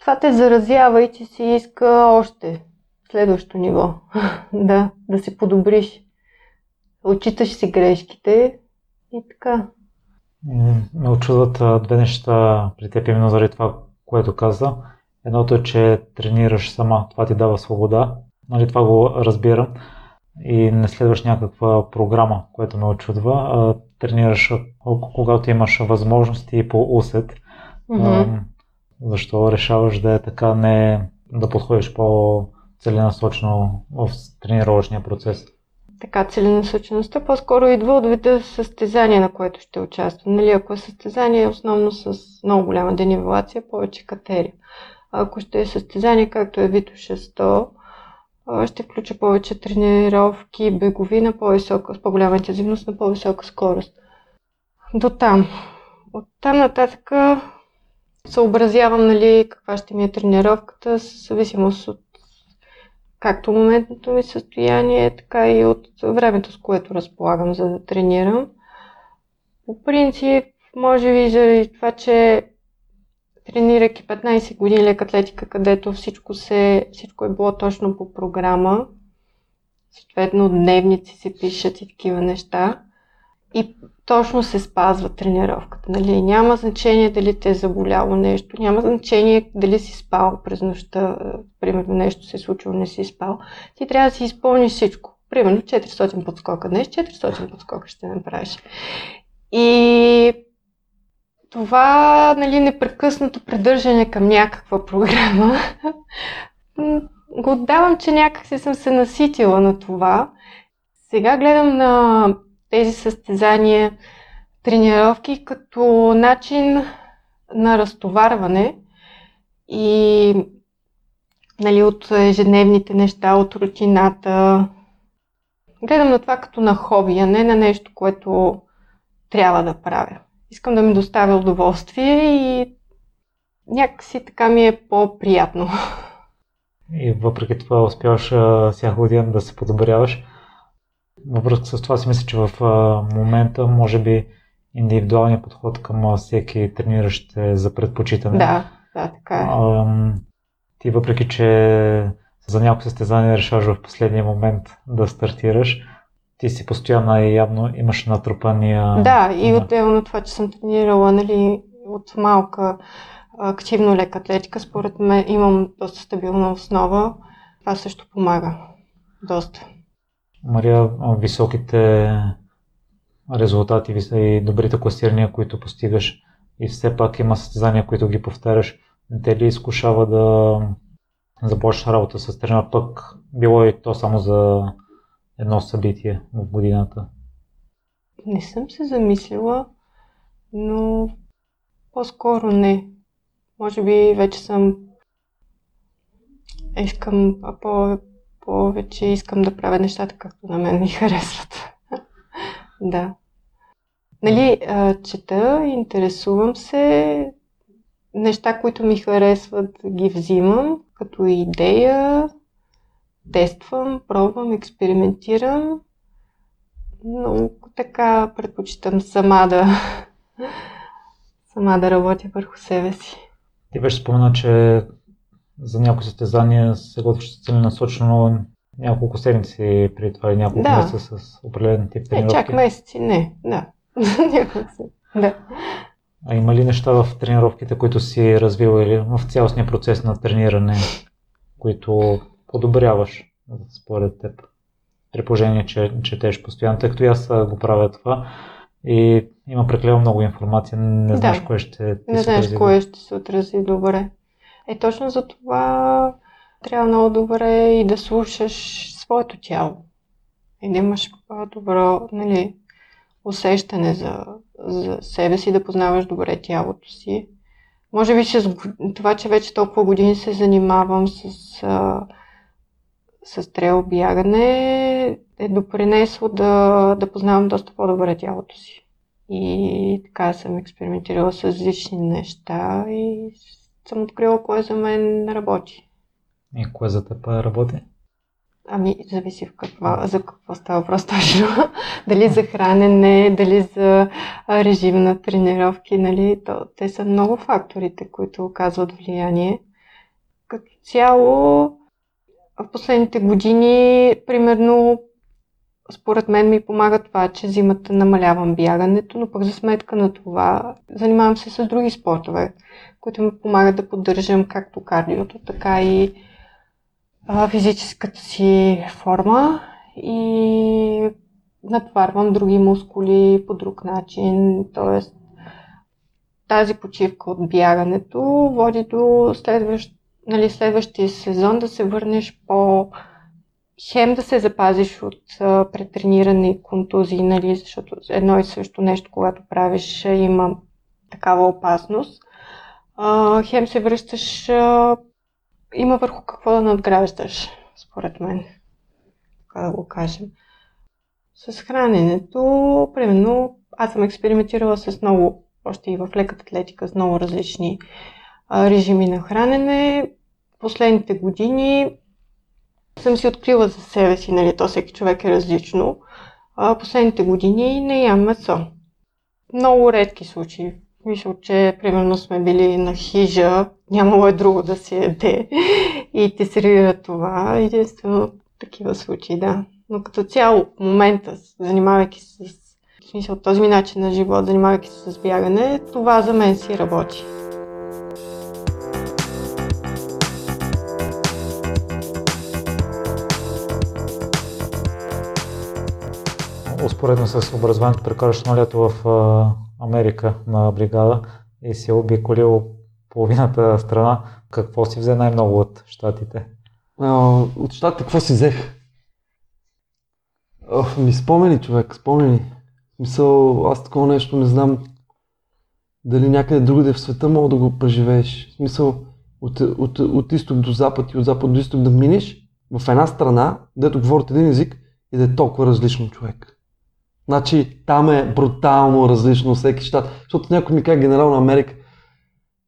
това 0.00 0.18
те 0.18 0.32
заразява 0.32 1.02
и 1.02 1.12
че 1.12 1.24
си 1.24 1.44
иска 1.44 2.06
още 2.06 2.64
следващо 3.10 3.58
ниво. 3.58 3.94
да, 4.52 4.90
да 5.08 5.18
се 5.18 5.36
подобриш. 5.36 6.02
Отчиташ 7.04 7.52
си 7.52 7.70
грешките 7.70 8.58
и 9.12 9.22
така. 9.28 9.66
Ме 10.94 11.10
очудват 11.10 11.82
две 11.82 11.96
неща 11.96 12.70
при 12.78 12.90
теб, 12.90 13.08
именно 13.08 13.30
заради 13.30 13.52
това, 13.52 13.78
което 14.04 14.36
каза. 14.36 14.76
Едното 15.26 15.54
е, 15.54 15.62
че 15.62 16.00
тренираш 16.14 16.70
сама, 16.70 17.06
това 17.10 17.26
ти 17.26 17.34
дава 17.34 17.58
свобода. 17.58 18.14
Нали, 18.48 18.68
това 18.68 18.84
го 18.84 19.10
разбирам. 19.16 19.68
и 20.44 20.70
не 20.70 20.88
следваш 20.88 21.24
някаква 21.24 21.90
програма, 21.90 22.44
която 22.52 22.78
ме 22.78 22.84
очудва, 22.84 23.74
тренираш 23.98 24.52
когато 25.14 25.50
имаш 25.50 25.78
възможности 25.78 26.68
по 26.68 26.96
усет. 26.96 27.34
Mm-hmm. 27.90 28.40
Защо 29.02 29.52
решаваш 29.52 30.00
да 30.00 30.12
е 30.12 30.18
така, 30.18 30.54
не 30.54 31.08
да 31.32 31.48
подходиш 31.48 31.94
по-целенасочено 31.94 33.82
в 33.92 34.10
тренировъчния 34.40 35.02
процес? 35.02 35.46
Така, 36.00 36.24
целенасочеността 36.24 37.24
по-скоро 37.24 37.66
идва 37.66 37.92
от 37.92 38.06
вида 38.06 38.40
състезание, 38.40 39.20
на 39.20 39.32
което 39.32 39.60
ще 39.60 39.80
участвам. 39.80 40.34
Нали, 40.34 40.50
ако 40.50 40.72
е 40.72 40.76
състезание, 40.76 41.48
основно 41.48 41.92
с 41.92 42.18
много 42.44 42.64
голяма 42.64 42.96
денивелация, 42.96 43.62
повече 43.70 44.06
катерия. 44.06 44.52
Ако 45.12 45.40
ще 45.40 45.60
е 45.60 45.66
състезание, 45.66 46.30
както 46.30 46.60
е 46.60 46.68
Вито 46.68 46.92
600, 46.92 47.68
ще 48.66 48.82
включа 48.82 49.18
повече 49.18 49.60
тренировки, 49.60 50.70
бегови 50.70 51.20
на 51.20 51.38
по-висока, 51.38 51.94
с 51.94 52.02
по-голяма 52.02 52.36
интензивност 52.36 52.86
на 52.86 52.96
по-висока 52.98 53.46
скорост. 53.46 53.94
До 54.94 55.10
там. 55.10 55.46
От 56.12 56.24
там 56.40 56.58
нататък 56.58 57.10
съобразявам 58.26 59.06
нали, 59.06 59.46
каква 59.48 59.76
ще 59.76 59.94
ми 59.94 60.04
е 60.04 60.12
тренировката, 60.12 60.98
в 60.98 61.02
зависимост 61.02 61.88
от 61.88 62.00
както 63.20 63.52
моментното 63.52 64.12
ми 64.12 64.22
състояние, 64.22 65.16
така 65.16 65.50
и 65.50 65.64
от 65.64 65.88
времето, 66.02 66.52
с 66.52 66.56
което 66.56 66.94
разполагам, 66.94 67.54
за 67.54 67.68
да 67.68 67.84
тренирам. 67.84 68.50
По 69.66 69.82
принцип, 69.82 70.44
може 70.76 71.12
би 71.12 71.30
заради 71.30 71.72
това, 71.72 71.92
че 71.92 72.46
тренирайки 73.52 74.06
15 74.06 74.56
години 74.56 74.84
лека 74.84 75.04
атлетика, 75.04 75.46
където 75.46 75.92
всичко, 75.92 76.34
се, 76.34 76.86
всичко 76.92 77.24
е 77.24 77.28
било 77.28 77.58
точно 77.58 77.96
по 77.96 78.12
програма, 78.12 78.86
съответно 79.90 80.48
дневници 80.48 81.16
се 81.16 81.34
пишат 81.40 81.80
и 81.80 81.88
такива 81.88 82.20
неща, 82.20 82.80
и 83.54 83.76
точно 84.06 84.42
се 84.42 84.60
спазва 84.60 85.08
тренировката. 85.08 85.92
Нали? 85.92 86.22
Няма 86.22 86.56
значение 86.56 87.10
дали 87.10 87.40
те 87.40 87.50
е 87.50 87.54
заболяло 87.54 88.16
нещо, 88.16 88.62
няма 88.62 88.80
значение 88.80 89.50
дали 89.54 89.78
си 89.78 89.92
спал 89.92 90.40
през 90.44 90.62
нощта, 90.62 91.16
примерно 91.60 91.94
нещо 91.94 92.26
се 92.26 92.36
е 92.36 92.40
случило, 92.40 92.74
не 92.74 92.86
си 92.86 93.04
спал. 93.04 93.38
Ти 93.74 93.86
трябва 93.86 94.10
да 94.10 94.16
си 94.16 94.24
изпълниш 94.24 94.72
всичко. 94.72 95.18
Примерно 95.30 95.60
400 95.60 96.24
подскока 96.24 96.68
днес, 96.68 96.88
400 96.88 97.50
подскока 97.50 97.88
ще 97.88 98.06
направиш. 98.06 98.58
И 99.52 100.45
това 101.56 102.34
нали, 102.38 102.60
непрекъснато 102.60 103.44
придържане 103.44 104.10
към 104.10 104.28
някаква 104.28 104.86
програма 104.86 105.56
го 107.42 107.52
отдавам, 107.52 107.96
че 107.96 108.12
някак 108.12 108.46
си 108.46 108.58
съм 108.58 108.74
се 108.74 108.90
наситила 108.90 109.60
на 109.60 109.78
това. 109.78 110.30
Сега 111.10 111.36
гледам 111.36 111.76
на 111.76 112.28
тези 112.70 112.92
състезания, 112.92 113.92
тренировки 114.62 115.44
като 115.44 116.14
начин 116.16 116.84
на 117.54 117.78
разтоварване 117.78 118.76
и 119.68 120.34
нали, 121.60 121.82
от 121.82 122.10
ежедневните 122.10 122.94
неща, 122.94 123.34
от 123.34 123.56
рутината. 123.56 124.68
Гледам 125.82 126.08
на 126.08 126.18
това 126.18 126.36
като 126.36 126.60
на 126.60 126.74
хоби, 126.74 127.18
а 127.18 127.26
не 127.26 127.44
на 127.44 127.56
нещо, 127.56 127.90
което 127.94 128.60
трябва 129.30 129.62
да 129.62 129.74
правя. 129.74 130.18
Искам 130.50 130.74
да 130.74 130.82
ми 130.82 130.94
доставя 130.94 131.36
удоволствие 131.36 132.34
и 132.34 132.76
някакси 133.66 134.24
така 134.24 134.48
ми 134.48 134.66
е 134.66 134.80
по-приятно. 134.88 135.68
И 136.92 137.12
въпреки 137.12 137.58
това 137.58 137.82
успяваш 137.82 138.26
всяка 138.72 138.96
година 138.96 139.32
да 139.32 139.40
се 139.40 139.56
подобряваш. 139.56 140.24
Във 141.30 141.44
връзка 141.44 141.66
с 141.66 141.82
това 141.82 141.96
си 141.96 142.08
мисля, 142.08 142.26
че 142.26 142.36
в 142.36 142.50
момента 143.14 143.66
може 143.66 143.98
би 143.98 144.26
индивидуалният 144.74 145.42
подход 145.42 145.82
към 145.82 146.16
всеки 146.16 146.72
трениращ 146.76 147.36
е 147.36 147.56
за 147.56 147.74
предпочитане. 147.74 148.38
Да, 148.38 148.70
да, 148.94 149.12
така 149.12 149.36
е. 149.36 149.48
ти 150.78 150.90
въпреки, 150.90 151.28
че 151.28 152.10
за 152.46 152.60
някои 152.60 152.82
състезания 152.82 153.36
решаваш 153.36 153.64
в 153.64 153.82
последния 153.82 154.24
момент 154.24 154.62
да 154.86 155.08
стартираш, 155.08 155.86
ти 156.38 156.50
си 156.50 156.66
постоянно 156.66 157.22
и 157.22 157.34
явно 157.34 157.70
имаш 157.76 158.06
натрупания... 158.06 159.02
Да, 159.02 159.32
и 159.32 159.54
отделно 159.54 160.04
това, 160.04 160.20
че 160.20 160.32
съм 160.32 160.50
тренирала 160.50 161.12
нали, 161.12 161.62
от 161.86 162.16
малка 162.16 162.78
активно 163.38 163.96
лека 163.96 164.18
атлетика, 164.18 164.60
според 164.60 164.98
мен 164.98 165.24
имам 165.28 165.68
доста 165.80 166.00
стабилна 166.00 166.52
основа. 166.52 167.14
Това 167.60 167.76
също 167.76 168.06
помага. 168.12 168.58
Доста. 169.22 169.66
Мария, 170.44 170.90
високите 171.18 172.12
резултати 173.34 173.94
и 174.12 174.40
добрите 174.40 174.80
класирания, 174.80 175.32
които 175.32 175.60
постигаш 175.60 176.22
и 176.60 176.68
все 176.68 176.96
пак 176.96 177.18
има 177.18 177.36
състезания, 177.36 177.86
които 177.86 178.08
ги 178.08 178.22
повтаряш, 178.22 178.78
не 179.10 179.22
те 179.22 179.36
ли 179.36 179.46
изкушава 179.46 180.06
да 180.06 180.58
започнеш 181.42 181.86
работа 181.86 182.18
с 182.18 182.38
тренер, 182.38 182.64
пък 182.72 183.16
било 183.32 183.64
и 183.64 183.82
то 183.82 183.94
само 183.94 184.18
за 184.18 184.62
едно 185.38 185.60
събитие 185.60 186.22
в 186.32 186.44
годината? 186.44 187.08
Не 188.26 188.40
съм 188.40 188.70
се 188.70 188.84
замислила, 188.84 189.66
но 190.52 191.08
по-скоро 191.92 192.52
не. 192.52 192.88
Може 193.58 193.82
би 193.82 194.14
вече 194.16 194.38
съм 194.38 194.76
искам 196.76 197.36
по, 197.60 197.98
повече 198.40 199.06
искам 199.06 199.42
да 199.42 199.56
правя 199.56 199.78
нещата 199.78 200.16
както 200.18 200.46
на 200.46 200.58
мен 200.58 200.80
ми 200.80 200.88
харесват. 200.98 201.54
да. 202.80 203.14
Нали, 204.22 204.60
чета, 205.04 205.64
интересувам 205.66 206.56
се, 206.56 207.32
неща, 208.14 208.60
които 208.60 208.86
ми 208.86 208.96
харесват, 208.96 209.76
ги 209.86 210.08
взимам 210.08 210.82
като 210.94 211.26
идея, 211.26 212.28
тествам, 213.32 214.00
пробвам, 214.08 214.52
експериментирам, 214.52 215.80
но 217.04 217.50
така 217.76 218.32
предпочитам 218.36 219.00
сама 219.00 219.46
да, 219.48 219.66
сама 221.54 221.78
да 221.78 221.90
работя 221.90 222.28
върху 222.34 222.58
себе 222.58 222.92
си. 222.92 223.16
Ти 223.72 223.80
беше 223.80 223.96
спомена, 223.96 224.32
че 224.32 224.82
за 225.62 225.80
някои 225.80 226.04
състезания 226.04 226.76
се 226.76 227.02
готвиш 227.02 227.42
целенасочено 227.42 228.38
няколко 228.78 229.18
седмици 229.18 229.90
при 229.96 230.12
това 230.12 230.32
и 230.32 230.36
няколко 230.36 230.62
да. 230.62 230.76
месеца 230.76 231.18
с 231.18 231.40
определен 231.42 231.88
тип 231.88 232.08
тренировки. 232.08 232.36
Не, 232.36 232.42
чак 232.42 232.52
месеци, 232.52 233.00
не, 233.00 233.32
да. 233.44 233.66
да. 235.16 235.34
А 236.28 236.34
има 236.34 236.54
ли 236.54 236.64
неща 236.64 236.92
в 236.92 237.18
тренировките, 237.18 237.78
които 237.78 238.00
си 238.00 238.40
развил 238.40 238.82
или 238.82 238.98
в 238.98 239.20
цялостния 239.28 239.66
процес 239.66 240.04
на 240.04 240.20
трениране, 240.20 240.76
които 241.58 242.20
подобряваш 242.46 243.24
според 243.82 244.18
теб? 244.18 244.42
При 245.12 245.24
положение, 245.24 245.66
че 245.66 245.92
четеш 246.02 246.42
постоянно, 246.42 246.78
тъй 246.78 246.90
като 246.90 247.04
аз 247.04 247.28
го 247.28 247.58
правя 247.58 247.90
това 247.90 248.28
и 248.86 249.26
има 249.48 249.66
прекалено 249.66 250.00
много 250.00 250.22
информация, 250.22 250.78
не 250.78 251.12
да. 251.12 251.16
знаеш 251.16 251.40
кое 251.40 251.58
ще 251.58 251.96
ти 251.96 252.10
Не 252.10 252.22
знаеш 252.22 252.44
отрази. 252.44 252.56
кое 252.56 252.80
ще 252.80 252.98
се 252.98 253.14
отрази 253.14 253.62
добре. 253.62 254.10
Е, 254.68 254.78
точно 254.78 255.10
за 255.10 255.26
това 255.26 256.14
трябва 256.62 256.88
много 256.88 257.10
добре 257.10 257.72
и 257.72 257.84
да 257.84 257.98
слушаш 257.98 258.86
своето 258.96 259.36
тяло. 259.42 259.76
И 260.62 260.72
да 260.72 260.78
имаш 260.78 261.10
добро 261.52 262.08
нали, 262.12 262.54
усещане 263.24 263.94
за, 263.94 264.24
за 264.58 264.98
себе 265.00 265.38
си, 265.38 265.52
да 265.52 265.64
познаваш 265.64 266.06
добре 266.06 266.40
тялото 266.42 266.88
си. 266.88 267.28
Може 267.92 268.14
би 268.14 268.24
с 268.24 268.56
това, 268.94 269.16
че 269.16 269.28
вече 269.28 269.54
толкова 269.54 269.84
години 269.84 270.14
се 270.14 270.32
занимавам 270.32 271.08
с, 271.08 271.62
с 273.26 273.52
трейл 273.52 273.82
бягане, 273.82 275.18
е 275.38 275.48
допринесло 275.48 276.28
да, 276.28 276.94
да 277.00 277.12
познавам 277.12 277.48
доста 277.48 277.72
по-добре 277.76 278.16
тялото 278.16 278.56
си. 278.56 278.86
И 279.30 280.02
така 280.04 280.32
съм 280.32 280.58
експериментирала 280.58 281.32
с 281.32 281.44
различни 281.44 281.98
неща 281.98 282.84
и 282.88 283.32
съм 283.88 284.02
открила 284.02 284.42
кое 284.42 284.62
за 284.62 284.74
мен 284.74 285.28
работи. 285.28 285.88
И 286.56 286.64
кое 286.72 286.88
за 286.88 287.04
теб 287.08 287.26
работи? 287.26 287.76
Ами, 288.68 288.96
зависи 289.10 289.46
в 289.46 289.56
каква, 289.56 290.06
за 290.06 290.22
какво 290.22 290.54
става 290.54 290.80
въпрос 290.80 291.06
точно. 291.06 291.46
дали 292.08 292.28
за 292.28 292.42
хранене, 292.42 293.34
дали 293.36 293.60
за 293.62 294.10
режим 294.48 295.02
на 295.02 295.22
тренировки, 295.22 295.98
нали? 295.98 296.40
То, 296.44 296.66
те 296.76 296.88
са 296.88 297.04
много 297.04 297.36
факторите, 297.36 298.10
които 298.10 298.44
оказват 298.44 298.92
влияние. 298.92 299.60
Като 300.48 300.70
цяло, 300.82 301.72
в 302.60 302.68
последните 302.72 303.20
години, 303.20 304.14
примерно, 304.26 305.00
според 305.92 306.28
мен 306.28 306.50
ми 306.50 306.60
помага 306.60 307.02
това, 307.02 307.28
че 307.28 307.48
зимата 307.48 307.92
намалявам 307.92 308.54
бягането, 308.54 309.18
но 309.18 309.30
пък 309.30 309.42
за 309.42 309.52
сметка 309.52 309.96
на 309.96 310.12
това 310.12 310.74
занимавам 310.90 311.36
се 311.36 311.50
с 311.50 311.66
други 311.66 311.90
спортове, 311.90 312.54
които 313.00 313.22
ми 313.22 313.30
помагат 313.42 313.76
да 313.76 313.88
поддържам 313.88 314.44
както 314.44 314.84
кардиото, 314.84 315.38
така 315.46 315.82
и 315.82 316.14
а, 317.26 317.48
физическата 317.48 318.20
си 318.20 318.84
форма 318.90 319.60
и 319.96 321.10
натварвам 321.64 322.32
други 322.32 322.58
мускули 322.58 323.44
по 323.46 323.54
друг 323.54 323.84
начин. 323.84 324.64
Тоест, 324.74 325.16
тази 326.48 326.74
почивка 326.74 327.30
от 327.30 327.48
бягането 327.48 328.20
води 328.54 328.84
до 328.84 329.32
следващ, 329.34 329.95
нали, 330.26 330.50
следващия 330.50 331.08
сезон 331.08 331.58
да 331.58 331.68
се 331.68 331.84
върнеш 331.84 332.40
по 332.46 332.90
хем 333.92 334.14
да 334.14 334.22
се 334.22 334.38
запазиш 334.38 335.02
от 335.02 335.22
претрениране 335.72 336.50
и 336.50 336.62
контузии, 336.62 337.22
нали, 337.22 337.56
защото 337.56 337.96
едно 338.08 338.38
и 338.38 338.44
също 338.44 338.82
нещо, 338.82 339.10
когато 339.10 339.42
правиш, 339.48 340.04
има 340.04 340.56
такава 341.10 341.46
опасност. 341.46 342.22
А, 342.96 343.42
хем 343.42 343.66
се 343.66 343.80
връщаш, 343.80 344.48
а, 344.48 344.96
има 345.74 345.96
върху 345.96 346.22
какво 346.22 346.50
да 346.50 346.62
надграждаш, 346.62 347.48
според 347.76 348.20
мен. 348.20 348.44
Така 349.48 349.66
да 349.66 349.72
го 349.72 349.88
кажем. 349.88 350.26
С 351.34 351.60
храненето, 351.60 352.40
примерно, 352.94 353.58
аз 353.72 353.92
съм 353.92 354.02
експериментирала 354.02 354.76
с 354.76 355.02
много, 355.02 355.44
още 355.64 355.90
и 355.90 355.96
в 355.96 356.08
леката 356.16 356.42
атлетика, 356.42 356.88
с 356.88 356.94
много 356.94 357.20
различни 357.20 357.78
режими 358.52 359.08
на 359.08 359.20
хранене. 359.20 360.10
Последните 360.58 361.14
години 361.14 361.90
съм 362.98 363.16
си 363.16 363.28
открила 363.28 363.68
за 363.68 363.80
себе 363.80 364.16
си, 364.16 364.32
нали, 364.32 364.56
то 364.56 364.68
всеки 364.68 364.92
човек 364.92 365.24
е 365.24 365.30
различно. 365.30 365.98
А, 366.56 366.78
последните 366.78 367.22
години 367.22 367.80
не 367.80 368.02
ям 368.02 368.20
месо. 368.20 368.58
Много 369.52 369.92
редки 369.92 370.24
случаи. 370.24 370.72
Мисля, 371.06 371.34
че 371.42 371.76
примерно 371.80 372.16
сме 372.16 372.40
били 372.40 372.76
на 372.76 372.94
хижа, 372.94 373.68
нямало 373.90 374.26
е 374.26 374.32
друго 374.32 374.62
да 374.62 374.76
се 374.76 374.96
яде 374.96 375.48
и 376.14 376.34
те 376.36 376.46
сервира 376.46 377.02
това. 377.02 377.58
Единствено 377.58 378.32
такива 378.58 378.94
случаи, 378.94 379.38
да. 379.38 379.64
Но 379.88 380.02
като 380.02 380.24
цяло, 380.24 380.66
в 380.76 380.80
момента, 380.80 381.36
занимавайки 381.60 382.20
се 382.20 382.48
с 382.48 382.66
в 383.06 383.10
смисъл 383.10 383.36
този 383.36 383.60
ми 383.60 383.68
начин 383.68 384.02
на 384.02 384.12
живот, 384.12 384.46
занимавайки 384.46 384.88
се 384.88 385.10
с 385.10 385.18
бягане, 385.18 385.80
това 385.92 386.22
за 386.22 386.32
мен 386.32 386.56
си 386.56 386.78
работи. 386.78 387.24
Успоредно 396.86 397.26
с 397.26 397.56
образованието 397.56 398.04
прекараш 398.04 398.40
едно 398.40 398.56
лято 398.56 398.88
в 398.88 399.08
а, 399.08 399.50
Америка 399.84 400.34
на 400.46 400.72
бригада 400.72 401.22
и 401.62 401.74
си 401.74 401.92
обиколил 401.92 402.62
половината 403.08 403.78
страна. 403.78 404.24
Какво 404.50 404.84
си 404.84 405.00
взе 405.00 405.14
най-много 405.14 405.60
от 405.60 405.82
щатите? 405.86 406.46
А, 407.00 407.12
от 407.56 407.72
щатите 407.72 408.02
какво 408.02 408.20
си 408.20 408.32
взех? 408.32 408.74
Ох, 410.70 410.96
ми 410.96 411.12
спомени, 411.12 411.60
човек, 411.60 411.94
спомени. 411.94 412.52
Мисъл, 412.98 413.66
аз 413.70 413.84
такова 413.84 414.06
нещо 414.06 414.36
не 414.36 414.46
знам 414.46 414.78
дали 416.04 416.28
някъде 416.28 416.60
другаде 416.60 416.92
в 416.92 417.00
света 417.00 417.28
мога 417.28 417.48
да 417.48 417.56
го 417.56 417.78
преживееш. 417.78 418.48
В 418.50 418.56
смисъл, 418.56 419.04
от, 419.40 419.60
от, 419.60 419.98
от 419.98 420.32
изток 420.32 420.58
до 420.58 420.72
запад 420.72 421.12
и 421.12 421.18
от 421.18 421.24
запад 421.24 421.52
до 421.52 421.60
изток 421.60 421.82
да 421.82 421.90
минеш 421.90 422.48
в 422.70 422.88
една 422.88 423.06
страна, 423.06 423.58
дето 423.76 424.00
говорят 424.00 424.30
един 424.30 424.46
език 424.46 424.76
и 425.12 425.16
да 425.16 425.24
е 425.24 425.34
толкова 425.34 425.66
различно 425.66 426.10
човек. 426.10 426.55
Значи 427.28 427.82
там 427.86 428.10
е 428.10 428.32
брутално 428.36 429.08
различно 429.08 429.54
всеки 429.54 429.84
щат. 429.84 430.08
Защото 430.22 430.54
някой 430.54 430.76
ми 430.76 430.82
каза 430.82 431.00
генерал 431.00 431.30
на 431.30 431.36
Америка, 431.36 431.74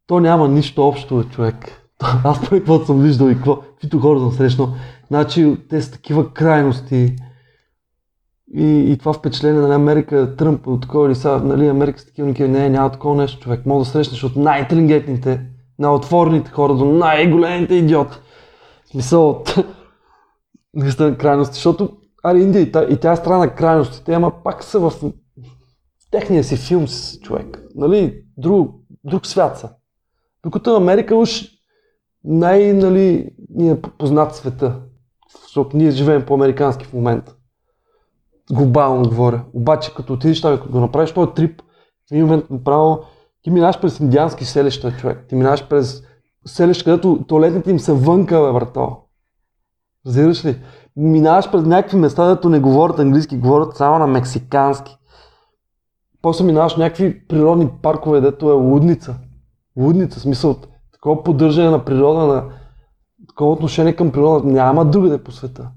то 0.06 0.20
няма 0.20 0.48
нищо 0.48 0.88
общо, 0.88 1.24
човек. 1.24 1.82
Аз 2.24 2.40
първи 2.40 2.58
какво 2.58 2.84
съм 2.84 3.02
виждал 3.02 3.28
и 3.28 3.34
какво, 3.34 3.60
каквито 3.60 4.00
хора 4.00 4.18
съм 4.18 4.32
срещнал. 4.32 4.68
Значи 5.08 5.56
те 5.68 5.82
са 5.82 5.90
такива 5.92 6.32
крайности. 6.32 7.16
И, 8.54 8.92
и 8.92 8.98
това 8.98 9.12
впечатление 9.12 9.60
на 9.60 9.74
Америка, 9.74 10.36
Тръмп, 10.36 10.66
от 10.66 10.82
такова 10.82 11.06
или 11.06 11.14
сега, 11.14 11.38
нали, 11.38 11.66
Америка 11.66 12.00
с 12.00 12.06
такива 12.06 12.28
никакви, 12.28 12.52
не, 12.52 12.68
няма 12.68 12.90
такова 12.90 13.16
нещо, 13.16 13.40
човек. 13.40 13.66
Може 13.66 13.86
да 13.86 13.92
срещнеш 13.92 14.24
от 14.24 14.36
най-интелигентните, 14.36 15.40
най-отворените 15.78 16.50
хора 16.50 16.74
до 16.74 16.84
най-големите 16.84 17.74
идиоти. 17.74 18.16
В 18.84 18.88
смисъл 18.90 19.30
от 19.30 19.54
наистина 20.74 21.18
крайности, 21.18 21.54
защото 21.54 21.90
Али 22.22 22.42
Индия 22.42 22.62
и, 22.62 22.96
тя 23.00 23.12
е 23.12 23.16
страна 23.16 23.38
на 23.38 23.54
крайностите, 23.54 24.12
ама 24.12 24.32
пак 24.44 24.64
са 24.64 24.78
в, 24.78 24.90
в 24.90 26.10
техния 26.10 26.44
си 26.44 26.56
филм 26.56 26.88
с 26.88 27.20
човек. 27.20 27.62
Нали, 27.74 28.22
друг, 28.36 28.74
друг 29.04 29.26
свят 29.26 29.58
са. 29.58 29.70
Докато 30.44 30.76
Америка 30.76 31.16
уж 31.16 31.44
най, 32.24 32.72
нали, 32.72 33.30
ни 33.50 33.70
е 33.70 33.80
познат 33.80 34.36
света. 34.36 34.80
Защото 35.42 35.76
ние 35.76 35.90
живеем 35.90 36.26
по-американски 36.26 36.84
в 36.84 36.92
момента. 36.92 37.34
Глобално 38.52 39.08
говоря. 39.08 39.44
Обаче, 39.52 39.94
като 39.94 40.12
отидеш 40.12 40.40
там, 40.40 40.56
като 40.56 40.70
го 40.70 40.80
направиш 40.80 41.12
този 41.12 41.30
трип, 41.36 41.62
в 42.08 42.12
един 42.12 42.24
момент 42.24 42.50
направо 42.50 43.04
ти 43.42 43.50
минаваш 43.50 43.80
през 43.80 44.00
индиански 44.00 44.44
селища, 44.44 44.96
човек. 45.00 45.24
Ти 45.28 45.34
минаваш 45.34 45.68
през 45.68 46.02
селища, 46.46 46.84
където 46.84 47.24
туалетните 47.28 47.70
им 47.70 47.78
са 47.78 47.94
вънка, 47.94 48.42
бе, 48.42 48.52
брато. 48.52 48.96
Разбираш 50.06 50.44
ли? 50.44 50.56
Минаваш 50.98 51.50
през 51.50 51.64
някакви 51.64 51.96
места, 51.96 52.34
дето 52.34 52.48
не 52.48 52.60
говорят 52.60 52.98
английски, 52.98 53.38
говорят 53.38 53.76
само 53.76 53.98
на 53.98 54.06
мексикански. 54.06 54.98
После 56.22 56.44
минаваш 56.44 56.76
някакви 56.76 57.26
природни 57.26 57.70
паркове, 57.82 58.20
дето 58.20 58.50
е 58.50 58.54
лудница. 58.54 59.16
Лудница, 59.76 60.20
смисъл, 60.20 60.56
такова 60.92 61.22
поддържане 61.22 61.70
на 61.70 61.84
природа, 61.84 62.26
на 62.26 62.44
такова 63.28 63.52
отношение 63.52 63.96
към 63.96 64.12
природа 64.12 64.48
няма 64.48 64.84
другаде 64.84 65.18
по 65.18 65.32
света. 65.32 65.70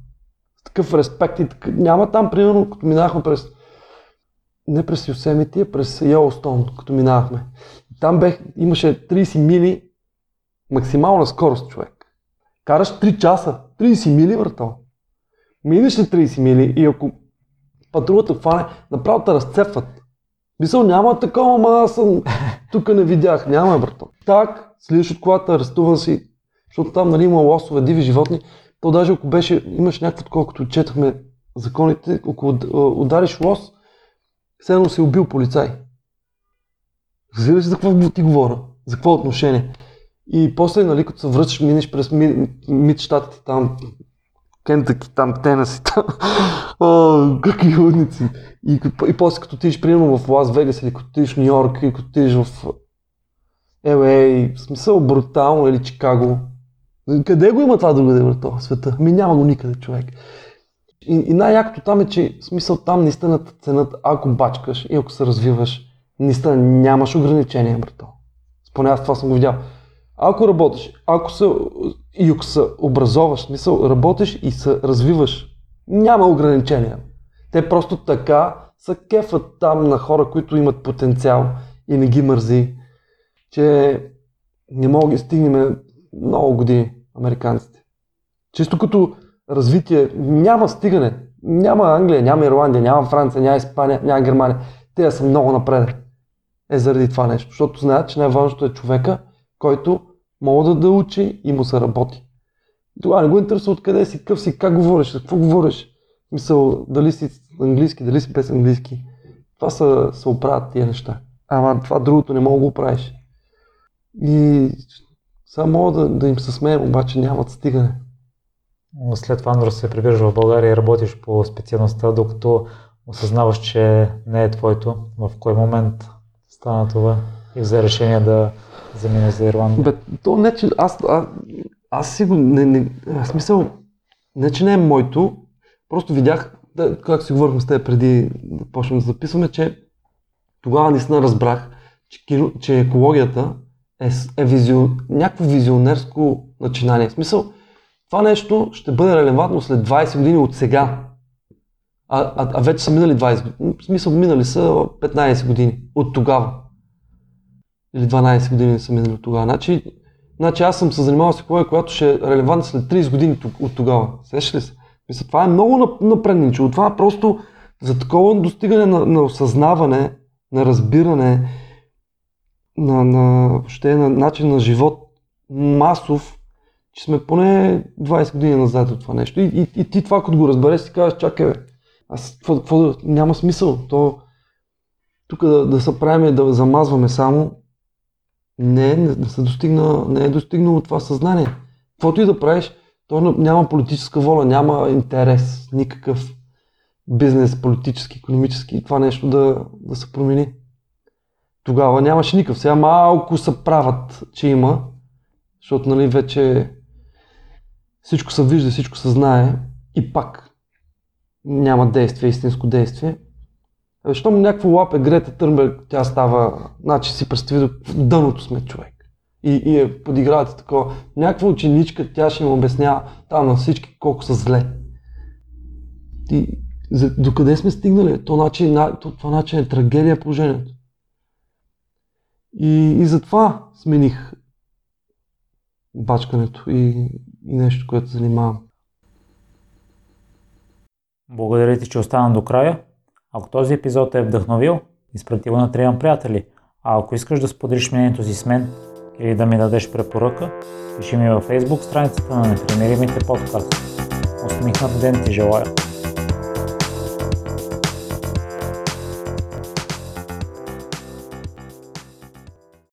С 0.59 0.63
такъв 0.63 0.93
респект 0.93 1.39
и 1.39 1.49
такъв... 1.49 1.73
няма 1.75 2.11
там, 2.11 2.29
примерно, 2.29 2.69
като 2.69 2.85
минахме 2.85 3.23
през 3.23 3.47
не 4.67 4.85
през 4.85 5.07
Йосемити, 5.07 5.61
а 5.61 5.71
през 5.71 6.01
Йелстон, 6.01 6.65
като 6.79 6.93
минавахме. 6.93 7.45
Там 7.99 8.19
бех, 8.19 8.39
имаше 8.55 9.07
30 9.07 9.37
мили 9.37 9.83
максимална 10.71 11.27
скорост, 11.27 11.69
човек. 11.69 12.05
Караш 12.65 12.87
3 12.87 13.17
часа, 13.17 13.59
30 13.79 14.15
мили, 14.15 14.35
въртал. 14.35 14.80
Минеш 15.63 15.99
ли 15.99 16.03
30 16.03 16.39
мили 16.39 16.73
и 16.77 16.85
ако 16.85 17.11
патрулата 17.91 18.33
хване, 18.35 18.65
направо 18.91 19.23
те 19.23 19.33
разцепват. 19.33 19.85
Мисъл, 20.59 20.83
няма 20.83 21.19
такова, 21.19 21.55
ама 21.55 21.69
аз 21.69 21.95
съм 21.95 22.23
тук 22.71 22.87
не 22.87 23.03
видях. 23.03 23.47
Няма, 23.47 23.79
брато. 23.79 24.09
Так, 24.25 24.71
слизаш 24.79 25.11
от 25.11 25.19
колата, 25.19 25.53
арестуван 25.53 25.97
си, 25.97 26.23
защото 26.69 26.91
там 26.91 27.09
нали, 27.09 27.23
има 27.23 27.41
лосове, 27.41 27.81
диви 27.81 28.01
животни. 28.01 28.39
То 28.81 28.91
даже 28.91 29.13
ако 29.13 29.27
беше, 29.27 29.63
имаш 29.65 29.99
някакво 29.99 30.23
такова, 30.23 30.47
като 30.47 30.65
четахме 30.65 31.15
законите, 31.55 32.21
ако 32.29 32.57
удариш 32.73 33.41
лос, 33.41 33.71
все 34.59 34.73
едно 34.73 34.89
си 34.89 35.01
убил 35.01 35.25
полицай. 35.25 35.71
Разбираш 37.37 37.65
за 37.65 37.75
какво 37.75 38.09
ти 38.09 38.21
говоря? 38.21 38.59
За 38.85 38.95
какво 38.95 39.13
отношение? 39.13 39.73
И 40.27 40.55
после, 40.55 40.83
нали, 40.83 41.05
като 41.05 41.19
се 41.19 41.27
връщаш, 41.27 41.59
минеш 41.59 41.91
през 41.91 42.11
мид 42.67 42.99
щатите 42.99 43.43
там, 43.45 43.77
Кентъки, 44.63 45.09
там, 45.09 45.33
Тенеси, 45.43 45.83
там. 45.83 46.03
О, 46.79 47.39
какви 47.41 47.77
лудници. 47.77 48.29
И, 48.67 48.79
и 49.07 49.13
после 49.17 49.41
като 49.41 49.55
отидеш, 49.55 49.81
примерно 49.81 50.17
в 50.17 50.29
Лас 50.29 50.51
Вегас 50.51 50.81
или 50.81 50.93
като 50.93 51.05
отидеш 51.09 51.33
в 51.33 51.37
Нью 51.37 51.45
Йорк 51.45 51.79
или 51.81 51.93
като 51.93 52.07
отидеш 52.07 52.33
в 52.33 52.65
LA, 53.85 54.55
в 54.55 54.61
смисъл 54.61 54.99
брутално 54.99 55.67
или 55.67 55.83
Чикаго. 55.83 56.37
Къде 57.25 57.51
го 57.51 57.61
има 57.61 57.77
това 57.77 57.93
другаде 57.93 58.21
в 58.21 58.39
това 58.41 58.59
света? 58.59 58.97
Ми 58.99 59.11
няма 59.11 59.35
го 59.35 59.45
никъде, 59.45 59.75
човек. 59.75 60.05
И, 61.07 61.15
и 61.15 61.33
най-якото 61.33 61.81
там 61.81 62.01
е, 62.01 62.05
че 62.05 62.37
в 62.41 62.45
смисъл 62.45 62.77
там 62.77 63.01
наистина 63.01 63.39
цената, 63.61 63.97
ако 64.03 64.29
бачкаш 64.29 64.87
и 64.89 64.95
ако 64.95 65.11
се 65.11 65.25
развиваш, 65.25 65.81
наистина 66.19 66.55
нямаш 66.55 67.15
ограничения, 67.15 67.77
брато. 67.77 68.07
Поне 68.73 68.89
аз 68.89 69.01
това 69.01 69.15
съм 69.15 69.29
го 69.29 69.35
видял. 69.35 69.55
Ако 70.17 70.47
работиш, 70.47 70.93
ако 71.07 71.31
се, 71.31 71.45
ако 72.19 72.45
се 72.45 72.61
образоваш, 72.77 73.41
смисъл, 73.41 73.89
работиш 73.89 74.39
и 74.43 74.51
се 74.51 74.81
развиваш, 74.83 75.47
няма 75.87 76.27
ограничения. 76.27 76.97
Те 77.51 77.69
просто 77.69 77.97
така 77.97 78.55
са 78.77 78.95
кефът 78.95 79.45
там 79.59 79.89
на 79.89 79.97
хора, 79.97 80.29
които 80.31 80.57
имат 80.57 80.83
потенциал 80.83 81.45
и 81.89 81.97
не 81.97 82.07
ги 82.07 82.21
мързи, 82.21 82.75
че 83.51 83.99
не 84.71 84.87
мога 84.87 85.11
да 85.11 85.17
стигнем 85.17 85.77
много 86.21 86.53
години, 86.55 86.91
американците. 87.17 87.83
Чисто 88.53 88.77
като 88.77 89.15
развитие 89.49 90.09
няма 90.15 90.69
стигане. 90.69 91.17
Няма 91.43 91.95
Англия, 91.95 92.21
няма 92.21 92.45
Ирландия, 92.45 92.81
няма 92.81 93.05
Франция, 93.05 93.41
няма 93.41 93.57
Испания, 93.57 94.01
няма 94.03 94.21
Германия. 94.21 94.59
Те 94.95 95.11
са 95.11 95.23
много 95.23 95.51
напред. 95.51 95.95
Е 96.71 96.79
заради 96.79 97.09
това 97.09 97.27
нещо. 97.27 97.49
Защото 97.49 97.79
знаят, 97.79 98.09
че 98.09 98.19
най-важното 98.19 98.65
е 98.65 98.73
човека, 98.73 99.17
който 99.59 100.01
мога 100.41 100.69
да, 100.69 100.75
да 100.75 100.89
учи 100.89 101.41
и 101.43 101.53
му 101.53 101.63
се 101.63 101.81
работи. 101.81 102.23
Това 103.01 103.21
не 103.21 103.27
го 103.27 103.39
интересува 103.39 103.73
откъде 103.73 104.05
си, 104.05 104.25
къв 104.25 104.41
си, 104.41 104.57
как 104.57 104.75
говориш, 104.75 105.11
какво 105.11 105.37
говориш. 105.37 105.87
Мисъл, 106.31 106.85
дали 106.89 107.11
си 107.11 107.29
английски, 107.61 108.03
дали 108.03 108.21
си 108.21 108.33
без 108.33 108.49
английски. 108.49 109.03
Това 109.59 109.69
са, 109.69 110.09
се 110.13 110.29
оправят 110.29 110.71
тия 110.71 110.85
неща. 110.85 111.19
Ама 111.47 111.79
това 111.83 111.99
другото 111.99 112.33
не 112.33 112.39
мога 112.39 112.59
да 112.59 112.65
го 112.65 112.73
правиш. 112.73 113.13
И 114.21 114.69
само 115.45 115.71
мога 115.71 115.99
да, 115.99 116.09
да 116.09 116.27
им 116.27 116.39
се 116.39 116.51
смеем, 116.51 116.81
обаче 116.81 117.19
нямат 117.19 117.49
стигане. 117.49 117.95
след 119.15 119.39
това 119.39 119.51
Андро 119.51 119.71
се 119.71 119.89
прибираш 119.89 120.19
в 120.19 120.33
България 120.33 120.71
и 120.71 120.77
работиш 120.77 121.21
по 121.21 121.45
специалността, 121.45 122.11
докато 122.11 122.67
осъзнаваш, 123.07 123.59
че 123.59 124.09
не 124.27 124.43
е 124.43 124.51
твоето. 124.51 124.95
В 125.17 125.31
кой 125.39 125.53
момент 125.53 126.09
стана 126.47 126.87
това 126.87 127.17
и 127.55 127.61
взе 127.61 127.83
решение 127.83 128.19
да 128.19 128.51
заминеш 128.97 129.33
за 129.33 129.45
Ирландия? 129.45 129.83
Бе, 129.83 129.93
то 130.23 130.37
не, 130.37 130.55
че 130.55 130.69
аз, 130.77 130.97
аз, 131.09 131.25
аз 131.91 132.15
си 132.15 132.25
го, 132.25 132.35
не, 132.35 132.65
не, 132.65 132.87
в 133.07 133.25
смисъл, 133.25 133.71
не, 134.35 134.51
че 134.51 134.65
не 134.65 134.73
е 134.73 134.77
моето, 134.77 135.37
просто 135.89 136.13
видях, 136.13 136.55
да, 136.75 137.01
как 137.01 137.23
си 137.23 137.33
говорихме 137.33 137.61
с 137.61 137.65
теб 137.65 137.85
преди 137.85 138.29
да 138.43 138.65
почнем 138.71 138.99
да 138.99 139.05
записваме, 139.05 139.47
че 139.47 139.77
тогава 140.61 140.91
наистина 140.91 141.21
разбрах, 141.21 141.69
че, 142.09 142.25
кино, 142.25 142.51
че 142.59 142.79
екологията 142.79 143.53
е, 144.01 144.09
е 144.37 144.45
визио, 144.45 144.89
някакво 145.09 145.45
визионерско 145.45 146.45
начинание. 146.59 147.09
В 147.09 147.11
смисъл, 147.11 147.53
това 148.09 148.21
нещо 148.21 148.69
ще 148.73 148.91
бъде 148.91 149.15
релевантно 149.15 149.61
след 149.61 149.87
20 149.87 150.17
години 150.17 150.37
от 150.37 150.55
сега. 150.55 151.05
А, 152.07 152.19
а, 152.21 152.51
а 152.53 152.61
вече 152.61 152.83
са 152.83 152.91
минали 152.91 153.15
20 153.15 153.43
години. 153.43 153.75
В 153.81 153.85
смисъл, 153.85 154.13
минали 154.13 154.45
са 154.45 154.59
15 154.59 155.47
години 155.47 155.79
от 155.95 156.13
тогава. 156.13 156.60
Или 157.95 158.07
12 158.07 158.49
години 158.49 158.79
са 158.79 158.93
минали 158.93 159.13
от 159.13 159.21
тогава. 159.21 159.43
Значи, 159.43 159.83
значи 160.39 160.63
аз 160.63 160.79
съм 160.79 160.91
се 160.91 161.01
занимавал 161.01 161.33
с 161.33 161.39
екология, 161.41 161.69
която 161.69 161.93
ще 161.93 162.13
е 162.13 162.19
релевантна 162.19 162.63
след 162.63 162.83
30 162.83 163.11
години 163.11 163.37
от 163.59 163.75
тогава. 163.75 164.09
Сещаш 164.23 164.55
ли 164.55 164.61
се? 164.61 164.73
Мисля, 165.09 165.27
това 165.27 165.43
е 165.43 165.47
много 165.47 165.97
напредничево. 166.01 166.71
Това 166.71 166.87
е 166.87 166.95
просто 166.95 167.39
за 167.81 167.99
такова 167.99 168.41
достигане 168.41 168.85
на, 168.85 169.05
на 169.05 169.21
осъзнаване, 169.21 170.13
на 170.51 170.65
разбиране, 170.65 171.49
на, 172.77 173.03
на, 173.03 173.49
въобще, 173.49 173.95
на 173.95 174.09
начин 174.09 174.49
на 174.49 174.59
живот 174.59 174.99
масов, 175.49 176.37
че 176.93 177.03
сме 177.03 177.25
поне 177.25 177.83
20 178.01 178.33
години 178.33 178.55
назад 178.55 178.91
от 178.91 178.99
това 178.99 179.13
нещо. 179.13 179.39
И, 179.39 179.43
и, 179.43 179.81
и 179.81 179.89
ти 179.89 180.03
това, 180.03 180.23
като 180.23 180.37
го 180.37 180.47
разбереш, 180.47 180.81
си 180.81 180.93
казваш, 180.93 181.19
чакай, 181.19 181.45
бе, 181.45 181.53
аз 182.09 182.37
какво, 182.37 182.55
какво, 182.55 182.93
няма 183.03 183.35
смисъл. 183.35 183.77
То, 183.89 184.17
тук 185.27 185.45
да, 185.45 185.65
да 185.65 185.81
се 185.81 185.99
правим, 185.99 186.35
да 186.35 186.53
замазваме 186.53 187.09
само, 187.09 187.51
не, 188.61 188.95
не, 188.95 189.29
се 189.29 189.41
достигна, 189.41 190.05
не 190.07 190.25
е 190.25 190.29
достигнало 190.29 190.81
това 190.81 190.99
съзнание. 190.99 191.47
Каквото 191.91 192.21
и 192.21 192.25
да 192.25 192.39
правиш, 192.39 192.71
то 193.07 193.21
няма 193.21 193.69
политическа 193.69 194.19
воля, 194.19 194.45
няма 194.45 194.89
интерес, 194.89 195.69
никакъв 195.73 196.33
бизнес, 197.07 197.61
политически, 197.61 198.17
економически, 198.17 198.83
това 198.83 198.99
нещо 198.99 199.29
да, 199.29 199.65
да 199.73 199.95
се 199.95 200.11
промени. 200.11 200.53
Тогава 201.63 202.01
нямаше 202.01 202.37
никакъв. 202.37 202.59
Сега 202.59 202.75
малко 202.75 203.37
се 203.37 203.63
правят, 203.63 204.23
че 204.33 204.47
има, 204.47 204.83
защото 205.61 205.89
нали, 205.89 206.07
вече 206.07 206.71
всичко 208.01 208.31
се 208.31 208.43
вижда, 208.43 208.69
всичко 208.69 208.97
се 208.97 209.09
знае 209.09 209.55
и 209.95 210.13
пак 210.13 210.49
няма 211.45 211.91
действие, 211.91 212.29
истинско 212.29 212.67
действие. 212.67 213.17
Щом 214.13 214.41
някакво 214.41 214.69
лапе 214.69 214.99
Грета 214.99 215.37
Търнберг, 215.37 215.81
тя 215.89 216.03
става, 216.03 216.69
значи 216.83 217.11
си 217.11 217.29
представи 217.29 217.69
дъното 217.95 218.41
сме 218.41 218.65
човек. 218.65 218.93
И, 219.43 219.51
и 219.51 219.79
е 219.79 220.03
подигравате 220.03 220.55
такова. 220.55 220.93
Някаква 221.17 221.47
ученичка, 221.47 222.13
тя 222.13 222.29
ще 222.29 222.43
им 222.43 222.51
обяснява 222.51 223.03
там 223.29 223.47
на 223.47 223.55
всички 223.55 223.97
колко 223.99 224.23
са 224.23 224.33
зле. 224.33 224.73
И 226.31 226.59
за, 226.91 227.15
докъде 227.15 227.57
сме 227.57 227.71
стигнали? 227.71 228.25
То 228.25 228.37
начин, 228.37 228.77
то, 229.01 229.15
това 229.17 229.29
начин 229.29 229.59
е 229.59 229.67
трагедия 229.67 230.19
положението. 230.19 230.71
И, 232.53 232.97
и 233.01 233.05
затова 233.05 233.65
смених 233.73 234.33
бачкането 235.95 236.69
и, 236.69 237.09
и 237.47 237.55
нещо, 237.55 237.87
което 237.87 238.07
занимавам. 238.07 238.63
Благодаря 241.29 241.79
ти, 241.79 241.89
че 241.89 241.99
остана 241.99 242.33
до 242.33 242.43
края. 242.43 242.83
Ако 243.33 243.49
този 243.49 243.73
епизод 243.73 244.15
е 244.15 244.21
вдъхновил, 244.21 244.79
изпрати 245.13 245.49
го 245.49 245.57
на 245.57 245.71
трима 245.71 245.99
приятели. 245.99 246.45
А 246.83 246.99
ако 246.99 247.15
искаш 247.15 247.39
да 247.39 247.47
споделиш 247.47 247.91
мнението 247.91 248.23
си 248.23 248.33
с 248.33 248.45
мен 248.45 248.69
или 249.19 249.35
да 249.35 249.45
ми 249.45 249.57
дадеш 249.57 249.91
препоръка, 249.91 250.51
пиши 250.97 251.17
ми 251.17 251.29
във 251.29 251.47
Facebook 251.49 251.81
страницата 251.81 252.35
на 252.35 252.47
Непримиримите 252.47 253.25
подкасти. 253.27 253.77
Усмихнат 254.45 255.01
ден 255.01 255.23
ти 255.25 255.31
желая! 255.31 255.65